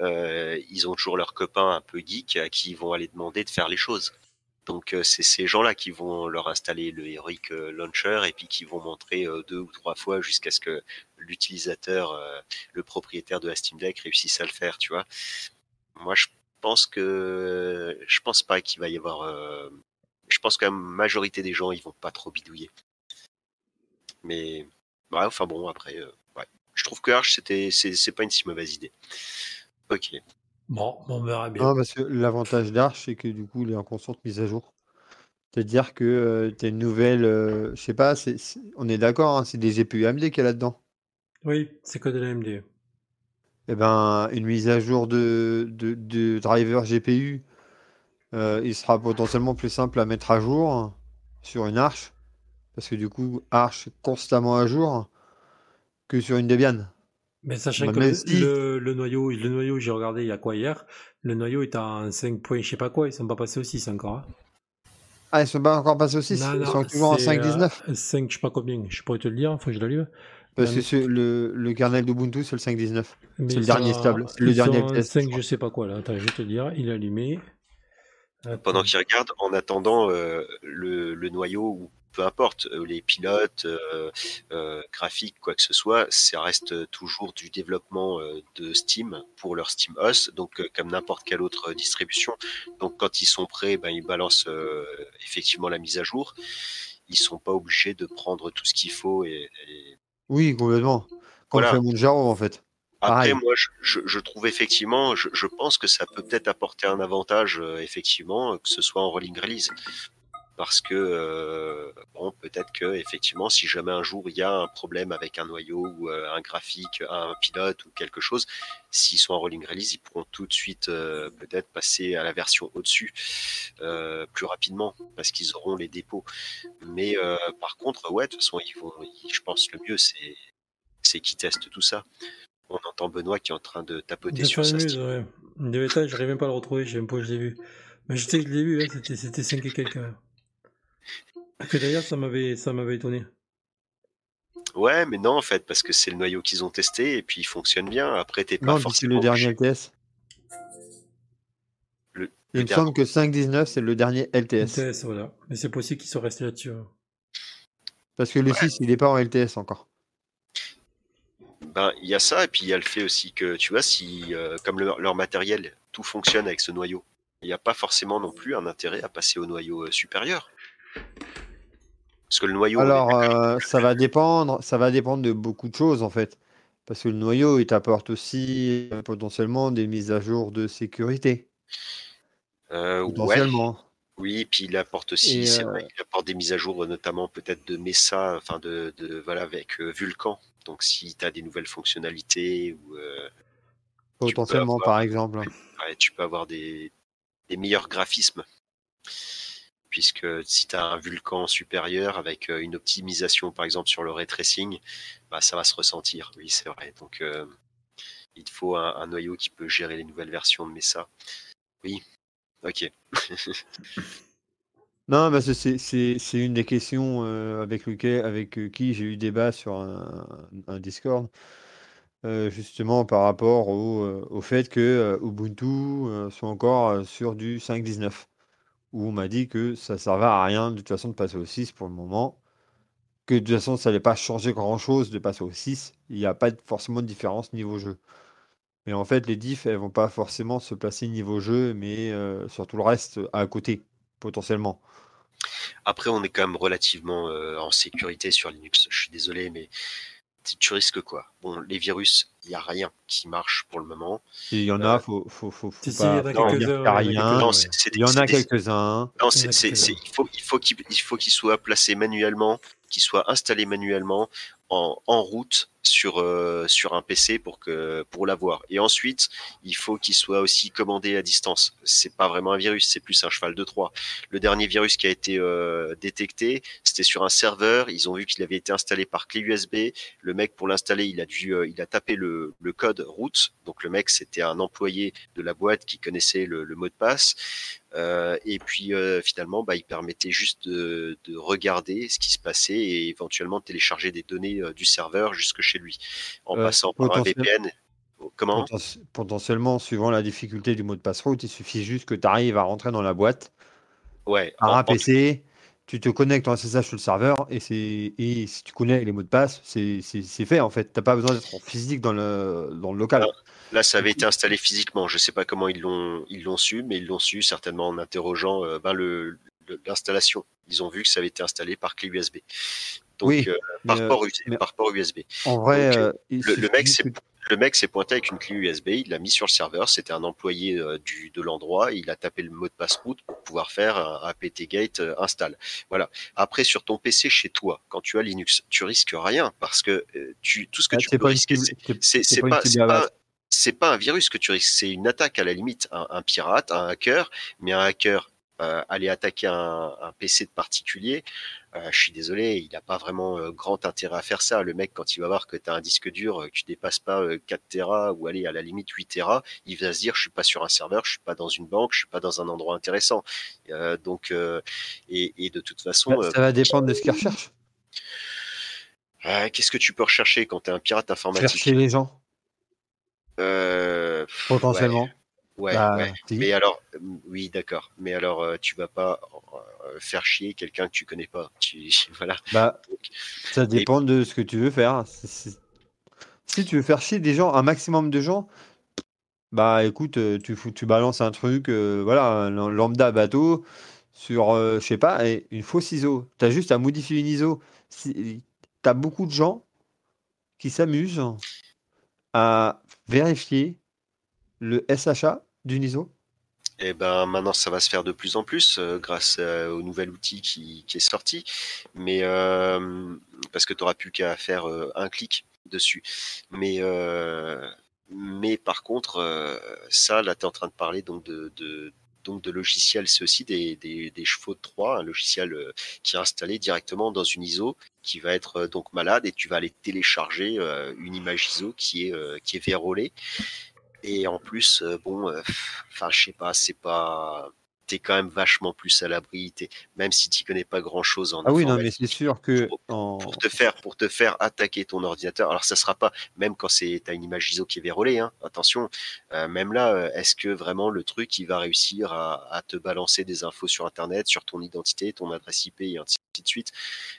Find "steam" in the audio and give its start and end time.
13.56-13.78, 88.72-89.22, 89.70-89.94, 134.78-135.00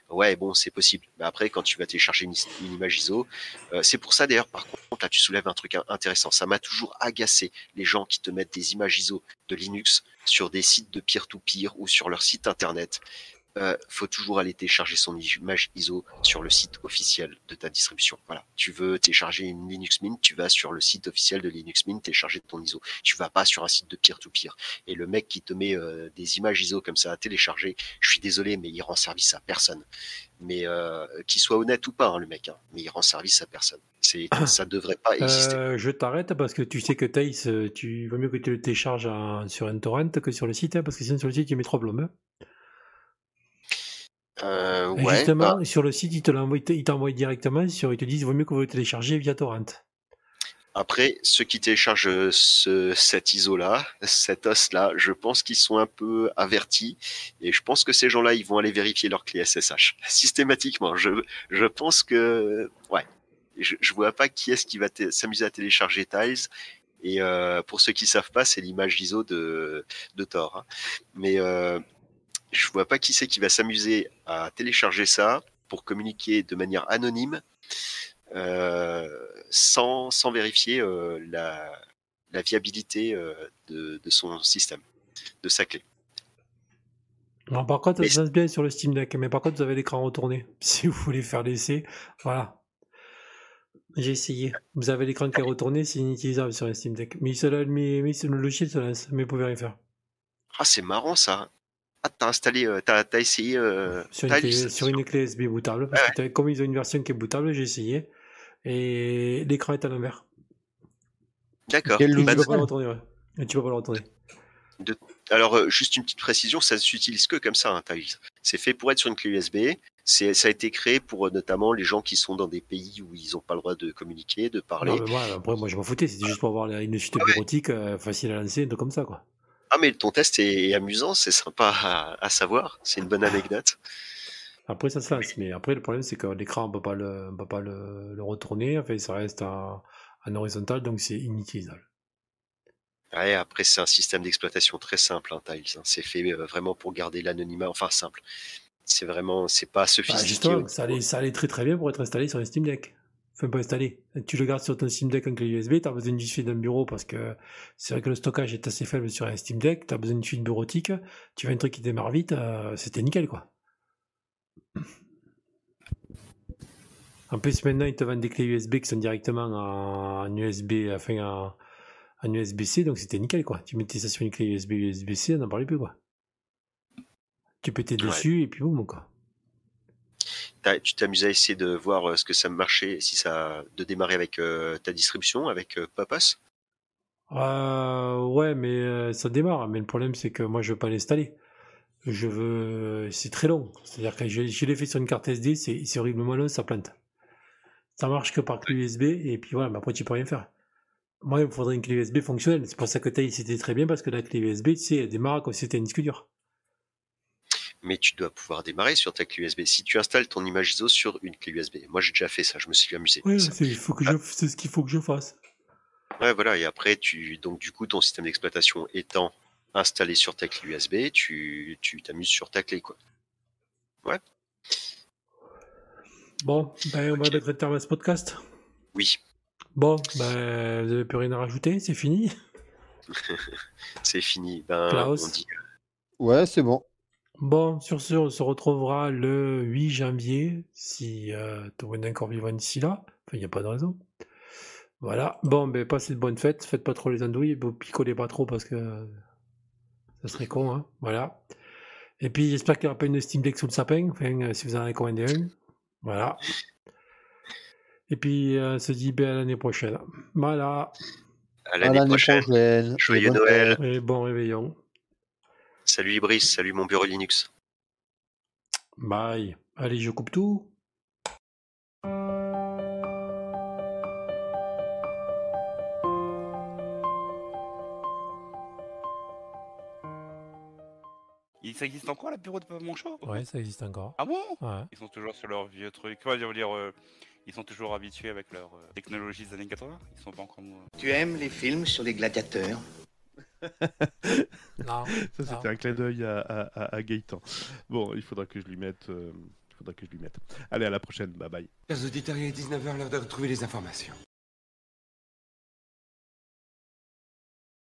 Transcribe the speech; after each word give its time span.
Ouais, 0.09 0.35
bon, 0.35 0.53
c'est 0.53 0.71
possible. 0.71 1.05
Mais 1.19 1.25
après, 1.25 1.49
quand 1.49 1.63
tu 1.63 1.77
vas 1.77 1.85
télécharger 1.85 2.25
une, 2.25 2.33
une 2.61 2.73
image 2.73 2.97
ISO, 2.97 3.27
euh, 3.73 3.83
c'est 3.83 3.97
pour 3.97 4.13
ça 4.13 4.27
d'ailleurs. 4.27 4.47
Par 4.47 4.65
contre, 4.67 5.05
là, 5.05 5.09
tu 5.09 5.19
soulèves 5.19 5.47
un 5.47 5.53
truc 5.53 5.77
intéressant. 5.87 6.31
Ça 6.31 6.45
m'a 6.45 6.59
toujours 6.59 6.95
agacé 6.99 7.51
les 7.75 7.85
gens 7.85 8.05
qui 8.05 8.19
te 8.19 8.31
mettent 8.31 8.53
des 8.53 8.73
images 8.73 8.99
ISO 8.99 9.23
de 9.49 9.55
Linux 9.55 10.03
sur 10.25 10.49
des 10.49 10.61
sites 10.61 10.91
de 10.91 10.99
peer-to-peer 10.99 11.77
ou 11.77 11.87
sur 11.87 12.09
leur 12.09 12.21
site 12.21 12.47
internet. 12.47 13.01
Euh, 13.57 13.77
faut 13.87 14.07
toujours 14.07 14.39
aller 14.39 14.53
télécharger 14.53 14.97
son 14.97 15.17
image 15.17 15.71
ISO 15.75 16.03
sur 16.23 16.43
le 16.43 16.49
site 16.49 16.77
officiel 16.83 17.37
de 17.47 17.55
ta 17.55 17.69
distribution. 17.69 18.19
Voilà. 18.27 18.45
Tu 18.57 18.73
veux 18.73 18.99
télécharger 18.99 19.45
une 19.45 19.69
Linux 19.69 20.01
Mint, 20.01 20.19
tu 20.19 20.35
vas 20.35 20.49
sur 20.49 20.73
le 20.73 20.81
site 20.81 21.07
officiel 21.07 21.41
de 21.41 21.47
Linux 21.47 21.87
Mint 21.87 22.03
télécharger 22.03 22.41
ton 22.41 22.61
ISO. 22.61 22.81
Tu 23.01 23.15
vas 23.15 23.29
pas 23.29 23.45
sur 23.45 23.63
un 23.63 23.69
site 23.69 23.89
de 23.89 23.95
peer-to-peer. 23.95 24.57
Et 24.87 24.95
le 24.95 25.07
mec 25.07 25.29
qui 25.29 25.41
te 25.41 25.53
met 25.53 25.73
euh, 25.73 26.09
des 26.17 26.37
images 26.37 26.61
ISO 26.61 26.81
comme 26.81 26.97
ça 26.97 27.13
à 27.13 27.17
télécharger, 27.17 27.77
je 28.01 28.09
suis 28.09 28.19
désolé, 28.19 28.57
mais 28.57 28.69
il 28.69 28.81
rend 28.81 28.97
service 28.97 29.33
à 29.33 29.39
personne. 29.39 29.85
Mais 30.41 30.67
euh, 30.67 31.05
qu'il 31.27 31.41
soit 31.41 31.57
honnête 31.57 31.87
ou 31.87 31.91
pas, 31.91 32.07
hein, 32.07 32.19
le 32.19 32.27
mec, 32.27 32.49
hein, 32.49 32.57
mais 32.73 32.81
il 32.81 32.89
rend 32.89 33.01
service 33.01 33.41
à 33.41 33.45
personne. 33.45 33.79
C'est, 34.01 34.27
ça 34.45 34.65
devrait 34.65 34.97
pas 35.01 35.15
exister. 35.17 35.55
Euh, 35.55 35.77
je 35.77 35.89
t'arrête 35.91 36.33
parce 36.33 36.53
que 36.53 36.61
tu 36.61 36.81
sais 36.81 36.95
que 36.95 37.05
Thaïs, 37.05 37.47
euh, 37.47 37.71
tu 37.73 38.07
vaut 38.07 38.17
mieux 38.17 38.29
que 38.29 38.37
tu 38.37 38.51
le 38.51 38.61
télécharges 38.61 39.09
sur 39.47 39.67
un 39.67 39.79
torrent 39.79 40.09
que 40.09 40.31
sur 40.31 40.45
le 40.45 40.53
site, 40.53 40.75
hein, 40.75 40.83
parce 40.83 40.97
que 40.97 41.03
sinon 41.03 41.17
sur 41.17 41.27
le 41.27 41.33
site 41.33 41.49
il 41.49 41.57
met 41.57 41.63
trop 41.63 41.79
plombes. 41.79 42.01
hein. 42.01 42.09
Euh, 44.43 44.89
ouais, 44.89 45.15
justement, 45.15 45.57
bah, 45.57 45.65
sur 45.65 45.81
le 45.81 45.91
site, 45.91 46.13
il 46.13 46.21
te 46.21 46.29
l'envoie, 46.29 46.57
il 46.57 46.83
t'envoie 46.83 47.11
directement, 47.11 47.67
sur, 47.69 47.93
ils 47.93 47.97
te 47.97 48.05
disent 48.05 48.25
vaut 48.25 48.33
mieux 48.33 48.43
que 48.43 48.53
vous 48.53 48.59
le 48.59 48.67
téléchargez 48.67 49.17
via 49.17 49.33
torrent. 49.33 49.65
Après, 50.77 51.17
ceux 51.23 51.45
qui 51.45 51.61
téléchargent 51.61 52.09
euh, 52.09 52.29
ce, 52.31 52.93
cet 52.93 53.33
ISO-là, 53.33 53.87
cet 54.01 54.45
os-là, 54.45 54.91
je 54.97 55.13
pense 55.13 55.41
qu'ils 55.41 55.55
sont 55.55 55.77
un 55.77 55.87
peu 55.87 56.29
avertis 56.35 56.97
et 57.39 57.53
je 57.53 57.61
pense 57.61 57.85
que 57.85 57.93
ces 57.93 58.09
gens-là, 58.09 58.33
ils 58.33 58.45
vont 58.45 58.57
aller 58.57 58.73
vérifier 58.73 59.07
leur 59.07 59.23
clé 59.23 59.43
SSH 59.45 59.95
systématiquement. 60.07 60.97
Je, 60.97 61.23
je 61.49 61.65
pense 61.65 62.03
que, 62.03 62.69
ouais, 62.89 63.05
je, 63.57 63.75
je 63.79 63.93
vois 63.93 64.11
pas 64.11 64.27
qui 64.27 64.51
est-ce 64.51 64.65
qui 64.65 64.77
va 64.77 64.87
s'amuser 65.11 65.45
à 65.45 65.49
télécharger 65.49 66.05
Tiles. 66.05 66.49
Et 67.03 67.21
euh, 67.21 67.61
pour 67.63 67.79
ceux 67.79 67.93
qui 67.93 68.05
savent 68.05 68.31
pas, 68.31 68.43
c'est 68.43 68.59
l'image 68.61 68.99
ISO 68.99 69.23
de, 69.23 69.85
de 70.15 70.23
Tor. 70.25 70.57
hein. 70.57 70.65
Mais 71.13 71.39
euh, 71.39 71.79
je 72.51 72.67
vois 72.71 72.85
pas 72.87 72.99
qui 72.99 73.13
c'est 73.13 73.27
qui 73.27 73.39
va 73.39 73.47
s'amuser 73.47 74.09
à 74.25 74.51
télécharger 74.53 75.05
ça 75.05 75.41
pour 75.69 75.85
communiquer 75.85 76.43
de 76.43 76.55
manière 76.55 76.85
anonyme 76.91 77.41
sans, 79.49 80.09
sans 80.11 80.31
vérifier 80.31 80.79
euh, 80.81 81.19
la, 81.29 81.71
la 82.31 82.41
viabilité 82.41 83.13
euh, 83.13 83.33
de, 83.67 83.99
de 84.03 84.09
son 84.09 84.39
système, 84.41 84.81
de 85.43 85.49
sa 85.49 85.65
clé. 85.65 85.83
Non, 87.51 87.63
par 87.65 87.79
contre, 87.81 88.01
Mais 88.01 88.09
ça 88.09 88.25
se 88.25 88.31
bien 88.31 88.47
sur 88.47 88.63
le 88.63 88.69
Steam 88.71 88.93
Deck, 88.95 89.13
mais 89.15 89.29
par 89.29 89.41
contre, 89.41 89.57
vous 89.57 89.61
avez 89.61 89.75
l'écran 89.75 90.01
retourné. 90.01 90.45
Si 90.59 90.87
vous 90.87 90.93
voulez 90.93 91.21
faire 91.21 91.43
l'essai, 91.43 91.83
voilà. 92.23 92.59
J'ai 93.97 94.11
essayé. 94.11 94.51
Vous 94.73 94.89
avez 94.89 95.05
l'écran 95.05 95.29
qui 95.29 95.39
est 95.39 95.43
retourné, 95.43 95.85
c'est 95.85 95.99
inutilisable 95.99 96.51
sur 96.53 96.65
un 96.65 96.73
Steam 96.73 96.95
Deck. 96.95 97.17
Mais, 97.21 97.33
se 97.33 97.47
mais, 97.47 98.01
mais 98.01 98.11
le 98.23 98.37
logiciel 98.37 98.69
se 98.69 98.79
lance, 98.79 99.07
mais 99.11 99.23
vous 99.23 99.27
pouvez 99.29 99.45
rien 99.45 99.55
faire. 99.55 99.77
Ah, 100.57 100.65
c'est 100.65 100.81
marrant 100.81 101.15
ça. 101.15 101.49
Ah, 102.03 102.09
t'as 102.09 102.27
installé, 102.29 102.65
euh, 102.65 102.81
t'as, 102.83 103.03
t'as 103.03 103.19
essayé 103.19 103.57
euh, 103.57 104.03
Sur 104.11 104.27
une, 104.27 104.33
clé, 104.35 104.51
sur 104.69 104.87
une 104.87 105.03
clé 105.05 105.23
USB 105.23 105.43
bootable, 105.43 105.89
parce 105.89 106.01
Ouais, 106.01 106.09
que 106.09 106.15
t'as- 106.15 106.29
comme 106.29 106.49
ils 106.49 106.61
ont 106.61 106.65
une 106.65 106.73
version 106.73 107.01
qui 107.03 107.11
est 107.11 107.15
bootable, 107.15 107.53
j'ai 107.53 107.63
essayé. 107.63 108.09
Et 108.65 109.45
l'écran 109.47 109.73
est 109.73 109.85
à 109.85 109.89
l'envers. 109.89 110.25
D'accord. 111.69 112.01
Et 112.01 112.05
tu 112.07 112.23
Bah, 112.23 112.35
peux 112.35 112.43
pas 112.43 112.55
le 112.55 112.61
retourner, 112.61 112.87
ouais. 112.87 112.97
Et 113.39 113.45
tu 113.45 113.57
peux 113.57 113.63
pas 113.63 113.69
le 113.69 113.75
retourner. 113.75 114.01
alors, 115.29 115.55
euh, 115.57 115.69
juste 115.69 115.95
une 115.95 116.03
petite 116.03 116.19
précision, 116.19 116.59
ça 116.61 116.75
ne 116.75 116.79
s'utilise 116.79 117.27
que 117.27 117.35
comme 117.37 117.55
ça, 117.55 117.71
hein, 117.75 117.81
Tiles. 117.85 118.05
C'est 118.41 118.57
fait 118.57 118.73
pour 118.73 118.91
être 118.91 118.99
sur 118.99 119.09
une 119.09 119.15
clé 119.15 119.31
USB. 119.31 119.57
C'est, 120.03 120.33
ça 120.35 120.47
a 120.47 120.51
été 120.51 120.69
créé 120.69 120.99
pour 120.99 121.27
euh, 121.27 121.29
notamment 121.31 121.73
les 121.73 121.83
gens 121.83 122.01
qui 122.01 122.15
sont 122.15 122.35
dans 122.35 122.47
des 122.47 122.61
pays 122.61 123.01
où 123.01 123.15
ils 123.15 123.31
n'ont 123.33 123.39
pas 123.41 123.55
le 123.55 123.61
droit 123.61 123.75
de 123.75 123.91
communiquer, 123.91 124.49
de 124.49 124.59
parler. 124.61 124.91
Non, 124.91 125.03
mais 125.03 125.09
moi, 125.09 125.23
après, 125.35 125.55
moi, 125.55 125.67
je 125.67 125.75
m'en 125.75 125.83
foutais. 125.83 126.07
C'était 126.07 126.27
juste 126.27 126.39
pour 126.39 126.49
avoir 126.49 126.69
une 126.69 126.99
suite 126.99 127.17
bureautique 127.25 127.69
euh, 127.69 127.97
facile 127.97 128.31
à 128.31 128.41
lancer, 128.41 128.63
un 128.63 128.67
truc 128.67 128.79
comme 128.79 128.91
ça, 128.91 129.03
quoi. 129.03 129.23
Ah, 129.71 129.77
mais 129.81 129.91
ton 129.93 130.11
test 130.11 130.37
est, 130.39 130.69
est 130.69 130.73
amusant, 130.75 131.13
c'est 131.15 131.31
sympa 131.31 131.73
à, 131.81 132.23
à 132.23 132.29
savoir. 132.29 132.79
C'est 132.83 133.01
une 133.01 133.07
bonne 133.07 133.23
anecdote. 133.23 133.77
Après, 134.67 134.89
ça 134.89 135.01
se 135.01 135.13
lance. 135.13 135.37
Mais 135.37 135.51
après, 135.51 135.75
le 135.75 135.81
problème, 135.81 136.03
c'est 136.03 136.15
que 136.17 136.27
l'écran, 136.27 136.65
on 136.65 136.71
peut 136.71 136.81
pas 136.81 136.93
le, 136.95 137.29
on 137.31 137.37
peut 137.37 137.47
pas 137.47 137.61
le, 137.61 138.13
le 138.15 138.23
retourner. 138.23 138.77
Enfin, 138.79 138.97
ça 138.97 139.13
reste 139.15 139.41
en, 139.41 139.83
en 140.25 140.35
horizontal, 140.35 140.81
donc 140.81 140.99
c'est 140.99 141.17
inutilisable. 141.19 141.83
Ouais, 143.13 143.33
après, 143.33 143.63
c'est 143.63 143.81
un 143.81 143.85
système 143.87 144.21
d'exploitation 144.21 144.77
très 144.77 144.97
simple, 144.97 145.33
hein, 145.33 145.41
Tiles. 145.43 145.77
hein. 145.77 145.81
C'est 145.85 146.01
fait 146.03 146.21
euh, 146.31 146.45
vraiment 146.45 146.75
pour 146.75 146.93
garder 146.93 147.21
l'anonymat. 147.23 147.67
Enfin, 147.69 147.89
simple. 147.89 148.21
C'est 148.85 149.05
vraiment, 149.05 149.47
c'est 149.47 149.71
pas 149.71 149.87
Bah, 150.07 150.23
sophistiqué. 150.23 150.27
justement, 150.27 150.67
ça 150.67 150.83
allait, 150.83 151.01
ça 151.01 151.17
allait 151.17 151.31
très 151.31 151.47
très 151.47 151.65
bien 151.65 151.77
pour 151.77 151.89
être 151.89 152.01
installé 152.01 152.27
sur 152.27 152.39
un 152.39 152.45
Steam 152.45 152.63
Deck. 152.65 152.95
Enfin, 153.35 153.49
pas 153.49 153.59
installé. 153.59 154.03
Tu 154.27 154.37
le 154.37 154.45
gardes 154.45 154.61
sur 154.63 154.77
ton 154.77 154.87
Steam 154.87 155.09
Deck 155.09 155.27
en 155.27 155.33
clé 155.35 155.47
USB, 155.47 155.81
tu 155.81 155.87
as 155.89 155.91
besoin 155.91 156.13
d'une 156.13 156.19
suite 156.27 156.45
d'un 156.45 156.53
bureau 156.55 156.85
parce 156.85 157.03
que 157.03 157.35
c'est 157.75 157.93
vrai 157.93 158.01
que 158.01 158.09
le 158.09 158.15
stockage 158.15 158.53
est 158.53 158.67
assez 158.67 158.85
faible 158.85 159.09
sur 159.09 159.25
un 159.25 159.35
Steam 159.35 159.59
Deck, 159.59 159.87
tu 159.87 159.93
as 159.93 159.97
besoin 159.97 160.15
d'une 160.15 160.23
suite 160.23 160.43
bureautique, 160.43 160.91
tu 161.35 161.47
veux 161.47 161.53
un 161.53 161.57
truc 161.57 161.73
qui 161.73 161.81
démarre 161.81 162.11
vite, 162.11 162.31
euh, 162.31 162.75
c'était 162.77 163.01
nickel 163.01 163.27
quoi. 163.27 163.51
En 167.31 167.39
plus, 167.39 167.63
maintenant, 167.65 167.85
ils 167.85 167.95
te 167.95 168.03
vendent 168.03 168.19
des 168.19 168.29
clés 168.29 168.45
USB 168.45 168.75
qui 168.79 168.89
sont 168.89 168.97
directement 168.97 169.43
en 169.45 170.35
USB, 170.35 170.89
enfin 170.93 171.17
en, 171.23 171.55
en 172.23 172.33
USB-C, 172.33 172.83
donc 172.83 172.97
c'était 172.97 173.19
nickel 173.19 173.43
quoi. 173.43 173.59
Tu 173.65 173.77
mettais 173.77 173.99
ça 173.99 174.09
sur 174.09 174.23
une 174.23 174.31
clé 174.31 174.45
USB, 174.47 174.73
USB-C, 174.73 175.35
on 175.35 175.39
n'en 175.39 175.49
parlait 175.49 175.65
plus 175.65 175.77
quoi. 175.77 175.95
Tu 177.63 177.73
pétais 177.73 177.97
Ouais. 177.99 178.07
dessus 178.07 178.43
et 178.43 178.47
puis 178.47 178.61
boum 178.61 178.85
quoi. 178.85 179.09
Tu 180.83 180.95
t'amuses 180.95 181.23
à 181.25 181.29
essayer 181.29 181.55
de 181.55 181.75
voir 181.75 182.09
euh, 182.09 182.15
ce 182.17 182.25
que 182.25 182.33
ça 182.33 182.49
marchait, 182.49 182.99
si 182.99 183.15
ça, 183.15 183.63
de 183.77 183.83
démarrer 183.83 184.15
avec 184.15 184.39
euh, 184.39 184.77
ta 184.79 184.91
distribution, 184.93 185.47
avec 185.47 185.77
euh, 185.77 185.87
Papas? 185.95 186.37
Euh, 187.31 188.23
ouais, 188.25 188.55
mais 188.55 189.13
ça 189.13 189.29
démarre. 189.29 189.67
Mais 189.67 189.79
le 189.79 189.85
problème, 189.85 190.15
c'est 190.15 190.31
que 190.31 190.43
moi, 190.43 190.61
je 190.61 190.73
veux 190.73 190.79
pas 190.79 190.89
l'installer. 190.89 191.33
Je 192.05 192.27
veux. 192.27 193.09
C'est 193.11 193.31
très 193.31 193.47
long. 193.47 193.71
C'est-à-dire 193.83 194.15
que 194.15 194.27
je, 194.27 194.45
je 194.45 194.65
l'ai 194.65 194.75
fait 194.75 194.85
sur 194.85 194.99
une 194.99 195.07
carte 195.07 195.27
SD, 195.27 195.55
c'est 195.55 195.99
horriblement 195.99 196.35
long, 196.35 196.47
ça 196.47 196.63
plante. 196.63 196.91
Ça 197.95 198.07
marche 198.07 198.33
que 198.33 198.41
par 198.41 198.59
clé 198.59 198.75
USB, 198.75 199.03
et 199.03 199.37
puis 199.37 199.51
voilà, 199.53 199.69
mais 199.69 199.77
après, 199.77 199.93
tu 199.93 200.03
peux 200.03 200.13
rien 200.13 200.25
faire. 200.25 200.47
Moi, 201.21 201.41
il 201.41 201.47
me 201.47 201.51
faudrait 201.51 201.75
une 201.75 201.81
clé 201.81 201.95
USB 201.95 202.21
fonctionnelle. 202.21 202.67
C'est 202.67 202.77
pour 202.77 202.87
ça 202.87 202.99
que 202.99 203.09
Tail, 203.09 203.31
c'était 203.31 203.57
très 203.57 203.73
bien, 203.73 203.87
parce 203.87 204.01
que 204.01 204.09
la 204.09 204.21
clé 204.21 204.39
USB, 204.39 204.69
tu 204.69 204.75
sais, 204.75 204.95
elle 204.97 205.09
démarre 205.09 205.41
comme 205.41 205.53
si 205.53 205.61
c'était 205.61 205.77
une 205.77 205.85
disque 205.85 206.01
dur. 206.01 206.27
Mais 207.81 207.97
tu 207.97 208.15
dois 208.15 208.29
pouvoir 208.29 208.63
démarrer 208.63 208.95
sur 208.95 209.13
ta 209.13 209.25
clé 209.25 209.43
USB. 209.43 209.61
Si 209.65 209.83
tu 209.83 209.97
installes 209.97 210.27
ton 210.27 210.45
image 210.45 210.73
ISO 210.73 210.87
sur 210.87 211.19
une 211.23 211.35
clé 211.37 211.53
USB. 211.53 211.77
Moi, 211.89 212.01
j'ai 212.01 212.11
déjà 212.11 212.27
fait 212.27 212.43
ça, 212.43 212.59
je 212.59 212.67
me 212.67 212.73
suis 212.73 212.95
amusé. 212.95 213.21
C'est 213.37 213.39
ce 213.39 213.57
qu'il 214.55 214.69
faut 214.69 214.83
que 214.83 214.89
je 214.89 214.99
fasse. 214.99 215.35
Ouais, 216.19 216.33
voilà. 216.33 216.57
Et 216.57 216.65
après, 216.65 216.97
tu, 216.97 217.37
donc, 217.37 217.59
du 217.59 217.71
coup, 217.71 217.87
ton 217.87 218.01
système 218.01 218.25
d'exploitation 218.25 218.87
étant 218.93 219.31
installé 219.75 220.15
sur 220.15 220.35
ta 220.35 220.47
clé 220.47 220.69
USB, 220.71 221.11
tu, 221.11 221.77
tu 221.81 222.01
t'amuses 222.01 222.27
sur 222.27 222.49
ta 222.49 222.63
clé, 222.63 222.81
quoi. 222.81 222.97
Bon, 226.43 226.73
ben, 226.93 227.11
on 227.11 227.23
va 227.23 227.29
mettre 227.29 227.49
un 227.49 227.53
terme 227.53 227.75
à 227.75 227.79
ce 227.79 227.87
podcast. 227.87 228.37
Oui, 228.93 229.17
Bon, 229.75 229.97
ben, 230.17 230.85
vous 230.85 230.93
avez 230.93 231.03
plus 231.03 231.17
rien 231.17 231.31
à 231.33 231.37
rajouter, 231.37 231.79
c'est 231.79 231.93
fini. 231.93 232.31
c'est 234.03 234.21
fini. 234.21 234.63
Ben, 234.67 234.89
Klaus. 234.89 235.25
on 235.25 235.27
dit, 235.29 235.45
Ouais, 236.19 236.45
c'est 236.45 236.63
bon. 236.63 236.81
Bon, 237.39 237.81
sur 237.81 237.99
ce, 237.99 238.15
on 238.15 238.29
se 238.29 238.41
retrouvera 238.41 239.11
le 239.11 239.63
8 239.63 239.89
janvier, 239.89 240.63
si 240.73 241.33
euh, 241.33 241.69
tout 241.77 241.87
le 241.87 241.97
monde 241.97 242.05
est 242.05 242.09
encore 242.09 242.29
vivant 242.29 242.53
d'ici 242.53 242.79
là. 242.79 243.03
Enfin, 243.27 243.33
il 243.33 243.39
n'y 243.39 243.45
a 243.45 243.49
pas 243.49 243.63
de 243.63 243.67
raison. 243.67 243.97
Voilà. 245.01 245.39
Bon, 245.43 245.67
ben, 245.67 245.85
passez 245.85 246.13
de 246.15 246.19
bonnes 246.19 246.37
fêtes. 246.37 246.63
Faites 246.63 246.83
pas 246.83 246.93
trop 246.93 247.09
les 247.09 247.21
andouilles. 247.21 247.55
Vous 247.55 247.73
picolez 247.73 248.15
pas 248.15 248.27
trop 248.27 248.45
parce 248.45 248.63
que 248.63 248.75
euh, 248.75 249.05
ça 250.25 250.33
serait 250.33 250.47
con, 250.47 250.73
hein. 250.73 250.85
Voilà. 251.01 251.39
Et 252.19 252.31
puis, 252.31 252.49
j'espère 252.49 252.79
qu'il 252.79 252.87
n'y 252.87 252.91
aura 252.91 252.97
pas 252.97 253.05
une 253.05 253.21
Steam 253.21 253.43
Deck 253.43 253.59
sous 253.59 253.67
le 253.67 253.71
sapin. 253.71 254.09
Enfin, 254.09 254.41
euh, 254.41 254.53
si 254.53 254.65
vous 254.65 254.75
en 254.75 254.81
avez 254.81 254.93
commandé 254.93 255.25
un. 255.25 255.47
Voilà. 256.01 256.37
Et 258.09 258.15
puis, 258.15 258.57
euh, 258.57 258.75
on 258.75 258.79
se 258.79 258.91
dit 258.91 259.11
ben, 259.11 259.27
à 259.27 259.33
l'année 259.35 259.55
prochaine. 259.55 259.99
Voilà. 260.33 260.91
à 261.65 261.77
l'année 261.77 262.03
prochaine. 262.05 262.41
prochaine. 262.41 262.95
Joyeux 262.97 263.29
bonne 263.29 263.37
Noël. 263.37 263.77
Et 263.83 263.99
bon 263.99 264.23
réveillon. 264.23 264.75
Salut 265.83 266.13
Ibris, 266.13 266.41
salut 266.41 266.73
mon 266.73 266.85
bureau 266.85 267.05
Linux. 267.05 267.53
Bye. 268.97 269.55
Allez, 269.75 269.97
je 269.97 270.09
coupe 270.09 270.31
tout. 270.31 270.71
Ça 281.75 281.85
existe 281.85 282.09
encore 282.09 282.31
l'apéro 282.31 282.59
de 282.59 282.65
Manchot? 282.83 283.19
Ouais, 283.23 283.45
ça 283.45 283.59
existe 283.59 283.83
encore. 283.83 284.15
Ah 284.17 284.25
bon? 284.25 284.39
Ouais. 284.61 284.83
Ils 284.91 284.97
sont 284.97 285.07
toujours 285.07 285.35
sur 285.35 285.47
leur 285.47 285.67
vieux 285.67 285.91
truc. 285.91 286.19
Quoi, 286.23 286.37
je 286.37 286.45
veux 286.45 286.53
dire, 286.53 286.73
euh, 286.73 286.91
ils 287.47 287.53
sont 287.53 287.63
toujours 287.63 287.93
habitués 287.93 288.29
avec 288.29 288.51
leur 288.51 288.73
euh, 288.73 288.87
technologie 288.95 289.45
des 289.45 289.53
années 289.53 289.67
80. 289.67 289.99
Ils 290.17 290.23
sont 290.23 290.31
pas 290.31 290.41
encore. 290.43 290.63
euh, 290.63 290.97
Tu 290.97 291.09
aimes 291.11 291.35
les 291.37 291.49
films 291.49 291.85
sur 291.85 292.03
les 292.03 292.13
gladiateurs? 292.13 292.79
Non. 294.85 295.05
Ça, 295.33 295.43
c'était 295.45 295.67
un 295.67 295.75
clin 295.75 295.93
d'œil 295.93 296.23
à, 296.23 296.39
à, 296.39 296.61
à- 296.83 296.95
à 296.95 297.03
Gaëtan. 297.03 297.41
Bon, 297.89 298.13
il 298.13 298.21
faudra 298.21 298.45
que 298.45 298.59
je 298.61 298.65
lui 298.65 298.77
mette. 298.77 299.09
euh, 299.09 299.31
il 299.71 299.75
faudra 299.75 299.93
que 299.93 300.05
je 300.05 300.11
lui 300.11 300.19
mette. 300.19 300.35
Allez, 300.71 300.85
à 300.85 300.89
la 300.89 300.99
prochaine. 300.99 301.31
Bye 301.31 301.49
bye. 301.49 301.67
Chers 301.89 302.05
auditeurs, 302.05 302.37
il 302.37 302.45
est 302.45 302.51
19h, 302.57 302.97
l'heure 302.97 303.09
de 303.09 303.17
retrouver 303.17 303.47
les 303.47 303.63
informations. 303.63 304.13